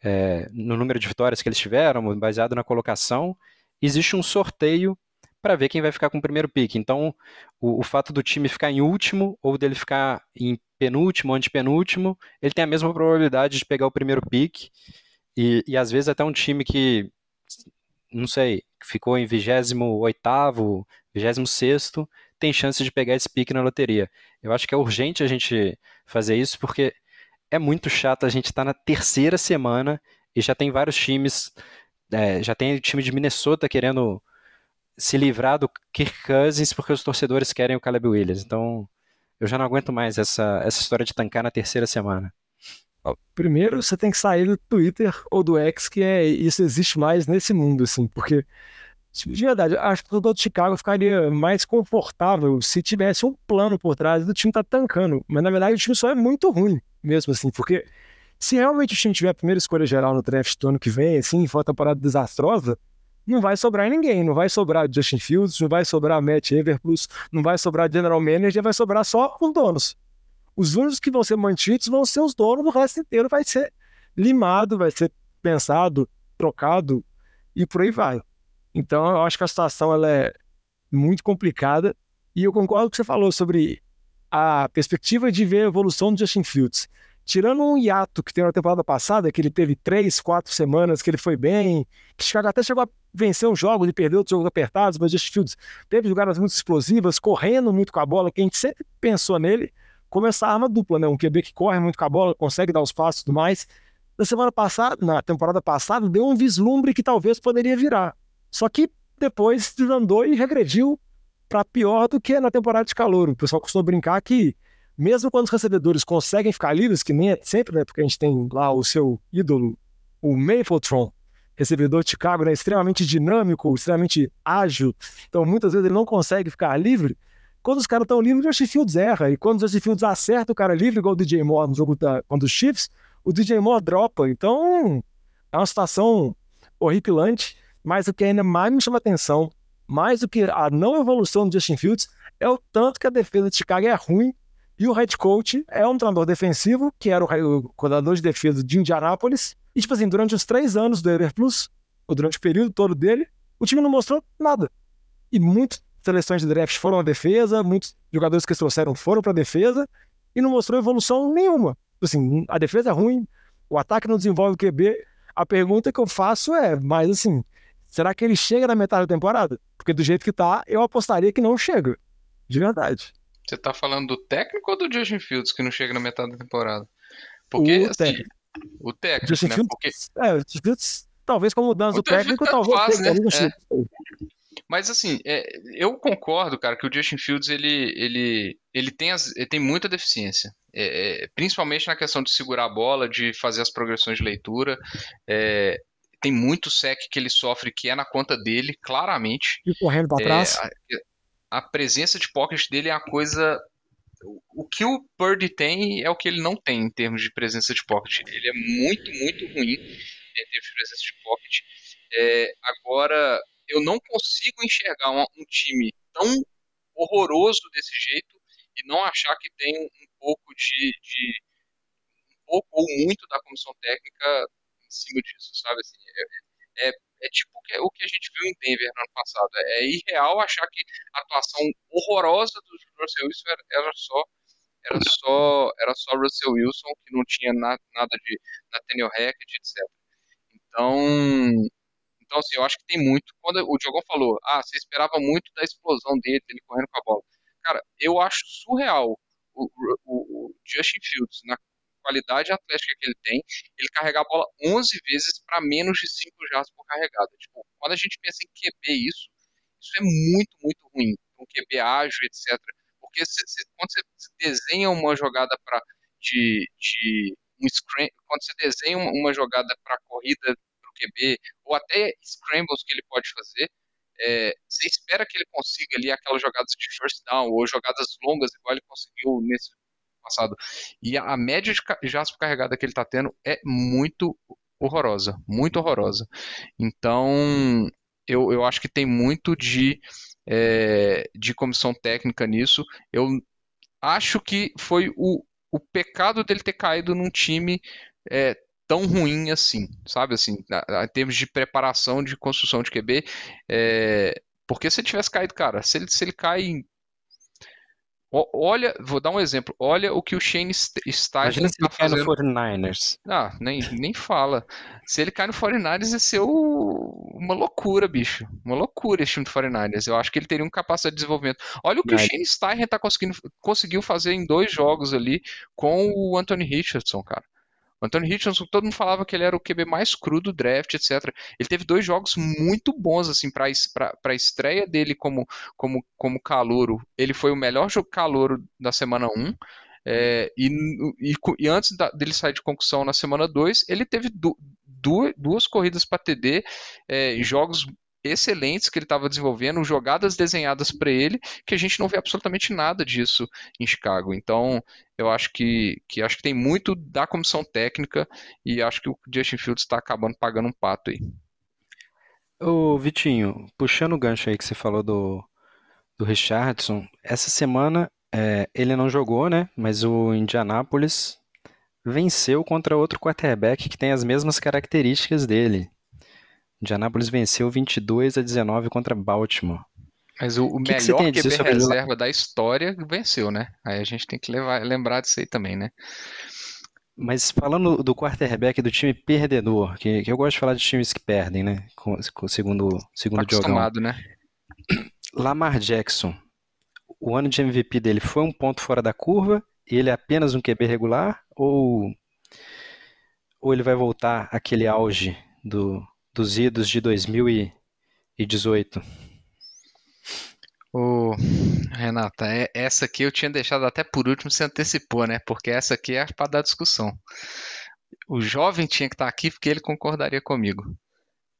[0.02, 3.36] é, no número de vitórias que eles tiveram, baseado na colocação.
[3.80, 4.98] Existe um sorteio
[5.43, 6.74] para ver quem vai ficar com o primeiro pick.
[6.74, 7.14] Então,
[7.61, 12.55] o, o, fato do time ficar em último ou dele ficar em penúltimo, antepenúltimo, ele
[12.55, 14.70] tem a mesma probabilidade de pegar o primeiro pick.
[15.36, 17.11] E, e às vezes até um time que,
[18.12, 20.84] não sei, ficou em 28º,
[21.14, 24.11] 26º, tem chance de pegar esse pique na loteria.
[24.43, 26.95] Eu acho que é urgente a gente fazer isso porque
[27.51, 30.01] é muito chato a gente estar tá na terceira semana
[30.34, 31.53] e já tem vários times,
[32.12, 34.22] é, já tem time de Minnesota querendo
[35.01, 38.44] se livrar do Kirk Cousins porque os torcedores querem o Caleb Williams.
[38.44, 38.88] Então,
[39.40, 42.32] eu já não aguento mais essa, essa história de tancar na terceira semana.
[43.34, 47.26] Primeiro, você tem que sair do Twitter ou do X, que é isso existe mais
[47.26, 48.44] nesse mundo, assim, porque
[49.12, 53.78] de verdade, acho que o torcedor de Chicago ficaria mais confortável se tivesse um plano
[53.78, 55.24] por trás do time tá tancando.
[55.26, 57.84] Mas na verdade o time só é muito ruim, mesmo assim, porque
[58.38, 61.18] se realmente o time tiver a primeira escolha geral no draft do ano que vem,
[61.18, 62.78] assim, for uma temporada desastrosa,
[63.30, 64.24] não vai sobrar ninguém.
[64.24, 68.62] Não vai sobrar Justin Fields, não vai sobrar Matt Everplus, não vai sobrar General Manager,
[68.62, 69.96] vai sobrar só os donos.
[70.56, 73.72] Os únicos que vão ser mantidos vão ser os donos, o resto inteiro vai ser
[74.16, 75.10] limado, vai ser
[75.40, 77.04] pensado, trocado
[77.54, 78.20] e por aí vai.
[78.74, 80.32] Então eu acho que a situação ela é
[80.90, 81.96] muito complicada
[82.34, 83.82] e eu concordo com o que você falou sobre
[84.30, 86.88] a perspectiva de ver a evolução do Justin Fields.
[87.30, 91.08] Tirando um hiato que tem na temporada passada, que ele teve três, quatro semanas que
[91.08, 94.46] ele foi bem, que Chicago até chegou a vencer um jogo, ele perdeu os jogos
[94.46, 95.56] apertados, mas Justin Fields
[95.88, 99.72] teve jogadas muito explosivas, correndo muito com a bola, que a gente sempre pensou nele
[100.08, 101.06] como essa arma dupla, né?
[101.06, 103.68] Um QB que corre muito com a bola, consegue dar os passos e tudo mais.
[104.18, 108.16] Na semana passada, na temporada passada, deu um vislumbre que talvez poderia virar.
[108.50, 110.98] Só que depois desandou e regrediu
[111.48, 113.28] para pior do que na temporada de calor.
[113.28, 114.56] O pessoal costuma brincar que,
[115.01, 117.86] mesmo quando os recebedores conseguem ficar livres, que nem é sempre, né?
[117.86, 119.74] Porque a gente tem lá o seu ídolo,
[120.20, 121.11] o Mapletron,
[121.57, 124.94] recebedor de Chicago, né, extremamente dinâmico, extremamente ágil.
[125.26, 127.16] Então, muitas vezes ele não consegue ficar livre.
[127.62, 129.30] Quando os caras estão livres, o Justin Fields erra.
[129.30, 131.96] E quando o Justin Fields acerta o cara livre, igual o DJ Moore no jogo
[131.96, 132.90] da, contra os Chiefs,
[133.24, 134.28] o DJ Moore dropa.
[134.28, 135.03] Então,
[135.51, 136.36] é uma situação
[136.78, 137.57] horripilante.
[137.82, 139.51] Mas o que ainda mais me chama atenção,
[139.86, 143.48] mais do que a não evolução do Justin Fields, é o tanto que a defesa
[143.48, 144.34] de Chicago é ruim
[144.80, 148.78] e o head coach é um treinador defensivo, que era o coordenador de defesa de
[148.78, 149.54] Indianápolis.
[149.76, 151.68] E, tipo assim, durante os três anos do Ever Plus,
[152.08, 153.28] ou durante o período todo dele,
[153.58, 154.70] o time não mostrou nada.
[155.30, 159.32] E muitas seleções de draft foram à defesa, muitos jogadores que eles trouxeram foram para
[159.32, 159.86] a defesa,
[160.34, 161.76] e não mostrou evolução nenhuma.
[161.92, 163.28] Tipo assim, a defesa é ruim,
[163.68, 164.96] o ataque não desenvolve o QB.
[165.36, 167.44] A pergunta que eu faço é, mas assim,
[167.90, 169.60] Será que ele chega na metade da temporada?
[169.76, 171.98] Porque do jeito que tá, eu apostaria que não chega.
[172.48, 173.12] De verdade.
[173.51, 176.38] Você tá falando do técnico ou do Justin Fields que não chega na metade da
[176.38, 176.86] temporada?
[177.51, 178.30] Porque, o assim, técnico.
[178.80, 179.55] O técnico, Justin né?
[179.57, 179.68] Fields,
[180.12, 180.28] Porque...
[180.28, 183.11] é, o Justin Fields, talvez com a mudança do técnico, técnico talvez faz, né?
[183.11, 183.51] É.
[184.68, 185.44] Mas assim, é,
[185.74, 189.88] eu concordo, cara, que o Justin Fields ele, ele, ele, tem, as- ele tem muita
[189.88, 190.53] deficiência.
[190.72, 194.78] É, é, principalmente na questão de segurar a bola, de fazer as progressões de leitura.
[195.28, 195.76] É,
[196.20, 199.61] tem muito sec que ele sofre que é na conta dele, claramente.
[199.66, 200.57] E correndo pra É, trás.
[201.51, 203.59] A, a presença de pocket dele é uma coisa.
[204.57, 207.74] o- que o Purdy tem é o que ele não tem em termos de presença
[207.74, 208.20] de pocket.
[208.26, 211.55] Ele é muito, muito ruim em termos de presença de pocket.
[212.14, 216.26] É, agora, eu não consigo enxergar um time tão
[216.94, 218.36] horroroso desse jeito
[218.78, 221.40] e não achar que tem um, um pouco de, de-
[222.42, 224.46] um pouco ou muito da comissão técnica
[224.86, 225.80] em cima disso, sabe?
[225.80, 226.90] Assim, é, é-
[227.22, 227.50] é tipo
[227.80, 229.48] o que- a gente viu em Denver no ano passado.
[229.56, 230.82] É, é irreal achar que
[231.14, 231.60] a atuação
[231.90, 234.24] horrorosa do Russell Wilson era, era só
[234.90, 238.40] era só era só Russell Wilson que não tinha na- nada de
[238.72, 239.90] Nathaniel Hackett, etc.
[240.54, 240.96] Então,
[242.22, 243.32] então, assim, eu acho que tem muito.
[243.40, 247.02] Quando o Diogão falou, ah, você esperava muito da explosão dele, dele correndo com a
[247.04, 247.22] bola.
[247.62, 249.18] Cara, eu acho surreal
[249.54, 249.64] o,
[250.06, 251.56] o- o Justin Fields, na
[252.11, 253.42] qualidade atlética que ele tem,
[253.78, 257.30] ele carregar a bola 11 vezes para menos de 5 jardas por carregada.
[257.38, 259.28] Tipo, quando a gente pensa em QB isso,
[259.80, 261.14] isso é muito, muito ruim.
[261.38, 262.74] Um QB ágil, etc.
[263.00, 264.02] Porque cê- cê- quando você
[264.40, 265.80] desenha uma jogada para
[266.20, 271.38] de, de um scram, quando você desenha uma, uma jogada para corrida para o QB,
[271.64, 273.70] ou até scrambles que ele pode fazer,
[274.20, 278.50] é, você espera que ele consiga ali aquelas jogadas de first down ou jogadas longas,
[278.54, 279.70] igual ele conseguiu nesse
[280.20, 280.56] passado.
[281.02, 284.36] E a, média de por carregada que ele está tendo é muito
[284.78, 286.26] horrorosa, muito horrorosa.
[286.78, 287.88] Então,
[288.26, 290.00] eu, eu acho que tem muito de,
[290.46, 292.84] é, de comissão técnica nisso.
[293.12, 293.28] Eu
[294.00, 297.80] acho que foi o, o pecado dele ter caído num time
[298.30, 298.56] é,
[298.88, 300.34] tão ruim assim, sabe?
[300.34, 303.24] Assim, em termos de preparação de construção de QB.
[303.68, 306.84] é, porque se ele tivesse caído, cara, se ele, se ele cai em
[308.32, 309.74] Olha, vou dar um exemplo.
[309.78, 312.26] Olha o que o Shane Steichen Imagina se ele tá cai no fazendo.
[312.26, 313.18] 49ers.
[313.28, 314.64] Ah, nem, nem fala.
[315.04, 318.46] Se ele cai no 49ers, ia ser o- uma loucura, bicho.
[318.64, 320.06] Uma loucura esse time do 49ers.
[320.06, 321.58] Eu acho que ele teria uma capacidade de desenvolvimento.
[321.82, 325.42] Olha o que o Não, Shane Steichen tá conseguindo, conseguiu fazer em dois jogos ali
[325.74, 327.44] com o Anthony Richardson, cara.
[328.01, 330.94] O Anthony Richardson, todo mundo falava que ele era o QB mais cru do draft,
[330.94, 331.34] etc.
[331.59, 335.46] Ele teve dois jogos muito bons, assim, para a estreia dele como,
[335.76, 337.01] como, como calouro.
[337.16, 339.55] Ele foi o melhor jogo calouro da semana 1.
[340.07, 340.68] É, e,
[341.20, 345.32] e, e antes da, dele sair de concussão na semana 2, ele teve du, du,
[345.36, 346.64] duas corridas para TD,
[347.07, 347.86] é, jogos
[348.22, 352.72] excelentes que ele estava desenvolvendo, jogadas desenhadas para ele, que a gente não vê absolutamente
[352.72, 353.48] nada disso
[353.78, 354.34] em Chicago.
[354.34, 354.82] Então,
[355.16, 358.28] eu acho que, que acho que tem muito da comissão técnica
[358.64, 361.20] e acho que o Justin Fields está acabando pagando um pato aí.
[362.60, 365.42] Ô, Vitinho, puxando o gancho aí que você falou do,
[366.18, 369.68] do Richardson, essa semana é, ele não jogou, né?
[369.74, 371.38] Mas o Indianapolis
[372.04, 375.90] venceu contra outro quarterback que tem as mesmas características dele.
[376.82, 379.80] Indianapolis venceu 22 a 19 contra Baltimore.
[380.40, 383.68] Mas o, o que que melhor dizer QB reserva da história venceu, né?
[383.84, 385.90] Aí a gente tem que levar- lembrar disso aí também, né?
[387.16, 391.12] Mas falando do quarterback do time perdedor, que, que eu gosto de falar de times
[391.12, 391.86] que perdem, né?
[391.94, 393.58] Com, com- segundo, Tá segundo Diogão.
[393.76, 394.18] acostumado, né?
[395.34, 396.34] Lamar Jackson,
[397.20, 400.54] o ano de MVP dele foi um ponto fora da curva e ele é apenas
[400.54, 401.42] um QB regular?
[401.54, 402.10] Ou,
[403.60, 406.02] ou ele vai voltar àquele auge do,
[406.41, 409.03] dos idos de 2018?
[410.93, 411.34] Ô,
[411.93, 415.38] Renata, é- essa aqui eu tinha deixado até por último, você antecipou, né?
[415.47, 417.12] Porque essa aqui é para dar discussão.
[418.26, 420.82] O jovem tinha que estar aqui porque ele concordaria comigo.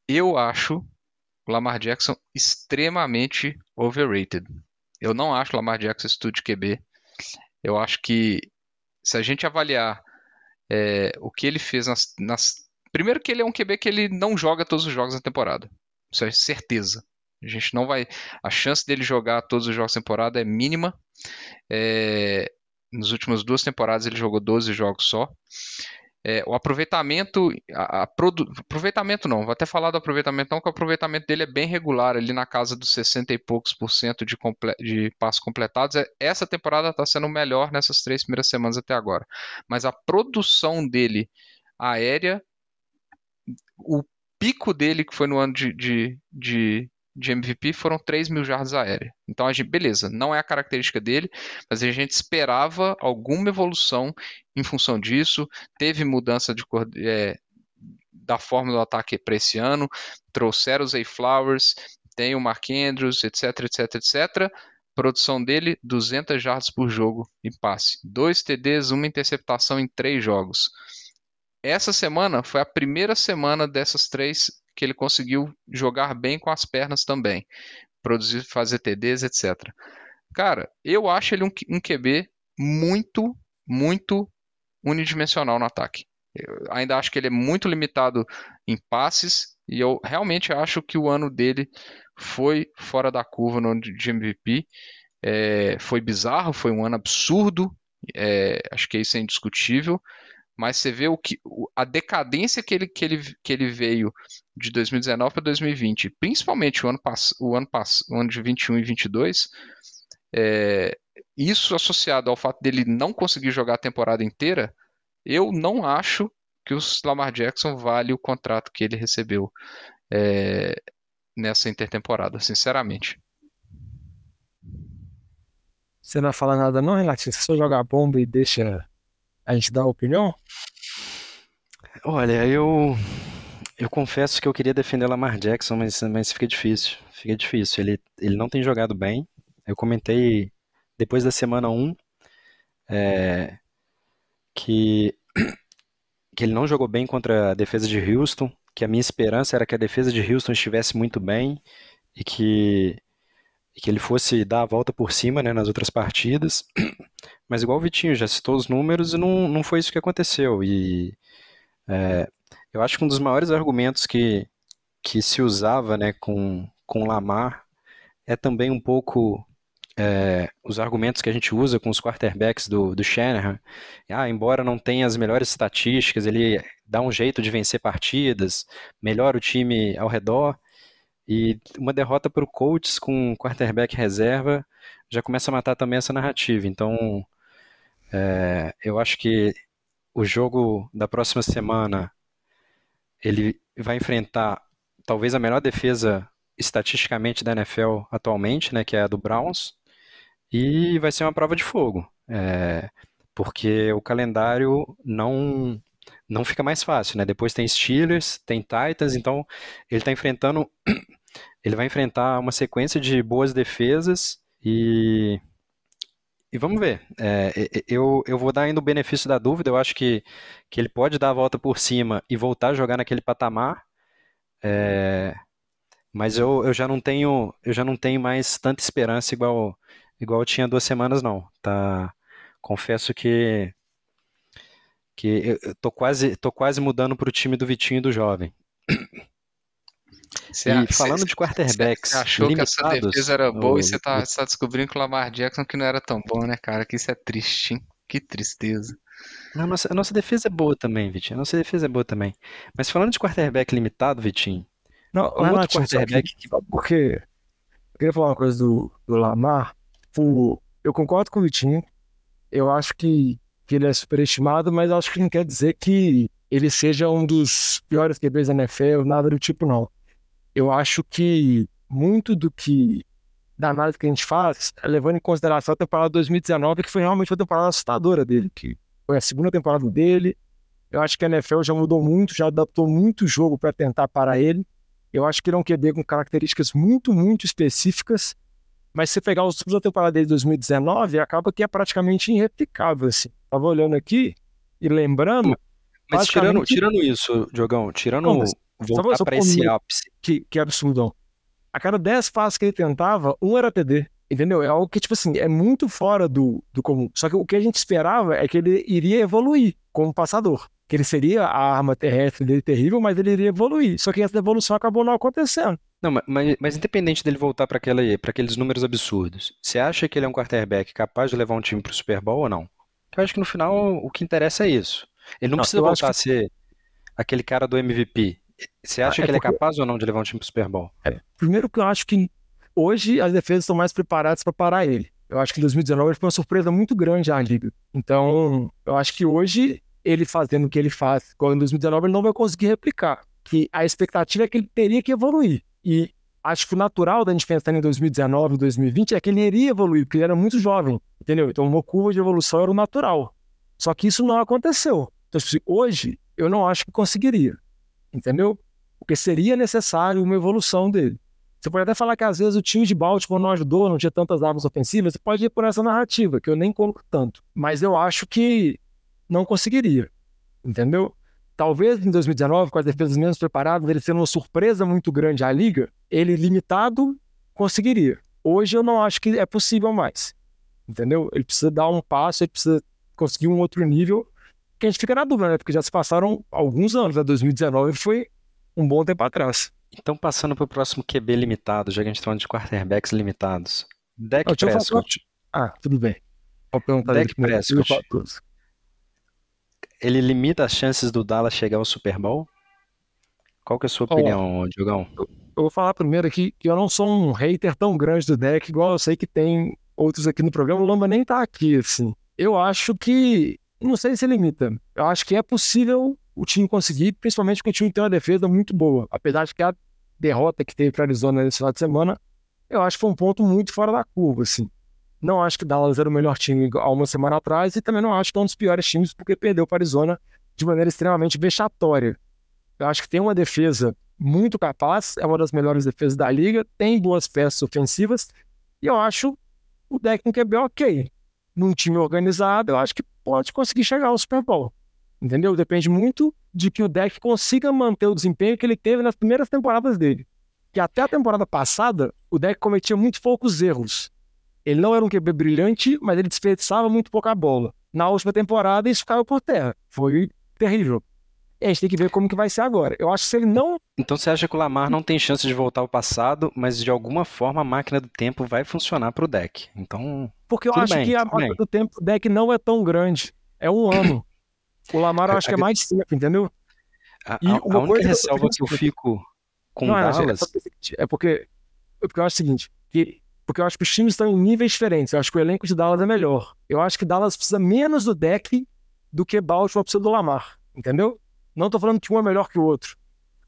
[0.09, 0.79] Eu acho
[1.47, 4.47] o Lamar Jackson extremamente overrated.
[5.01, 6.81] Eu não acho o Lamar Jackson estudo de QB.
[7.63, 8.41] Eu acho que
[9.05, 10.03] se a gente avaliar
[10.73, 12.55] é, o que ele fez nas, nas-
[12.93, 15.71] Primeiro que ele é um QB que ele não joga todos os jogos da temporada.
[16.13, 17.05] Isso é certeza.
[17.43, 18.07] A gente não vai.
[18.43, 20.95] A chance dele jogar todos os jogos da temporada é mínima.
[21.71, 22.51] É,
[22.93, 25.29] Nas últimas duas temporadas ele jogou 12 jogos só.
[26.23, 30.69] É, o aproveitamento, a- a produ- aproveitamento não, vou até falar do aproveitamento não, que
[30.69, 34.27] o aproveitamento dele é bem regular, ali na casa dos 60 e poucos por cento
[34.27, 35.97] de, comple- de passos completados.
[35.97, 39.27] É- Essa temporada está sendo melhor nessas três primeiras semanas até agora.
[39.69, 41.31] Mas a produção dele
[41.79, 42.43] aérea,
[43.79, 44.03] o
[44.39, 48.73] pico dele, que foi no ano de, de, de, de MVP, foram 3 mil jardas
[48.73, 49.13] aéreas.
[49.29, 51.29] Então, a gente, beleza, não é a característica dele,
[51.71, 54.15] mas a gente esperava alguma evolução
[54.57, 55.47] em função disso.
[55.79, 56.65] Teve mudança de
[56.97, 57.37] é,
[58.13, 59.89] da forma do ataque para esse ano,
[60.33, 61.75] trouxeram os A-Flowers,
[62.15, 64.53] tem o Mark Andrews, etc, etc, etc.
[64.95, 67.99] Produção dele, 200 jardas por jogo em passe.
[68.05, 70.71] Dois TDs, uma interceptação em três jogos.
[71.63, 76.65] Essa semana foi a primeira semana dessas três que ele conseguiu jogar bem com as
[76.65, 77.47] pernas também.
[78.03, 79.71] Produzir, fazer TDs, etc.
[80.35, 83.37] Cara, eu acho ele um, um QB muito,
[83.67, 84.31] muito
[84.83, 86.05] unidimensional no ataque.
[86.35, 88.25] Eu ainda acho que ele é muito limitado
[88.67, 91.69] em passes e eu realmente acho que o ano dele
[92.19, 94.67] foi fora da curva no de MVP.
[95.23, 97.71] É, foi bizarro, foi um ano absurdo,
[98.15, 100.01] é, acho que isso é indiscutível,
[100.61, 101.41] mas você vê o que,
[101.75, 104.13] a decadência que ele, que ele, que ele veio
[104.55, 107.01] de 2019 para 2020, principalmente o ano,
[107.41, 107.67] o, ano
[108.11, 109.49] o ano de 21 e 22,
[110.35, 110.99] é,
[111.35, 114.75] isso associado ao fato dele não conseguir jogar a temporada inteira,
[115.25, 116.31] eu não acho
[116.67, 119.51] que o Lamar Jackson vale o contrato que ele recebeu
[120.13, 120.75] é,
[121.35, 123.19] nessa intertemporada, sinceramente.
[126.03, 127.33] Você não fala nada não, Renatinho?
[127.33, 128.87] Você só joga a bomba e deixa
[129.51, 130.35] a gente dar a opinião?
[132.05, 132.97] Olha, eu
[133.77, 136.99] eu confesso que eu queria defender o Lamar Jackson, mas, mas fica difícil.
[137.13, 137.83] Fica difícil.
[137.83, 139.27] Ele, ele não tem jogado bem.
[139.67, 140.53] Eu comentei
[140.99, 141.97] depois da semana 1
[142.91, 143.59] é,
[144.55, 145.15] que,
[146.37, 149.67] que ele não jogou bem contra a defesa de Houston, que a minha esperança era
[149.67, 151.61] que a defesa de Houston estivesse muito bem
[152.15, 152.97] e que,
[153.77, 156.65] e que ele fosse dar a volta por cima, né, nas outras partidas.
[157.49, 160.63] Mas igual o Vitinho já citou os números e não, não foi isso que aconteceu.
[160.63, 161.15] E
[161.89, 162.29] é,
[162.73, 164.47] eu acho que um dos maiores argumentos que,
[165.03, 167.65] que se usava né, com, com Lamar
[168.27, 169.45] é também um pouco
[169.97, 173.59] é, os argumentos que a gente usa com os quarterbacks do, do Shanahan.
[174.09, 178.67] Ah, embora não tenha as melhores estatísticas, ele dá um jeito de vencer partidas,
[179.03, 180.59] melhora o time ao redor.
[181.31, 184.67] E uma derrota para o Colts com quarterback reserva
[185.09, 186.67] já começa a matar também essa narrativa.
[186.67, 187.25] Então,
[188.13, 189.55] é, eu acho que
[190.13, 192.11] o jogo da próxima semana
[193.23, 194.61] ele vai enfrentar
[195.07, 196.29] talvez a melhor defesa
[196.59, 199.75] estatisticamente da NFL atualmente, né, que é a do Browns,
[200.53, 202.91] e vai ser uma prova de fogo, é,
[203.37, 205.81] porque o calendário não
[206.29, 207.25] não fica mais fácil, né?
[207.25, 209.47] Depois tem Steelers, tem Titans, então
[209.91, 210.71] ele está enfrentando,
[211.65, 215.41] ele vai enfrentar uma sequência de boas defesas e
[216.53, 217.01] e vamos ver.
[217.19, 217.53] É,
[217.87, 219.71] eu, eu vou dar ainda o benefício da dúvida.
[219.71, 220.23] Eu acho que,
[220.69, 223.85] que ele pode dar a volta por cima e voltar a jogar naquele patamar.
[224.63, 225.35] É,
[226.13, 229.79] mas eu, eu já não tenho eu já não tenho mais tanta esperança igual
[230.21, 231.49] igual eu tinha duas semanas não.
[231.63, 232.13] Tá?
[232.63, 233.75] Confesso que
[235.17, 238.53] que eu tô quase tô quase mudando para o time do Vitinho e do jovem.
[240.53, 242.11] Cê, e falando de quarterbacks.
[242.11, 245.31] Você achou que essa defesa era boa e você tá, tá, descobrindo que o Lamar
[245.31, 246.85] Jackson que não era tão bom, né, cara?
[246.85, 247.87] Que isso é triste, hein?
[248.09, 248.97] Que tristeza.
[249.55, 251.37] a, nossa, a nossa defesa é boa também, Vitinho.
[251.37, 252.35] A nossa defesa é boa também.
[252.77, 254.67] Mas falando de quarterback limitado, Vitinho.
[255.13, 256.35] Não, um Renato, outro quarterback.
[256.37, 257.23] Que, porque.
[257.95, 259.77] Eu queria falar uma coisa do, do Lamar.
[260.19, 261.85] O, eu concordo com o Vitinho.
[262.51, 266.69] Eu acho que, que ele é superestimado, mas acho que não quer dizer que ele
[266.69, 269.89] seja um dos piores QBs da NFL, nada do tipo, não
[270.61, 273.03] eu acho que muito do que
[273.59, 277.01] da análise que a gente faz é levando em consideração a temporada 2019, que foi
[277.01, 280.37] realmente uma temporada assustadora dele, que foi a segunda temporada dele.
[280.91, 284.07] Eu acho que a NFL já mudou muito, já adaptou muito o jogo para tentar
[284.07, 284.67] parar ele.
[285.13, 288.37] Eu acho que ele é um QB com características muito, muito específicas,
[288.93, 292.33] mas se você pegar os números da temporada dele de 2019, acaba que é praticamente
[292.33, 293.31] irreplicável, assim.
[293.49, 294.35] Tava olhando aqui
[294.81, 295.57] e lembrando...
[296.11, 298.25] Mas tirando, tirando isso, Diogão, tirando...
[298.25, 300.11] Não, mas voltar para esse ápice.
[300.21, 301.15] Que, que absurdão.
[301.73, 304.07] A cada 10 passos que ele tentava, um era TD.
[304.31, 304.63] Entendeu?
[304.63, 307.11] É algo que, tipo assim, é muito fora do, do comum.
[307.15, 310.69] Só que o que a gente esperava é que ele iria evoluir como passador.
[310.87, 314.01] Que ele seria a arma terrestre dele terrível, mas ele iria evoluir.
[314.01, 315.79] Só que essa evolução acabou não acontecendo.
[316.01, 320.29] Não, mas, mas independente dele voltar para aqueles números absurdos, você acha que ele é
[320.29, 322.69] um quarterback capaz de levar um time para o Super Bowl ou não?
[323.17, 325.07] Eu acho que no final o que interessa é isso.
[325.41, 326.11] Ele não, não precisa voltar que...
[326.11, 326.51] a ser
[327.17, 328.40] aquele cara do MVP.
[328.85, 330.69] Você acha é que ele é capaz ou não de levar um time pro Super
[330.69, 330.91] Bowl?
[331.05, 332.31] É, primeiro que eu acho que
[332.75, 335.11] hoje as defesas estão mais preparadas para parar ele.
[335.29, 337.73] Eu acho que em 2019 foi uma surpresa muito grande à liga.
[337.95, 342.13] Então, eu acho que hoje ele fazendo o que ele faz, igual em 2019, ele
[342.13, 343.23] não vai conseguir replicar.
[343.45, 345.63] Que a expectativa é que ele teria que evoluir.
[345.85, 346.11] E
[346.43, 350.05] acho que o natural da gente pensar em 2019, 2020 é que ele iria evoluir,
[350.05, 351.51] porque ele era muito jovem, entendeu?
[351.51, 353.35] Então, uma curva de evolução era o natural.
[353.79, 355.13] Só que isso não aconteceu.
[355.29, 357.57] Então, tipo assim, hoje, eu não acho que conseguiria
[358.13, 358.59] entendeu?
[358.99, 361.19] Porque seria necessário uma evolução dele.
[361.61, 364.11] Você pode até falar que às vezes o time de Baltimore não ajudou, não tinha
[364.11, 367.43] tantas armas ofensivas, você pode ir por essa narrativa, que eu nem coloco tanto.
[367.55, 368.81] Mas eu acho que
[369.29, 370.11] não conseguiria,
[370.65, 371.15] entendeu?
[371.57, 375.53] Talvez em 2019, com as defesas menos preparadas, ele sendo uma surpresa muito grande à
[375.53, 377.15] liga, ele limitado
[377.53, 378.19] conseguiria.
[378.43, 380.35] Hoje eu não acho que é possível mais,
[380.89, 381.29] entendeu?
[381.35, 382.83] Ele precisa dar um passo, ele precisa
[383.15, 384.27] conseguir um outro nível
[384.81, 385.59] que a gente fica na dúvida, né?
[385.59, 387.23] Porque já se passaram alguns anos, né?
[387.23, 388.27] 2019 foi
[388.77, 389.71] um bom tempo atrás.
[389.97, 393.13] Então, passando para o próximo QB limitado, já que a gente está falando de quarterbacks
[393.13, 393.87] limitados.
[394.17, 395.21] Dak Prescott.
[395.53, 396.17] Ah, tudo bem.
[396.73, 398.05] Vou perguntar Dak Prescott.
[400.01, 402.49] Ele limita as chances do Dallas chegar ao Super Bowl?
[403.65, 405.07] Qual que é a sua opinião, oh, Diogão?
[405.17, 408.37] Eu, eu vou falar primeiro aqui que eu não sou um hater tão grande do
[408.37, 410.81] deck, igual eu sei que tem outros aqui no programa.
[410.81, 412.15] O Lamba nem tá aqui, assim.
[412.39, 414.73] Eu acho que não sei se limita.
[414.95, 418.47] Eu acho que é possível o time conseguir, principalmente porque o time tem uma defesa
[418.47, 419.07] muito boa.
[419.11, 419.75] Apesar de que a
[420.19, 422.21] derrota que teve para Arizona nesse final de semana,
[422.69, 424.71] eu acho que foi um ponto muito fora da curva, assim.
[425.21, 428.15] Não acho que Dallas era o melhor time há uma semana atrás e também não
[428.15, 430.19] acho que é um dos piores times porque perdeu para Arizona
[430.57, 432.19] de maneira extremamente vexatória.
[432.79, 436.67] Eu acho que tem uma defesa muito capaz, é uma das melhores defesas da liga,
[436.79, 438.29] tem boas peças ofensivas
[438.81, 439.37] e eu acho
[439.89, 441.11] o deck com QB ok.
[441.55, 444.73] Num time organizado, eu acho que pode conseguir chegar ao Super Bowl.
[445.23, 445.55] Entendeu?
[445.55, 449.49] Depende muito de que o deck consiga manter o desempenho que ele teve nas primeiras
[449.49, 450.27] temporadas dele.
[450.73, 454.11] Que até a temporada passada, o deck cometia muito poucos erros.
[454.65, 457.73] Ele não era um QB brilhante, mas ele desperdiçava muito pouca bola.
[457.93, 459.77] Na última temporada, isso caiu por terra.
[459.89, 460.29] Foi
[460.59, 461.03] terrível.
[461.61, 462.97] E a gente tem que ver como que vai ser agora.
[462.99, 463.79] Eu acho que se ele não.
[463.99, 466.91] Então você acha que o Lamar não tem chance de voltar ao passado, mas de
[466.91, 469.69] alguma forma a máquina do tempo vai funcionar para o deck.
[469.77, 470.33] Então.
[470.49, 471.57] Porque eu acho bem, que a máquina bem.
[471.57, 473.33] do tempo do deck não é tão grande.
[473.59, 474.25] É um ano.
[474.93, 476.51] O Lamar eu acho que é mais tempo, entendeu?
[477.27, 477.39] A, a,
[477.75, 479.23] a única ressalva que eu fico.
[479.75, 480.41] com Não, é, Dallas.
[480.43, 481.29] é, porque- é porque,
[482.03, 484.35] é porque eu acho o seguinte, que, porque eu acho que os times estão em
[484.37, 485.13] níveis diferentes.
[485.13, 486.55] Eu acho que o elenco de Dallas é melhor.
[486.69, 488.67] Eu acho que Dallas precisa menos do deck
[489.13, 491.21] do que Baltimore precisa do Lamar, entendeu?
[491.55, 492.97] Não tô falando que um é melhor que o outro.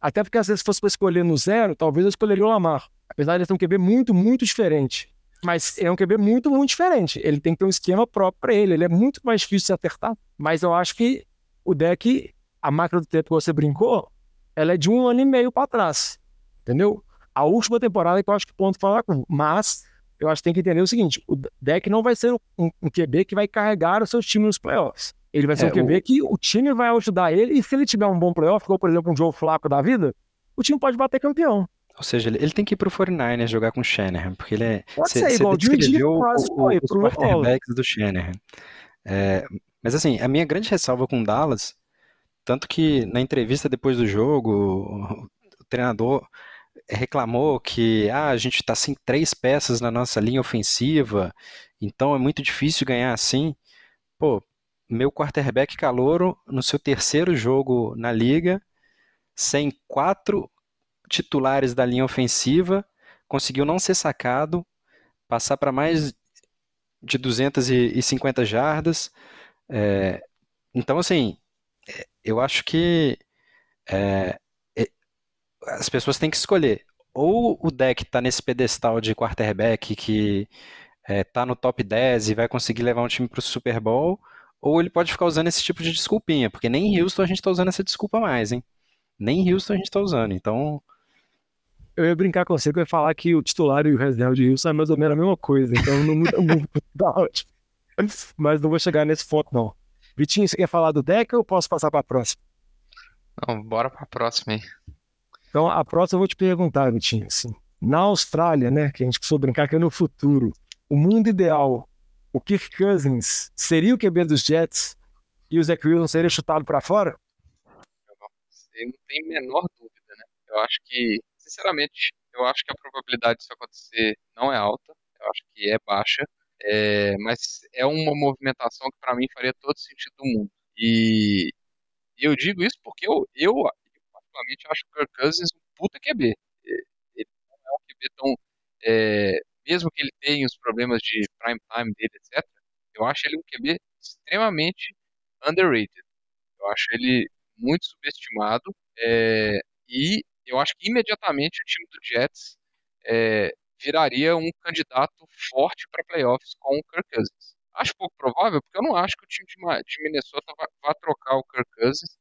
[0.00, 2.88] Até porque às vezes se fosse para escolher no zero, talvez eu escolheria o Lamar.
[3.08, 5.12] Apesar de ele ter um QB muito, muito diferente.
[5.44, 7.20] Mas é um QB muito, muito diferente.
[7.22, 8.74] Ele tem que ter um esquema próprio para ele.
[8.74, 10.16] Ele é muito mais difícil de acertar.
[10.38, 11.24] Mas eu acho que
[11.64, 14.10] o deck, a máquina do tempo que você brincou,
[14.54, 16.18] ela é de um ano e meio para trás.
[16.62, 17.04] Entendeu?
[17.34, 19.24] A última temporada que eu acho que ponto fala com.
[19.28, 19.84] Mas
[20.20, 23.24] eu acho que tem que entender o seguinte: o deck não vai ser um QB
[23.24, 25.14] que vai carregar o seu time nos playoffs.
[25.32, 27.86] Ele vai ser É, um QB que o time vai ajudar ele, e se ele
[27.86, 30.14] tiver um bom playoff, como por exemplo um Joe Flaco da vida,
[30.56, 31.68] o time pode bater campeão.
[31.96, 34.64] Ou seja, ele, ele tem que ir pro 49ers jogar com o Shanahan, porque ele
[34.64, 34.84] é.
[34.94, 37.84] Pode Cê- ser, cê igual o G descreveu quase o- o- os pro quarterbacks do
[37.84, 38.32] Shanahan.
[39.06, 39.44] É,
[39.82, 41.74] mas assim, a minha grande ressalva com Dallas,
[42.44, 46.26] tanto que na entrevista depois do jogo, o, o treinador
[46.90, 51.32] reclamou que ah, a gente está sem três peças na nossa linha ofensiva,
[51.80, 53.54] então é muito difícil ganhar assim.
[54.18, 54.42] Pô,
[54.92, 58.62] meu quarterback calouro no seu terceiro jogo na liga,
[59.34, 60.50] sem quatro
[61.08, 62.84] titulares da linha ofensiva,
[63.28, 64.66] conseguiu não ser sacado,
[65.28, 66.14] passar para mais
[67.02, 69.10] de 250 jardas.
[69.68, 70.22] É,
[70.74, 71.38] então, assim,
[71.88, 73.18] é, eu acho que
[73.90, 74.38] é,
[74.76, 74.88] é,
[75.68, 76.84] as pessoas têm que escolher.
[77.14, 80.48] Ou o deck está nesse pedestal de quarterback que
[81.08, 84.20] está no top 10 e vai conseguir levar um time para o Super Bowl,
[84.62, 87.38] ou ele pode ficar usando esse tipo de desculpinha, porque nem em Houston a gente
[87.38, 88.62] está usando essa desculpa mais, hein?
[89.18, 90.32] Nem em Houston a gente está usando.
[90.32, 90.80] Então,
[91.96, 94.34] Eu ia brincar com você que eu ia falar que o titular e o reserva
[94.34, 96.68] de Wilson é mais ou menos a mesma coisa, então não muda muito.
[96.96, 97.50] Tá ótimo.
[98.36, 99.74] Mas não vou chegar nesse ponto, não.
[100.16, 102.40] Vitinho, você quer falar do deck ou eu posso passar para a próxima?
[103.46, 104.60] Não, bora pra próxima aí.
[105.50, 107.26] Então, a próxima eu vou te perguntar, Vitinho.
[107.26, 110.52] Assim, na Austrália, né, que a gente precisou brincar que é no futuro,
[110.88, 111.88] o mundo ideal,
[112.32, 114.96] o Kirk Cousins seria o QB dos Jets
[115.50, 117.18] e o Zach Wilson seria chutado para fora?
[118.74, 120.24] Eu não tenho a menor dúvida, né?
[120.48, 124.92] Eu acho que, sinceramente, eu acho que a probabilidade disso acontecer não é alta.
[125.20, 126.24] Eu acho que é baixa.
[126.64, 130.50] É, mas é uma movimentação que para mim faria todo sentido do mundo.
[130.76, 131.52] E
[132.18, 133.54] eu digo isso porque eu, eu,
[134.12, 136.34] particularmente, acho o Kirk Cousins um puta QB.
[136.64, 138.34] Ele não é um QB tão.
[138.84, 142.44] é, mesmo que ele tenha os problemas de prime time dele, etc.,
[142.94, 144.94] eu acho ele um QB extremamente
[145.46, 146.02] underrated.
[146.60, 148.74] Eu acho ele muito subestimado.
[148.98, 152.56] é, e eu acho que imediatamente o time do Jets
[153.06, 157.56] é, viraria um candidato forte para playoffs com o Kirk Cousins.
[157.74, 160.94] Acho pouco provável, porque eu não acho que o time de, de Minnesota vá, vá
[160.94, 162.16] trocar o Kirk Cousins,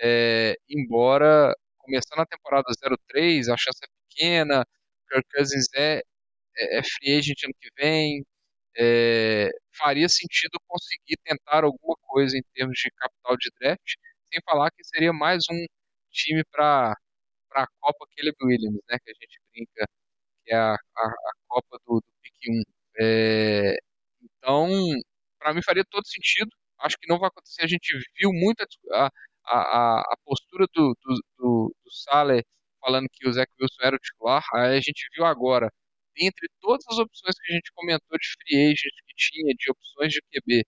[0.00, 4.64] é, embora começando a temporada 0-3, a chance é pequena,
[5.10, 6.02] Kirk Cousins é,
[6.56, 8.24] é, é free agent ano que vem,
[8.78, 13.94] é, faria sentido conseguir tentar alguma coisa em termos de capital de draft,
[14.32, 15.66] sem falar que seria mais um
[16.12, 16.94] time para
[17.54, 19.86] a Copa Caleb Williams, né, que a gente brinca
[20.44, 22.62] que é a, a, a Copa do, do Pique 1.
[23.00, 23.76] É,
[24.22, 24.68] então,
[25.38, 26.50] para mim faria todo sentido.
[26.80, 27.62] Acho que não vai acontecer.
[27.64, 29.10] A gente viu muito a,
[29.46, 32.44] a, a, postura do, do, do, do
[32.80, 34.42] falando que o Zach Wilson era o titular.
[34.54, 35.70] Aí a gente viu agora,
[36.16, 40.12] dentre todas as opções que a gente comentou de free agent que tinha, de opções
[40.12, 40.64] de QB,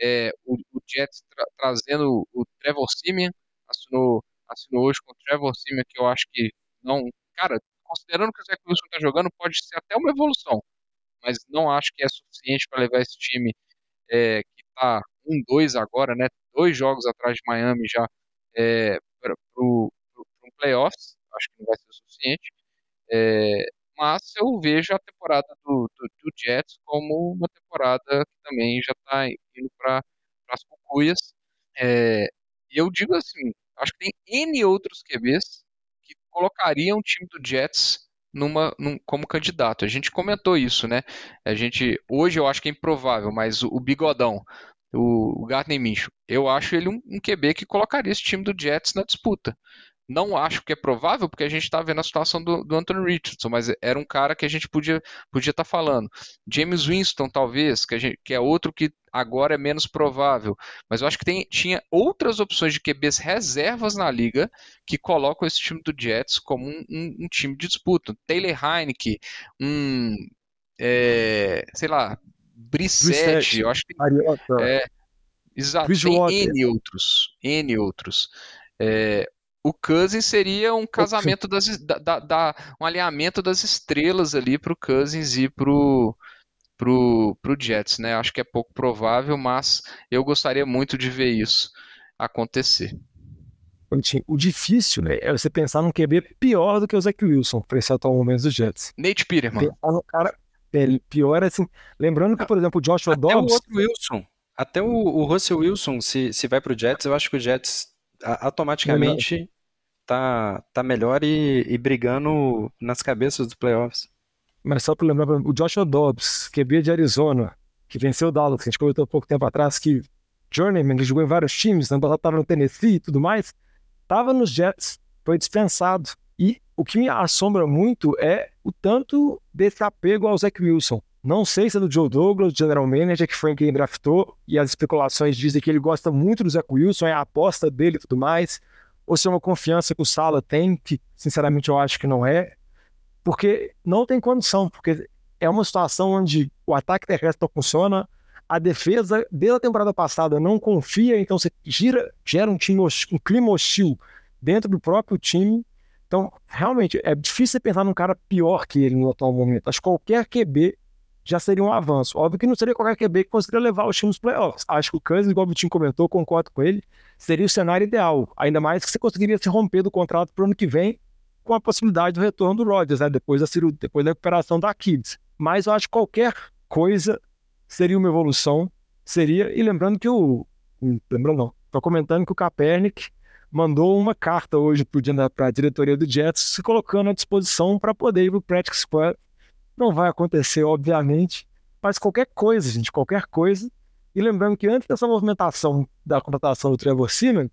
[0.00, 3.30] é, o, o Jets tra trazendo o Trevor Simeon,
[3.68, 6.50] assinou, assinou hoje com o Trevor Simeon, que eu acho que
[6.82, 7.08] não.
[7.36, 10.62] Cara, considerando que o Zach Wilson está jogando, pode ser até uma evolução,
[11.22, 13.54] mas não acho que é suficiente para levar esse time
[14.10, 16.28] é, que está 1-2 agora, né?
[16.54, 18.06] Dois jogos atrás de Miami já
[18.56, 19.88] é, para um
[20.58, 21.16] playoffs.
[21.34, 22.50] Acho que não vai ser suficiente.
[23.12, 23.64] É,
[23.98, 28.92] mas eu vejo a temporada do, do, do, Jets como uma temporada que também já
[28.96, 30.02] está indo para
[30.50, 31.18] as cucuias.
[31.76, 32.28] É,
[32.70, 35.64] eu digo assim, acho que tem N outros QBs
[36.02, 39.84] que colocariam o time do Jets numa, num, como candidato.
[39.84, 41.02] A gente comentou isso, né?
[41.44, 44.42] A gente hoje eu acho que é improvável, mas o, o Bigodão,
[44.92, 45.80] o, o Gardner
[46.28, 49.56] eu acho ele um, um QB que colocaria esse time do Jets na disputa.
[50.08, 53.04] Não acho que é provável, porque a gente está vendo a situação do, do, Anthony
[53.04, 56.08] Richardson, mas era um cara que a gente podia podia estar tá falando.
[56.50, 60.56] James Winston, talvez, que, gente, que, é outro que agora é menos provável.
[60.88, 64.50] Mas eu acho que tem, tinha outras opções de QBs reservas na liga
[64.86, 68.16] que colocam esse time do Jets como um, um, um time de disputa.
[68.26, 69.18] Taylor Heineke,
[69.60, 70.16] um.
[70.80, 72.18] É, sei lá,
[72.54, 73.94] Brissette, eu acho que.
[74.62, 74.86] É,
[75.54, 77.36] exato, tem N outros.
[77.42, 78.30] N outros.
[78.80, 79.28] É,
[79.62, 84.72] o Cousins seria um casamento das da, da, da, um alinhamento das estrelas ali para
[84.72, 86.16] o Cousins e pro
[86.76, 88.14] pro, pro Jets, né?
[88.14, 91.70] Acho que é pouco provável, mas eu gostaria muito de ver isso
[92.18, 92.96] acontecer.
[94.26, 97.78] O difícil, né, é você pensar num QB pior do que o Zach Wilson para
[97.78, 98.92] esse atual momento dos Jets.
[98.98, 99.70] Nate Peterman.
[100.06, 100.36] cara,
[100.74, 101.66] é, pior assim,
[101.98, 103.50] lembrando que, por exemplo, o Joshua Até Dobbs...
[103.50, 104.26] o outro Wilson.
[104.54, 107.86] Até o, o Russell Wilson, se, se vai pro Jets, eu acho que o Jets
[108.22, 109.48] automaticamente
[110.06, 114.08] tá, tá melhor e, e brigando nas cabeças dos playoffs.
[114.62, 117.54] Mas só para lembrar, o Joshua Dobbs, QB de Arizona,
[117.88, 120.02] que venceu o Dallas, que a gente comentou há pouco tempo atrás, que
[120.50, 123.54] Journeyman, que jogou em vários times, né, estava no Tennessee e tudo mais,
[124.02, 126.10] estava nos Jets, foi dispensado.
[126.38, 131.02] E o que me assombra muito é o tanto desse apego ao Zach Wilson.
[131.28, 134.70] Não sei se é do Joe Douglas, general manager, que foi quem draftou, e as
[134.70, 138.16] especulações dizem que ele gosta muito do Zach Wilson, é a aposta dele e tudo
[138.16, 138.62] mais,
[139.06, 142.24] ou se é uma confiança que o Sala tem, que sinceramente eu acho que não
[142.24, 142.54] é,
[143.22, 145.06] porque não tem condição, porque
[145.38, 148.08] é uma situação onde o ataque terrestre não funciona,
[148.48, 153.18] a defesa desde a temporada passada não confia, então você gira, gera um, time, um
[153.22, 154.00] clima hostil
[154.40, 155.62] dentro do próprio time.
[156.06, 159.68] Então, realmente, é difícil pensar num cara pior que ele no atual momento.
[159.68, 160.74] Acho que qualquer QB
[161.28, 162.16] já seria um avanço.
[162.18, 164.64] Óbvio que não seria qualquer QB que conseguiria levar o time nos playoffs.
[164.66, 166.82] Acho que o Kansas, igual o Vitinho comentou, concordo com ele,
[167.18, 168.32] seria o cenário ideal.
[168.34, 170.98] Ainda mais que você conseguiria se romper do contrato para o ano que vem
[171.44, 173.10] com a possibilidade do retorno do Rodgers, né?
[173.10, 173.46] Depois da
[173.78, 175.18] depois da recuperação da Kids.
[175.36, 176.34] Mas eu acho que qualquer
[176.66, 177.20] coisa
[177.66, 178.70] seria uma evolução.
[179.04, 180.46] Seria, e lembrando que o.
[181.10, 183.10] Lembrando não, estou comentando que o Kaepernick
[183.50, 184.84] mandou uma carta hoje
[185.34, 188.80] para a diretoria do Jets, se colocando à disposição para poder ir para o Practice
[188.80, 189.16] Squad.
[189.78, 191.46] Não vai acontecer, obviamente,
[191.80, 193.70] mas qualquer coisa, gente, qualquer coisa.
[194.14, 197.48] E lembrando que antes dessa movimentação da contratação do Trevor Simeon,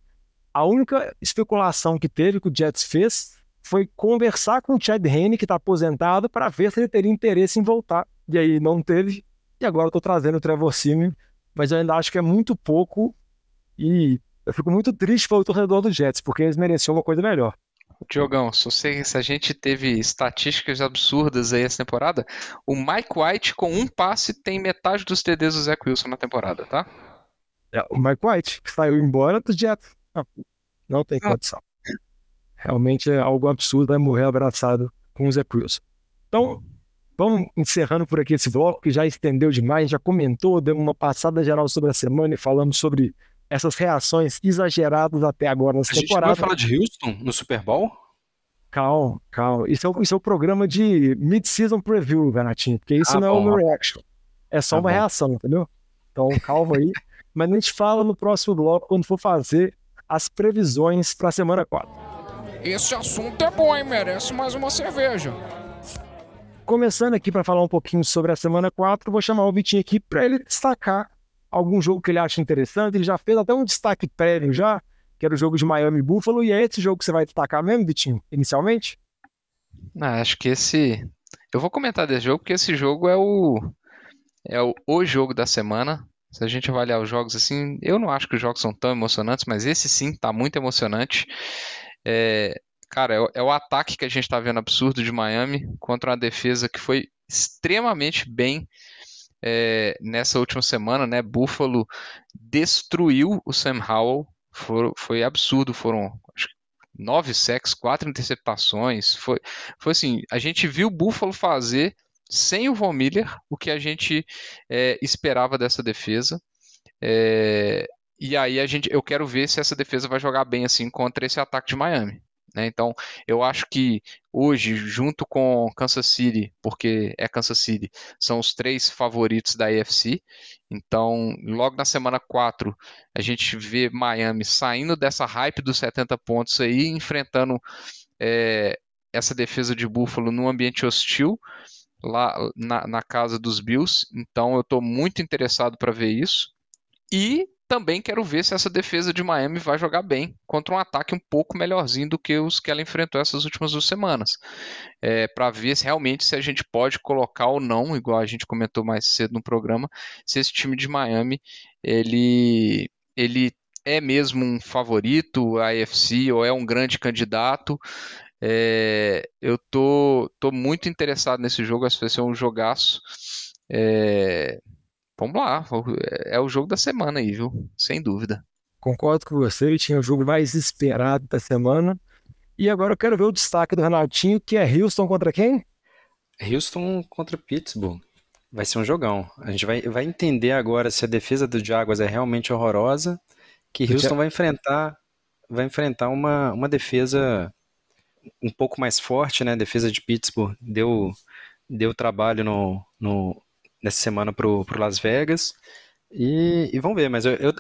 [0.52, 5.38] a única especulação que teve, que o Jets fez, foi conversar com o Chad Henne,
[5.38, 8.08] que está aposentado, para ver se ele teria interesse em voltar.
[8.28, 9.24] E aí não teve.
[9.60, 11.12] E agora estou trazendo o Trevor Simeon,
[11.54, 13.14] mas eu ainda acho que é muito pouco.
[13.78, 17.54] E eu fico muito triste pelo torcedor do Jets, porque eles mereciam uma coisa melhor.
[18.10, 22.26] Diogão, se, a gente teve estatísticas absurdas aí essa temporada,
[22.66, 26.66] o Mike White com um passe tem metade dos TDs do Zach Wilson na temporada,
[26.66, 26.86] tá?
[27.72, 29.96] É, o Mike White saiu embora do Jets.
[30.14, 30.26] Não,
[30.88, 31.62] não tem condição
[32.66, 35.82] realmente é algo absurdo, vai morrer abraçado com o Zé Wilson.
[36.28, 36.64] Então,
[37.18, 41.44] vamos encerrando por aqui esse bloco, que já estendeu demais, já comentou, deu uma passada
[41.44, 43.14] geral sobre a semana e falamos sobre
[43.56, 46.28] essas reações exageradas até agora nessa a temporada.
[46.28, 47.92] A gente vai falar de Houston no Super Bowl?
[48.70, 49.70] Calma, calma.
[49.70, 53.34] Isso é, o, isso é o programa de mid-season preview, Renatinho, porque isso ah, não
[53.42, 53.50] bom.
[53.50, 54.02] é uma reaction.
[54.52, 54.96] É só tá uma bom.
[54.96, 55.68] reação, entendeu?
[56.12, 56.92] Então, calma aí.
[57.34, 59.74] Mas a gente fala no próximo bloco, quando for fazer
[60.08, 61.90] as previsões para a semana 4.
[62.64, 63.84] Esse assunto é bom, hein?
[63.84, 65.34] Merece mais uma cerveja.
[66.66, 70.00] Começando aqui para falar um pouquinho sobre a semana 4, vou chamar o Vitinho aqui
[70.00, 71.10] para ele destacar
[71.58, 72.96] algum jogo que ele acha interessante.
[72.96, 74.82] Ele já fez até um destaque prévio já,
[75.18, 77.64] que era o jogo de Miami Buffalo, e é esse jogo que você vai destacar
[77.64, 79.00] mesmo, Vitinho, inicialmente?
[80.00, 81.08] Ah, acho que esse.
[81.54, 83.72] Eu vou comentar desse jogo, porque esse jogo é o.
[84.48, 86.06] É o, o jogo da semana.
[86.30, 88.92] Se a gente avaliar os jogos assim, eu não acho que os jogos são tão
[88.92, 91.26] emocionantes, mas esse sim tá muito emocionante.
[92.04, 96.12] É, cara, é, é, o ataque que a gente está vendo absurdo de Miami contra
[96.12, 98.68] uma defesa que foi extremamente bem
[99.46, 101.22] é, nessa última semana, né?
[101.22, 101.88] Buffalo
[102.34, 106.48] destruiu o Sam Howell, foi, foi absurdo, foram acho,
[106.98, 109.40] nove sacks, quatro interceptações, foi,
[109.80, 111.96] foi assim, a gente viu o Buffalo fazer
[112.28, 114.26] sem o Von Miller o que a gente
[114.68, 116.42] é, esperava dessa defesa.
[117.00, 117.86] É,
[118.20, 121.26] e aí a gente, eu quero ver se essa defesa vai jogar bem assim contra
[121.26, 122.22] esse ataque de Miami.
[122.56, 122.66] Né?
[122.68, 122.94] Então,
[123.28, 124.02] eu acho que
[124.32, 130.22] hoje, junto com Kansas City, porque é Kansas City, são os três favoritos da AFC.
[130.72, 132.76] Então, logo na semana 4,
[133.14, 137.60] a gente vê Miami saindo dessa hype dos 70 pontos aí, enfrentando
[138.20, 138.80] é,
[139.14, 141.40] essa defesa de Buffalo num ambiente hostil
[142.04, 144.08] lá na, na casa dos Bills.
[144.14, 146.50] Então, eu estou muito interessado para ver isso.
[147.12, 151.16] E também quero ver se essa defesa de Miami vai jogar bem contra um ataque
[151.16, 154.38] um pouco melhorzinho do que os que ela enfrentou essas últimas duas semanas.
[155.02, 158.46] É, para ver se realmente se a gente pode colocar ou não, igual a gente
[158.46, 159.90] comentou mais cedo no programa,
[160.26, 161.42] se esse time de Miami
[161.84, 163.52] ele, ele
[163.84, 167.80] é mesmo um favorito a AFC ou é um grande candidato.
[168.42, 173.02] É, eu tô, tô muito interessado nesse jogo, acho que vai ser um jogaço.
[173.72, 174.60] É,
[175.18, 175.66] Vamos lá,
[176.26, 177.70] é o jogo da semana aí, viu?
[177.78, 178.44] Sem dúvida.
[178.80, 182.00] concordo com você, ele tinha o jogo mais esperado da semana.
[182.58, 185.66] E agora eu quero ver o destaque do Renatinho, que é Houston contra quem?
[186.42, 188.00] Houston contra Pittsburgh.
[188.52, 189.30] Vai ser um jogão.
[189.40, 193.20] A gente vai, vai entender agora se a defesa do Jaguars é realmente horrorosa,
[193.74, 194.98] que Houston vai enfrentar
[195.50, 197.54] vai enfrentar uma, uma defesa
[198.42, 199.54] um pouco mais forte, né?
[199.54, 201.12] A defesa de Pittsburgh deu,
[201.70, 203.42] deu trabalho no, no,
[203.86, 205.54] nessa semana pro, pro Las Vegas.
[206.12, 207.54] E, e vamos ver, mas eu, eu,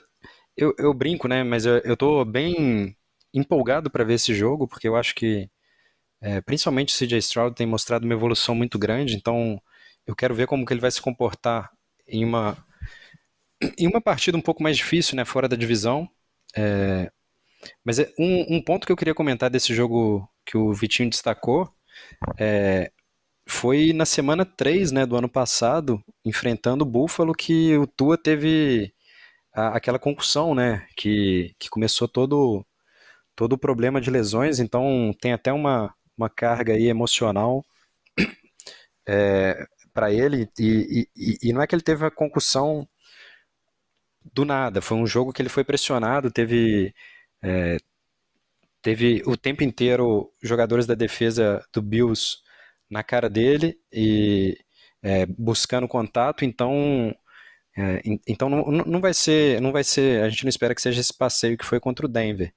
[0.57, 1.43] eu, eu brinco, né?
[1.43, 2.97] Mas eu, eu tô bem
[3.33, 5.49] empolgado para ver esse jogo, porque eu acho que
[6.21, 9.61] é, principalmente o CJ Stroud tem mostrado uma evolução muito grande, então
[10.07, 11.71] eu quero ver como que ele vai se comportar
[12.07, 12.57] em uma
[13.77, 16.09] em uma partida um pouco mais difícil, né, fora da divisão.
[16.55, 17.11] É,
[17.83, 21.69] mas é um, um, ponto que eu queria comentar desse jogo que o Vitinho destacou
[22.37, 22.91] é,
[23.47, 28.93] foi na semana 3 né, do ano passado, enfrentando o Buffalo, que o Tua teve
[29.53, 32.65] a, aquela concussão, né, que, que começou todo,
[33.35, 37.63] todo o problema de lesões, então tem até uma, uma carga aí emocional
[39.07, 42.87] é, para ele, e, e, e não é que ele teve a concussão
[44.33, 46.93] do nada, foi um jogo que ele foi pressionado, teve
[47.43, 47.77] é,
[48.81, 52.37] teve o tempo inteiro jogadores da defesa do Bills
[52.89, 54.57] na cara dele e
[55.03, 57.15] é, buscando contato, então
[57.77, 61.01] é, então não, não vai ser não vai ser a gente não espera que seja
[61.01, 62.53] esse passeio que foi contra o Denver.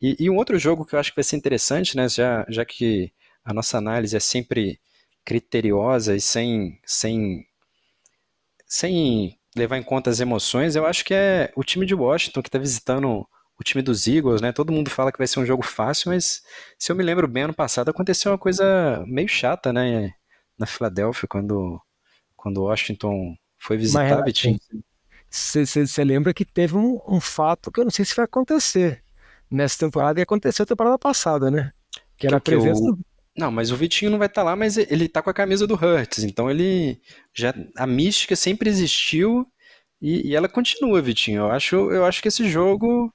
[0.00, 2.64] E, e um outro jogo que eu acho que vai ser interessante, né, já, já
[2.64, 3.12] que
[3.44, 4.80] a nossa análise é sempre
[5.24, 7.46] criteriosa e sem sem
[8.66, 12.48] sem levar em conta as emoções, eu acho que é o time de Washington que
[12.48, 13.28] está visitando
[13.58, 14.52] o time dos Eagles, né?
[14.52, 16.42] Todo mundo fala que vai ser um jogo fácil, mas
[16.78, 20.12] se eu me lembro bem, ano passado aconteceu uma coisa meio chata, né?
[20.58, 21.80] Na Filadélfia, quando,
[22.36, 24.58] quando Washington foi visitar Vitinho.
[25.30, 29.02] Você lembra que teve um, um, fato que eu não sei se vai acontecer
[29.50, 31.72] nessa temporada e aconteceu na temporada passada, né?
[32.18, 32.98] Que era a presença do...
[33.36, 35.66] Não, mas o Vitinho não vai estar tá lá, mas ele tá com a camisa
[35.66, 37.00] do Hurts, então ele
[37.32, 39.46] já a mística sempre existiu
[40.00, 41.42] e, e ela continua, Vitinho.
[41.42, 43.12] Eu acho, eu acho que esse jogo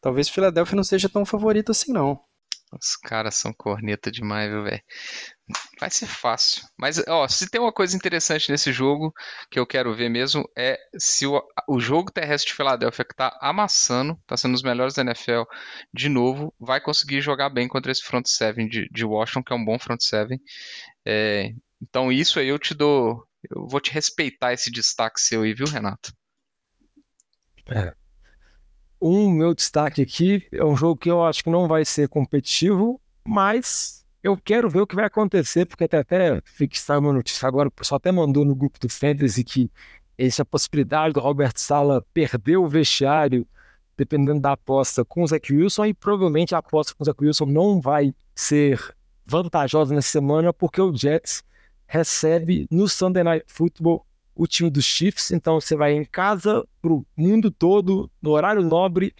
[0.00, 2.20] talvez Filadélfia não seja tão favorito assim, não.
[2.72, 4.82] Os caras são corneta demais, viu, velho?
[5.80, 6.62] Vai ser fácil.
[6.76, 9.12] Mas, ó, se tem uma coisa interessante nesse jogo
[9.50, 13.36] que eu quero ver mesmo é se o, o jogo terrestre de Filadélfia, que tá
[13.40, 15.44] amassando, tá sendo um dos melhores da NFL
[15.94, 19.56] de novo, vai conseguir jogar bem contra esse front seven de, de Washington, que é
[19.56, 20.38] um bom front seven.
[21.06, 23.26] É, então, isso aí eu te dou.
[23.50, 26.12] Eu vou te respeitar esse destaque seu aí, viu, Renato?
[27.70, 27.94] É,
[29.00, 33.00] um meu destaque aqui é um jogo que eu acho que não vai ser competitivo,
[33.24, 37.68] mas eu quero ver o que vai acontecer, porque até, até fixar uma notícia agora,
[37.68, 39.70] o pessoal até mandou no grupo do Fantasy que
[40.16, 43.46] essa possibilidade do Robert Sala perder o vestiário,
[43.96, 47.46] dependendo da aposta com o Zach Wilson, e provavelmente a aposta com o Zach Wilson
[47.46, 48.94] não vai ser
[49.24, 51.44] vantajosa nessa semana, porque o Jets
[51.86, 54.04] recebe no Sunday Night Football
[54.38, 55.32] o time dos Chiefs.
[55.32, 59.12] Então você vai em casa para o mundo todo, no horário nobre,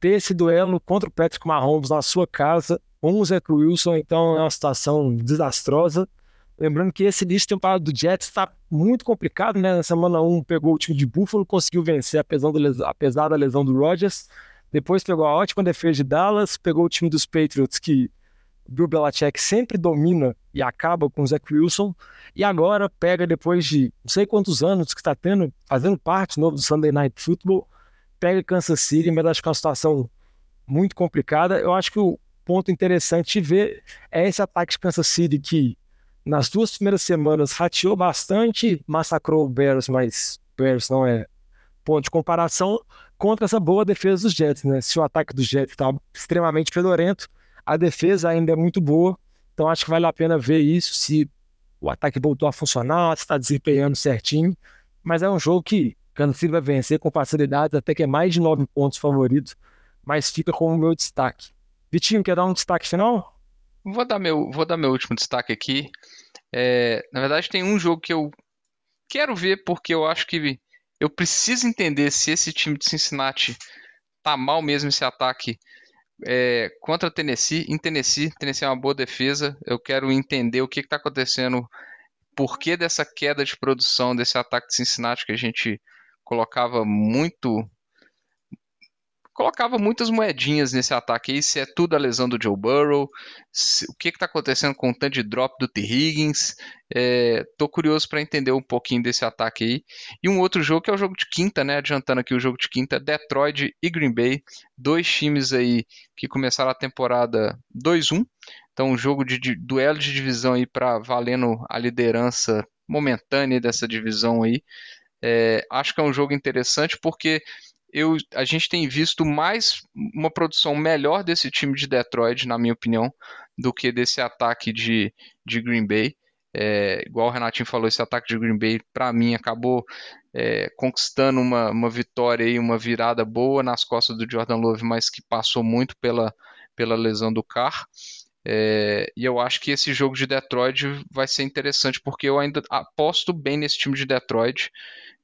[0.00, 3.96] ter esse duelo contra o Patrick Mahomes na sua casa, com o Zach Wilson.
[3.96, 6.08] Então é uma situação desastrosa.
[6.58, 9.76] Lembrando que esse início de temporada do Jets está muito complicado, né?
[9.76, 13.64] Na semana 1 pegou o time de Buffalo, conseguiu vencer apesar, do, apesar da lesão
[13.64, 14.28] do Rodgers.
[14.72, 18.10] Depois pegou a ótima defesa de Dallas, pegou o time dos Patriots, que
[18.68, 21.94] Bill Belichick sempre domina e acaba com o Zach Wilson,
[22.34, 26.56] e agora pega depois de não sei quantos anos que está tendo, fazendo parte novo
[26.56, 27.68] do Sunday Night Football,
[28.18, 30.10] pega Kansas City, mas acho que é uma situação
[30.66, 31.58] muito complicada.
[31.58, 35.78] Eu acho que o ponto interessante de ver é esse ataque de Kansas City que
[36.24, 41.26] nas duas primeiras semanas rateou bastante, massacrou o Bears, mas Bears não é
[41.84, 42.80] ponto de comparação
[43.16, 44.80] contra essa boa defesa dos Jets, né?
[44.80, 47.28] Se o ataque dos Jets está extremamente fedorento,
[47.66, 49.18] a defesa ainda é muito boa,
[49.52, 51.28] então acho que vale a pena ver isso, se
[51.80, 54.56] o ataque voltou a funcionar, se está desempenhando certinho.
[55.02, 58.32] Mas é um jogo que Kansas City vai vencer com facilidade, até que é mais
[58.32, 59.56] de nove pontos favoritos,
[60.04, 61.50] mas fica como meu destaque.
[61.90, 63.38] Vitinho, quer dar um destaque final?
[63.84, 65.90] Vou dar meu, vou dar meu último destaque aqui.
[66.52, 68.30] É, na verdade, tem um jogo que eu
[69.08, 70.58] quero ver porque eu acho que
[70.98, 73.56] eu preciso entender se esse time de Cincinnati
[74.22, 75.58] tá mal mesmo esse ataque
[76.24, 79.56] é, contra Tennessee, em Tennessee, Tennessee é uma boa defesa.
[79.66, 81.66] Eu quero entender o que está acontecendo,
[82.34, 85.80] por que dessa queda de produção desse ataque de Cincinnati que a gente
[86.24, 87.68] colocava muito
[89.36, 93.06] colocava muitas moedinhas nesse ataque aí, se é tudo a lesão do Joe Burrow,
[93.52, 95.82] se, o que está acontecendo com o tanto de drop do T.
[95.82, 96.56] Higgins.
[96.94, 99.84] É, tô curioso para entender um pouquinho desse ataque aí.
[100.22, 101.76] E um outro jogo que é o jogo de quinta, né?
[101.76, 104.42] Adiantando aqui o jogo de quinta, Detroit e Green Bay,
[104.76, 105.84] dois times aí
[106.16, 108.24] que começaram a temporada 2-1.
[108.72, 113.86] Então, um jogo de, de duelo de divisão aí para valendo a liderança momentânea dessa
[113.86, 114.62] divisão aí.
[115.22, 117.42] É, acho que é um jogo interessante porque
[117.96, 119.80] eu, a gente tem visto mais
[120.14, 123.10] uma produção melhor desse time de Detroit, na minha opinião,
[123.56, 125.10] do que desse ataque de,
[125.46, 126.14] de Green Bay.
[126.54, 129.82] É, igual o Renatinho falou, esse ataque de Green Bay, para mim, acabou
[130.34, 135.08] é, conquistando uma, uma vitória e uma virada boa nas costas do Jordan Love, mas
[135.08, 136.34] que passou muito pela,
[136.76, 137.86] pela lesão do Carr.
[138.44, 142.62] É, e eu acho que esse jogo de Detroit vai ser interessante, porque eu ainda
[142.68, 144.70] aposto bem nesse time de Detroit.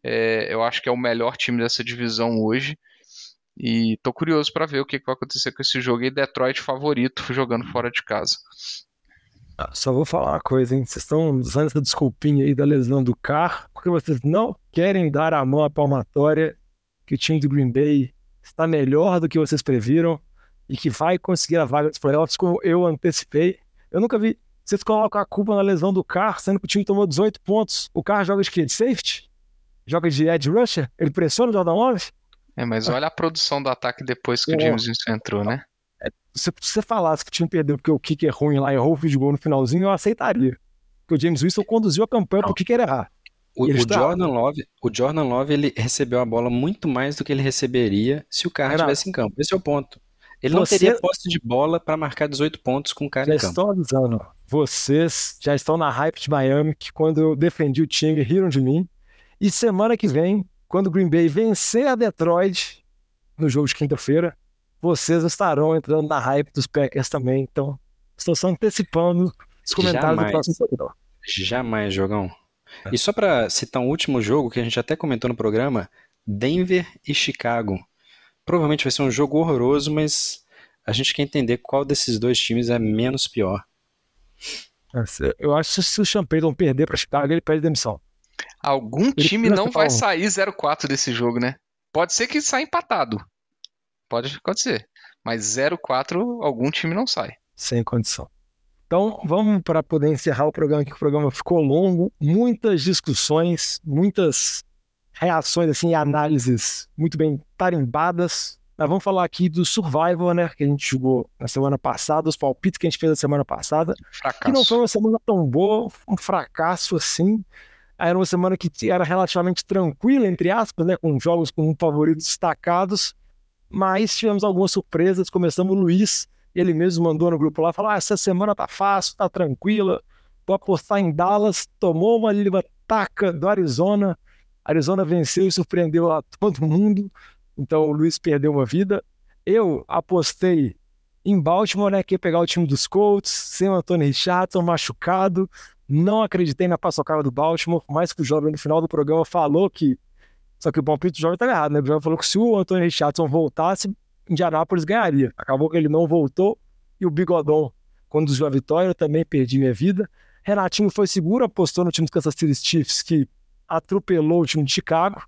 [0.03, 2.77] É, eu acho que é o melhor time dessa divisão hoje.
[3.57, 6.03] E tô curioso para ver o que, que vai acontecer com esse jogo.
[6.03, 8.37] E Detroit favorito jogando fora de casa.
[9.57, 10.85] Ah, só vou falar uma coisa, hein?
[10.85, 15.35] Vocês estão usando essa desculpinha aí da lesão do carro, porque vocês não querem dar
[15.35, 16.57] a mão à palmatória
[17.07, 18.13] que o time do Green Bay
[18.43, 20.19] está melhor do que vocês previram
[20.69, 23.59] e que vai conseguir a vaga dos playoffs, como eu antecipei.
[23.91, 24.39] Eu nunca vi.
[24.65, 27.91] Vocês colocam a culpa na lesão do carro, sendo que o time tomou 18 pontos.
[27.93, 28.65] O carro joga de quê?
[28.65, 29.31] De safety?
[29.87, 30.91] Joga de edge rusher?
[30.99, 32.11] Ele pressiona o Jordan Love?
[32.57, 34.57] É, mas olha a produção do ataque depois que é.
[34.57, 35.63] o James Winston entrou, né?
[36.03, 38.93] É, se você falasse que o time perdeu porque o kicker é ruim lá, errou
[38.93, 40.57] o field goal no finalzinho, eu aceitaria.
[41.07, 43.11] Porque o James Winston conduziu a campanha pro kicker errar.
[43.55, 47.33] O, o Jordan Love, o Jordan Love, ele recebeu a bola muito mais do que
[47.33, 49.35] ele receberia se o cara estivesse em campo.
[49.39, 50.01] Esse é o ponto.
[50.43, 53.39] Ele não teria posse de bola para marcar 18 pontos com o cara já em
[53.39, 53.51] campo.
[53.51, 54.21] estou avisando.
[54.47, 58.61] Vocês já estão na hype de Miami, que quando eu defendi o time, riram de
[58.61, 58.89] mim.
[59.43, 62.85] E semana que vem, quando o Green Bay vencer a Detroit
[63.37, 64.39] no jogo de quinta-feira,
[64.81, 67.43] vocês estarão entrando na hype dos Packers também.
[67.43, 67.77] Então,
[68.17, 69.33] estou só antecipando
[69.67, 70.29] os comentários Jamais.
[70.29, 70.97] do próximo programa.
[71.27, 72.31] Jamais, jogão.
[72.93, 75.91] E só para citar um último jogo que a gente até comentou no programa,
[76.25, 77.85] Denver e Chicago.
[78.45, 80.45] Provavelmente vai ser um jogo horroroso, mas
[80.87, 83.61] a gente quer entender qual desses dois times é menos pior.
[85.37, 88.01] Eu acho que se o Champeyton perder para Chicago, ele pede demissão.
[88.63, 91.57] Algum Ele time não vai sair 0-4 desse jogo, né?
[91.93, 93.19] Pode ser que saia empatado.
[94.09, 94.87] Pode acontecer.
[95.25, 97.33] Mas 0-4, algum time não sai.
[97.55, 98.29] sem condição.
[98.87, 104.63] Então, vamos para poder encerrar o programa, que o programa ficou longo, muitas discussões, muitas
[105.13, 108.59] reações assim, e análises muito bem tarimbadas.
[108.77, 112.37] Mas vamos falar aqui do Survivor, né, que a gente jogou na semana passada, os
[112.37, 114.45] palpites que a gente fez na semana passada, Fracasso.
[114.45, 117.43] que não foi uma semana tão boa, um fracasso assim.
[118.05, 123.15] Era uma semana que era relativamente tranquila, entre aspas, né, com jogos com favoritos destacados,
[123.71, 125.31] mas tivemos algumas surpresas.
[125.31, 129.17] Começamos o Luiz, ele mesmo mandou no grupo lá, falou: ah, essa semana tá fácil,
[129.17, 130.03] tá tranquila,
[130.45, 132.33] vou apostar em Dallas, tomou uma
[132.89, 134.19] taca do Arizona,
[134.65, 137.11] Arizona venceu e surpreendeu a todo mundo,
[137.57, 139.05] então o Luiz perdeu uma vida.
[139.47, 140.77] Eu apostei
[141.25, 145.49] em Baltimore, né, que ia pegar o time dos Colts, sem o Anthony Richardson machucado,
[145.89, 149.69] não acreditei na paçocada do Baltimore, mais que o jovem no final do programa falou
[149.69, 149.99] que.
[150.59, 151.81] Só que o palpite do jovem estava errado, né?
[151.81, 153.93] O jovem falou que se o Anthony Richardson voltasse,
[154.29, 155.33] Indianápolis ganharia.
[155.37, 156.57] Acabou que ele não voltou
[157.01, 157.73] e o Bigodon
[158.09, 160.09] conduziu a vitória, eu também perdi minha vida.
[160.45, 163.29] Renatinho foi seguro, apostou no time dos Kansas City Chiefs, que
[163.67, 165.23] atropelou o time de Chicago.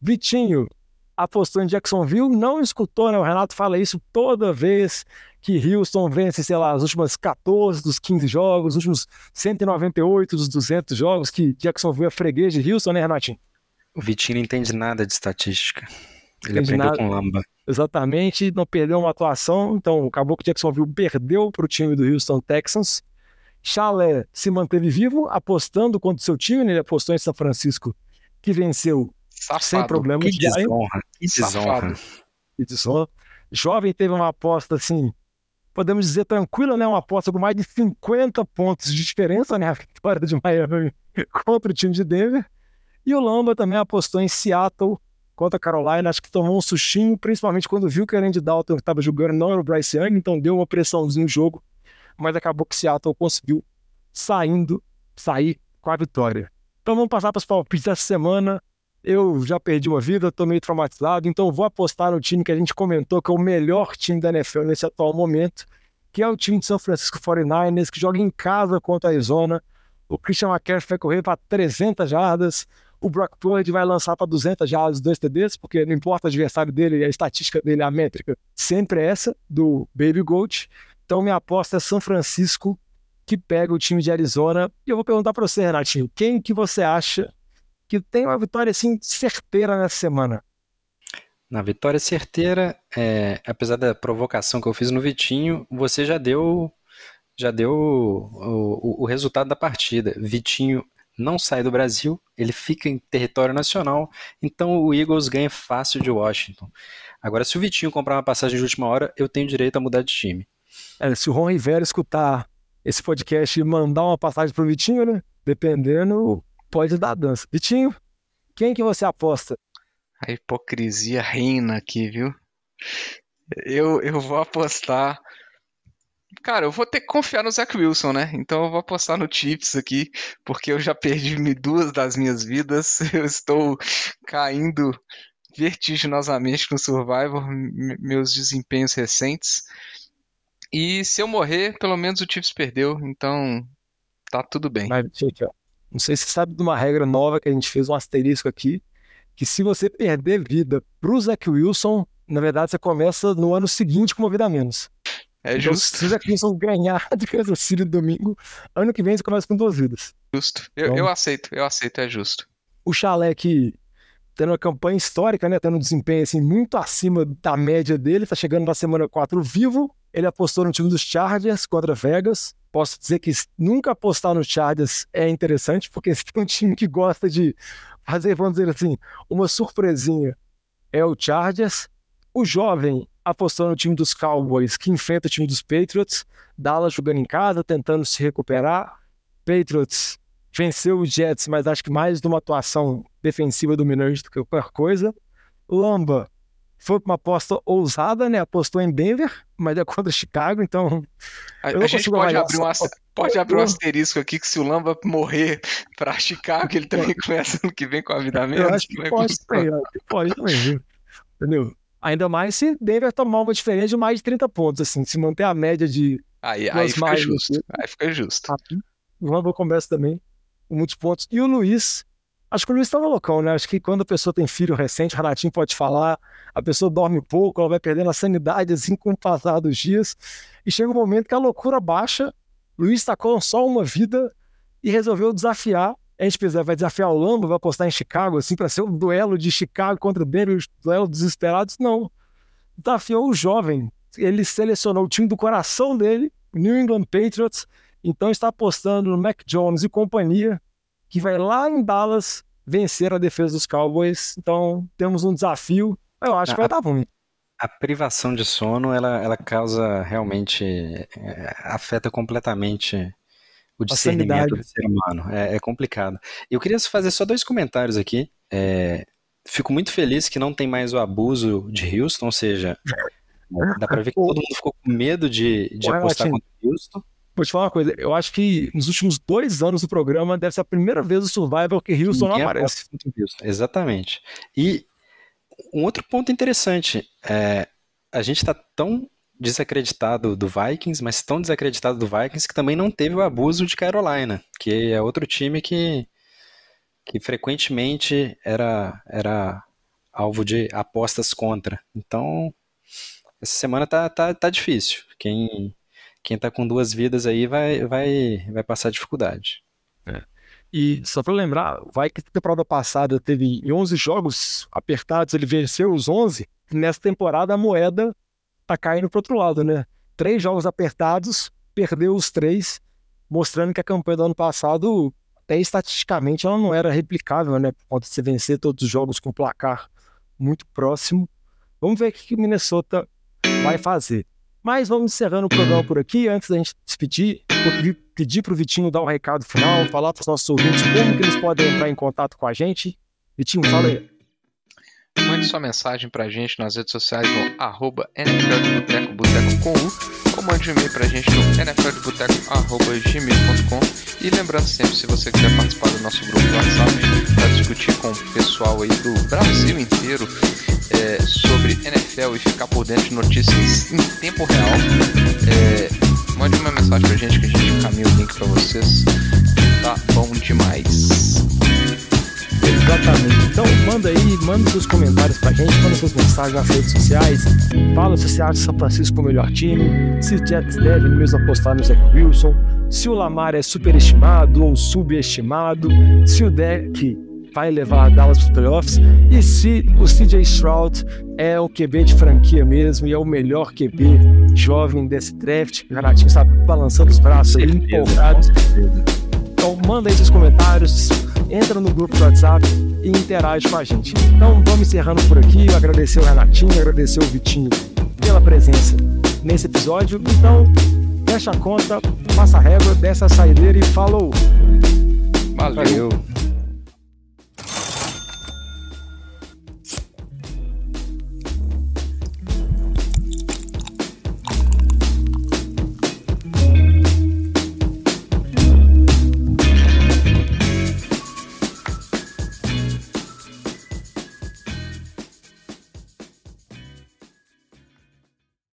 [0.00, 0.68] Vitinho
[1.16, 3.18] apostou em Jacksonville, não escutou, né?
[3.18, 5.04] O Renato fala isso toda vez
[5.40, 10.48] que Houston vence, sei lá, as últimas 14 dos 15 jogos, os últimos 198 dos
[10.48, 13.38] 200 jogos, que Jacksonville é freguês de Houston, né, Renatinho?
[13.94, 15.86] O Vitinho não entende nada de estatística.
[16.46, 16.96] Ele aprendeu nada.
[16.96, 17.42] com Lamba.
[17.66, 22.40] Exatamente, não perdeu uma atuação, então acabou que Jacksonville perdeu para o time do Houston
[22.40, 23.02] Texans.
[23.62, 26.72] Chalé se manteve vivo, apostando contra o seu time, né?
[26.72, 27.94] ele apostou em São Francisco,
[28.40, 29.64] que venceu Safado.
[29.64, 30.22] sem problema.
[30.22, 31.94] Que desonra, que desonra.
[31.96, 31.98] Safado.
[32.58, 33.08] e desonra.
[33.50, 35.12] Jovem teve uma aposta assim,
[35.78, 36.84] podemos dizer tranquila, né?
[36.84, 39.68] Uma aposta com mais de 50 pontos de diferença, né?
[39.68, 40.92] A vitória de Miami
[41.46, 42.44] contra o time de Denver.
[43.06, 44.98] E o Lamba também apostou em Seattle
[45.36, 46.10] contra a Carolina.
[46.10, 49.52] Acho que tomou um sustinho, principalmente quando viu que o Andy Dalton estava jogando não
[49.52, 51.62] era o Bryce Young, então deu uma pressãozinha no jogo.
[52.16, 53.64] Mas acabou que Seattle conseguiu
[54.12, 54.82] saindo,
[55.14, 56.50] sair com a vitória.
[56.82, 58.60] Então vamos passar para os palpites dessa semana.
[59.10, 62.54] Eu já perdi uma vida, estou meio traumatizado, então vou apostar no time que a
[62.54, 65.64] gente comentou que é o melhor time da NFL nesse atual momento,
[66.12, 69.64] que é o time de São Francisco 49ers, que joga em casa contra a Arizona.
[70.10, 72.66] O Christian McCaffrey vai correr para 300 jardas,
[73.00, 76.70] o Brock Purdy vai lançar para 200 jardas, dois TDs, porque não importa o adversário
[76.70, 80.68] dele, a estatística dele, a métrica, sempre é essa, do Baby Goat.
[81.06, 82.78] Então, minha aposta é São Francisco,
[83.24, 84.70] que pega o time de Arizona.
[84.86, 87.32] E eu vou perguntar para você, Renatinho, quem que você acha
[87.88, 90.44] que tem uma vitória, assim, certeira nessa semana?
[91.50, 96.70] Na vitória certeira, é, apesar da provocação que eu fiz no Vitinho, você já deu
[97.40, 100.12] já deu o, o, o resultado da partida.
[100.18, 100.84] Vitinho
[101.16, 104.10] não sai do Brasil, ele fica em território nacional,
[104.42, 106.70] então o Eagles ganha fácil de Washington.
[107.22, 110.02] Agora, se o Vitinho comprar uma passagem de última hora, eu tenho direito a mudar
[110.02, 110.46] de time.
[111.00, 112.48] É, se o Ron Rivera escutar
[112.84, 115.22] esse podcast e mandar uma passagem pro Vitinho, né?
[115.44, 117.46] Dependendo, pode dar dança.
[117.52, 117.94] Vitinho,
[118.54, 119.56] quem que você aposta?
[120.26, 122.34] A hipocrisia reina aqui, viu?
[123.64, 125.20] Eu, eu vou apostar
[126.42, 128.30] Cara, eu vou ter que confiar no Zach Wilson, né?
[128.34, 130.10] Então eu vou apostar no Chiefs aqui,
[130.44, 133.00] porque eu já perdi duas das minhas vidas.
[133.12, 133.76] Eu estou
[134.26, 134.92] caindo
[135.56, 137.44] vertiginosamente no Survivor,
[137.98, 139.62] meus desempenhos recentes.
[140.72, 143.66] E se eu morrer, pelo menos o Chiefs perdeu, então
[144.30, 144.88] tá tudo bem.
[144.88, 145.06] Mas,
[145.42, 145.50] ó,
[145.90, 148.48] não sei se você sabe de uma regra nova que a gente fez um asterisco
[148.48, 148.82] aqui,
[149.34, 154.14] que se você perder vida pro Zach Wilson, na verdade você começa no ano seguinte
[154.14, 154.90] com uma vida a menos.
[155.42, 155.98] É então, justo.
[155.98, 158.36] Se já pensam ganhar de Kansas City domingo,
[158.74, 160.14] ano que vem você começa com duas vidas.
[160.34, 160.68] Justo.
[160.76, 162.46] Eu, então, eu aceito, eu aceito, é justo.
[162.84, 163.72] O Chalé que
[164.38, 165.58] tendo uma campanha histórica, né?
[165.58, 169.92] Tendo um desempenho assim, muito acima da média dele, tá chegando na semana 4 vivo.
[170.12, 172.54] Ele apostou no time dos Chargers contra Vegas.
[172.70, 176.86] Posso dizer que nunca apostar no Chargers é interessante, porque se tem um time que
[176.86, 177.54] gosta de
[178.04, 178.96] fazer, vamos dizer assim,
[179.28, 180.36] uma surpresinha,
[180.92, 181.88] é o Chargers.
[182.32, 186.24] O jovem apostou no time dos Cowboys, que enfrenta o time dos Patriots.
[186.56, 188.98] Dallas jogando em casa, tentando se recuperar.
[189.44, 190.18] Patriots
[190.56, 194.70] venceu os Jets, mas acho que mais de uma atuação defensiva dominante do que qualquer
[194.72, 195.14] coisa.
[195.68, 196.28] Lamba
[196.78, 198.38] foi uma aposta ousada, né?
[198.38, 201.02] Apostou em Denver, mas é contra Chicago, então.
[201.62, 202.70] A, a gente pode abrir, um,
[203.14, 205.60] pode abrir um asterisco aqui que se o Lamba morrer
[205.96, 208.46] para Chicago, ele também começa ano que vem com a vida.
[208.46, 209.34] Eu acho que pode,
[210.08, 210.80] pode também, viu?
[211.36, 211.72] Entendeu?
[212.00, 215.42] Ainda mais se Denver tomar uma diferença de mais de 30 pontos, assim, se manter
[215.42, 216.22] a média de.
[216.40, 217.64] Aí, aí fica mais, justo.
[217.76, 218.54] Aí fica justo.
[219.20, 220.20] O Lamba começa também
[220.68, 221.26] com muitos pontos.
[221.30, 222.04] E o Luiz,
[222.50, 223.52] acho que o Luiz tá loucão, né?
[223.52, 226.18] Acho que quando a pessoa tem filho recente, o Renatinho pode falar,
[226.54, 230.16] a pessoa dorme pouco, ela vai perdendo a sanidade assim com o passar dos dias.
[230.64, 232.32] E chega um momento que a loucura baixa.
[232.78, 234.32] Luiz tá com só uma vida
[234.82, 238.56] e resolveu desafiar a gente precisa, vai desafiar o Lambo, vai apostar em Chicago, assim,
[238.56, 241.76] para ser um duelo de Chicago contra o Denver, duelo desesperados.
[241.78, 242.10] Não.
[242.76, 243.90] Desafiou o jovem.
[244.16, 247.68] Ele selecionou o time do coração dele, New England Patriots.
[248.02, 250.60] Então está apostando no Mac Jones e companhia,
[251.08, 254.36] que vai lá em Dallas vencer a defesa dos Cowboys.
[254.38, 255.98] Então temos um desafio.
[256.22, 257.06] Eu acho que vai dar ruim.
[257.58, 260.64] A privação de sono, ela, ela causa realmente.
[260.64, 263.12] É, afeta completamente
[263.78, 265.32] o discernimento do ser humano.
[265.32, 266.18] É, é, complicado.
[266.50, 268.30] Eu queria fazer só dois comentários aqui.
[268.52, 269.06] É,
[269.46, 272.76] fico muito feliz que não tem mais o abuso de Houston, ou seja,
[273.78, 277.02] dá pra ver que todo mundo ficou com medo de, de apostar contra Houston.
[277.38, 280.52] Vou te falar uma coisa, eu acho que nos últimos dois anos do programa deve
[280.52, 282.86] ser a primeira vez o Survival que Houston Ninguém não aparece.
[283.42, 284.20] Exatamente.
[284.56, 284.84] E
[285.72, 287.68] um outro ponto interessante, é,
[288.10, 289.08] a gente está tão
[289.38, 293.76] desacreditado do Vikings, mas tão desacreditado do Vikings que também não teve o abuso de
[293.76, 296.08] Carolina, que é outro time que,
[297.06, 299.62] que frequentemente era, era
[300.12, 301.78] alvo de apostas contra.
[301.94, 302.52] Então,
[303.40, 305.02] essa semana tá, tá, tá difícil.
[305.20, 305.72] Quem,
[306.28, 309.62] quem tá com duas vidas aí vai, vai, vai passar dificuldade.
[310.04, 310.22] É.
[310.70, 315.90] E só para lembrar, o Vikings na temporada passada teve 11 jogos apertados, ele venceu
[315.90, 316.46] os 11.
[316.70, 318.14] Nessa temporada a moeda
[318.66, 319.86] tá caindo pro outro lado, né?
[320.18, 322.78] Três jogos apertados, perdeu os três,
[323.30, 327.72] mostrando que a campanha do ano passado, até estatisticamente, ela não era replicável, né?
[327.88, 329.88] Pode se vencer todos os jogos com placar
[330.38, 331.26] muito próximo.
[331.80, 333.08] Vamos ver o que o Minnesota
[333.64, 334.26] vai fazer.
[334.68, 336.28] Mas vamos encerrando o programa por aqui.
[336.28, 337.72] Antes da gente despedir, vou
[338.14, 341.22] pedir para o Vitinho dar um recado final, falar para os nossos ouvintes como que
[341.22, 342.98] eles podem entrar em contato com a gente.
[343.34, 344.06] Vitinho, fala aí.
[345.26, 349.16] Mande sua mensagem pra gente nas redes sociais no arroba NFL
[350.36, 353.80] ou mande um e-mail pra gente no nfldeboteco.gmail.com
[354.20, 356.92] e lembrando sempre, se você quiser participar do nosso grupo do WhatsApp
[357.34, 360.28] para discutir com o pessoal aí do Brasil inteiro
[360.90, 364.68] é, sobre NFL e ficar por dentro de notícias em tempo real,
[365.46, 365.88] é,
[366.36, 369.04] mande uma mensagem pra gente que a gente encaminha o link pra vocês.
[369.82, 371.46] Tá bom demais.
[372.62, 373.46] Exatamente.
[373.50, 377.44] Então manda aí, manda seus comentários pra gente, manda suas mensagens nas redes sociais.
[377.94, 381.84] Fala se você acha São Francisco o melhor time, se Jets devem mesmo apostar no
[381.84, 382.54] Zach Wilson,
[382.90, 385.88] se o Lamar é superestimado ou subestimado,
[386.26, 387.27] se o deck
[387.58, 389.00] vai levar a Dallas para os playoffs
[389.32, 391.04] e se o CJ Stroud
[391.36, 395.82] é o QB de franquia mesmo e é o melhor QB jovem desse draft.
[395.90, 398.46] O Renatinho sabe balançando os braços empolgado.
[399.50, 401.08] Então manda aí seus comentários,
[401.50, 402.64] entra no grupo do WhatsApp
[403.02, 404.14] e interage com a gente.
[404.36, 405.66] Então vamos encerrando por aqui.
[405.66, 407.70] Eu agradecer o Renatinho, agradecer o Vitinho
[408.20, 408.96] pela presença
[409.42, 410.22] nesse episódio.
[410.38, 410.64] Então,
[411.28, 412.00] fecha a conta,
[412.36, 414.30] passa a régua, desce a saideira e falou!
[415.56, 415.74] Valeu.
[415.74, 416.37] Valeu.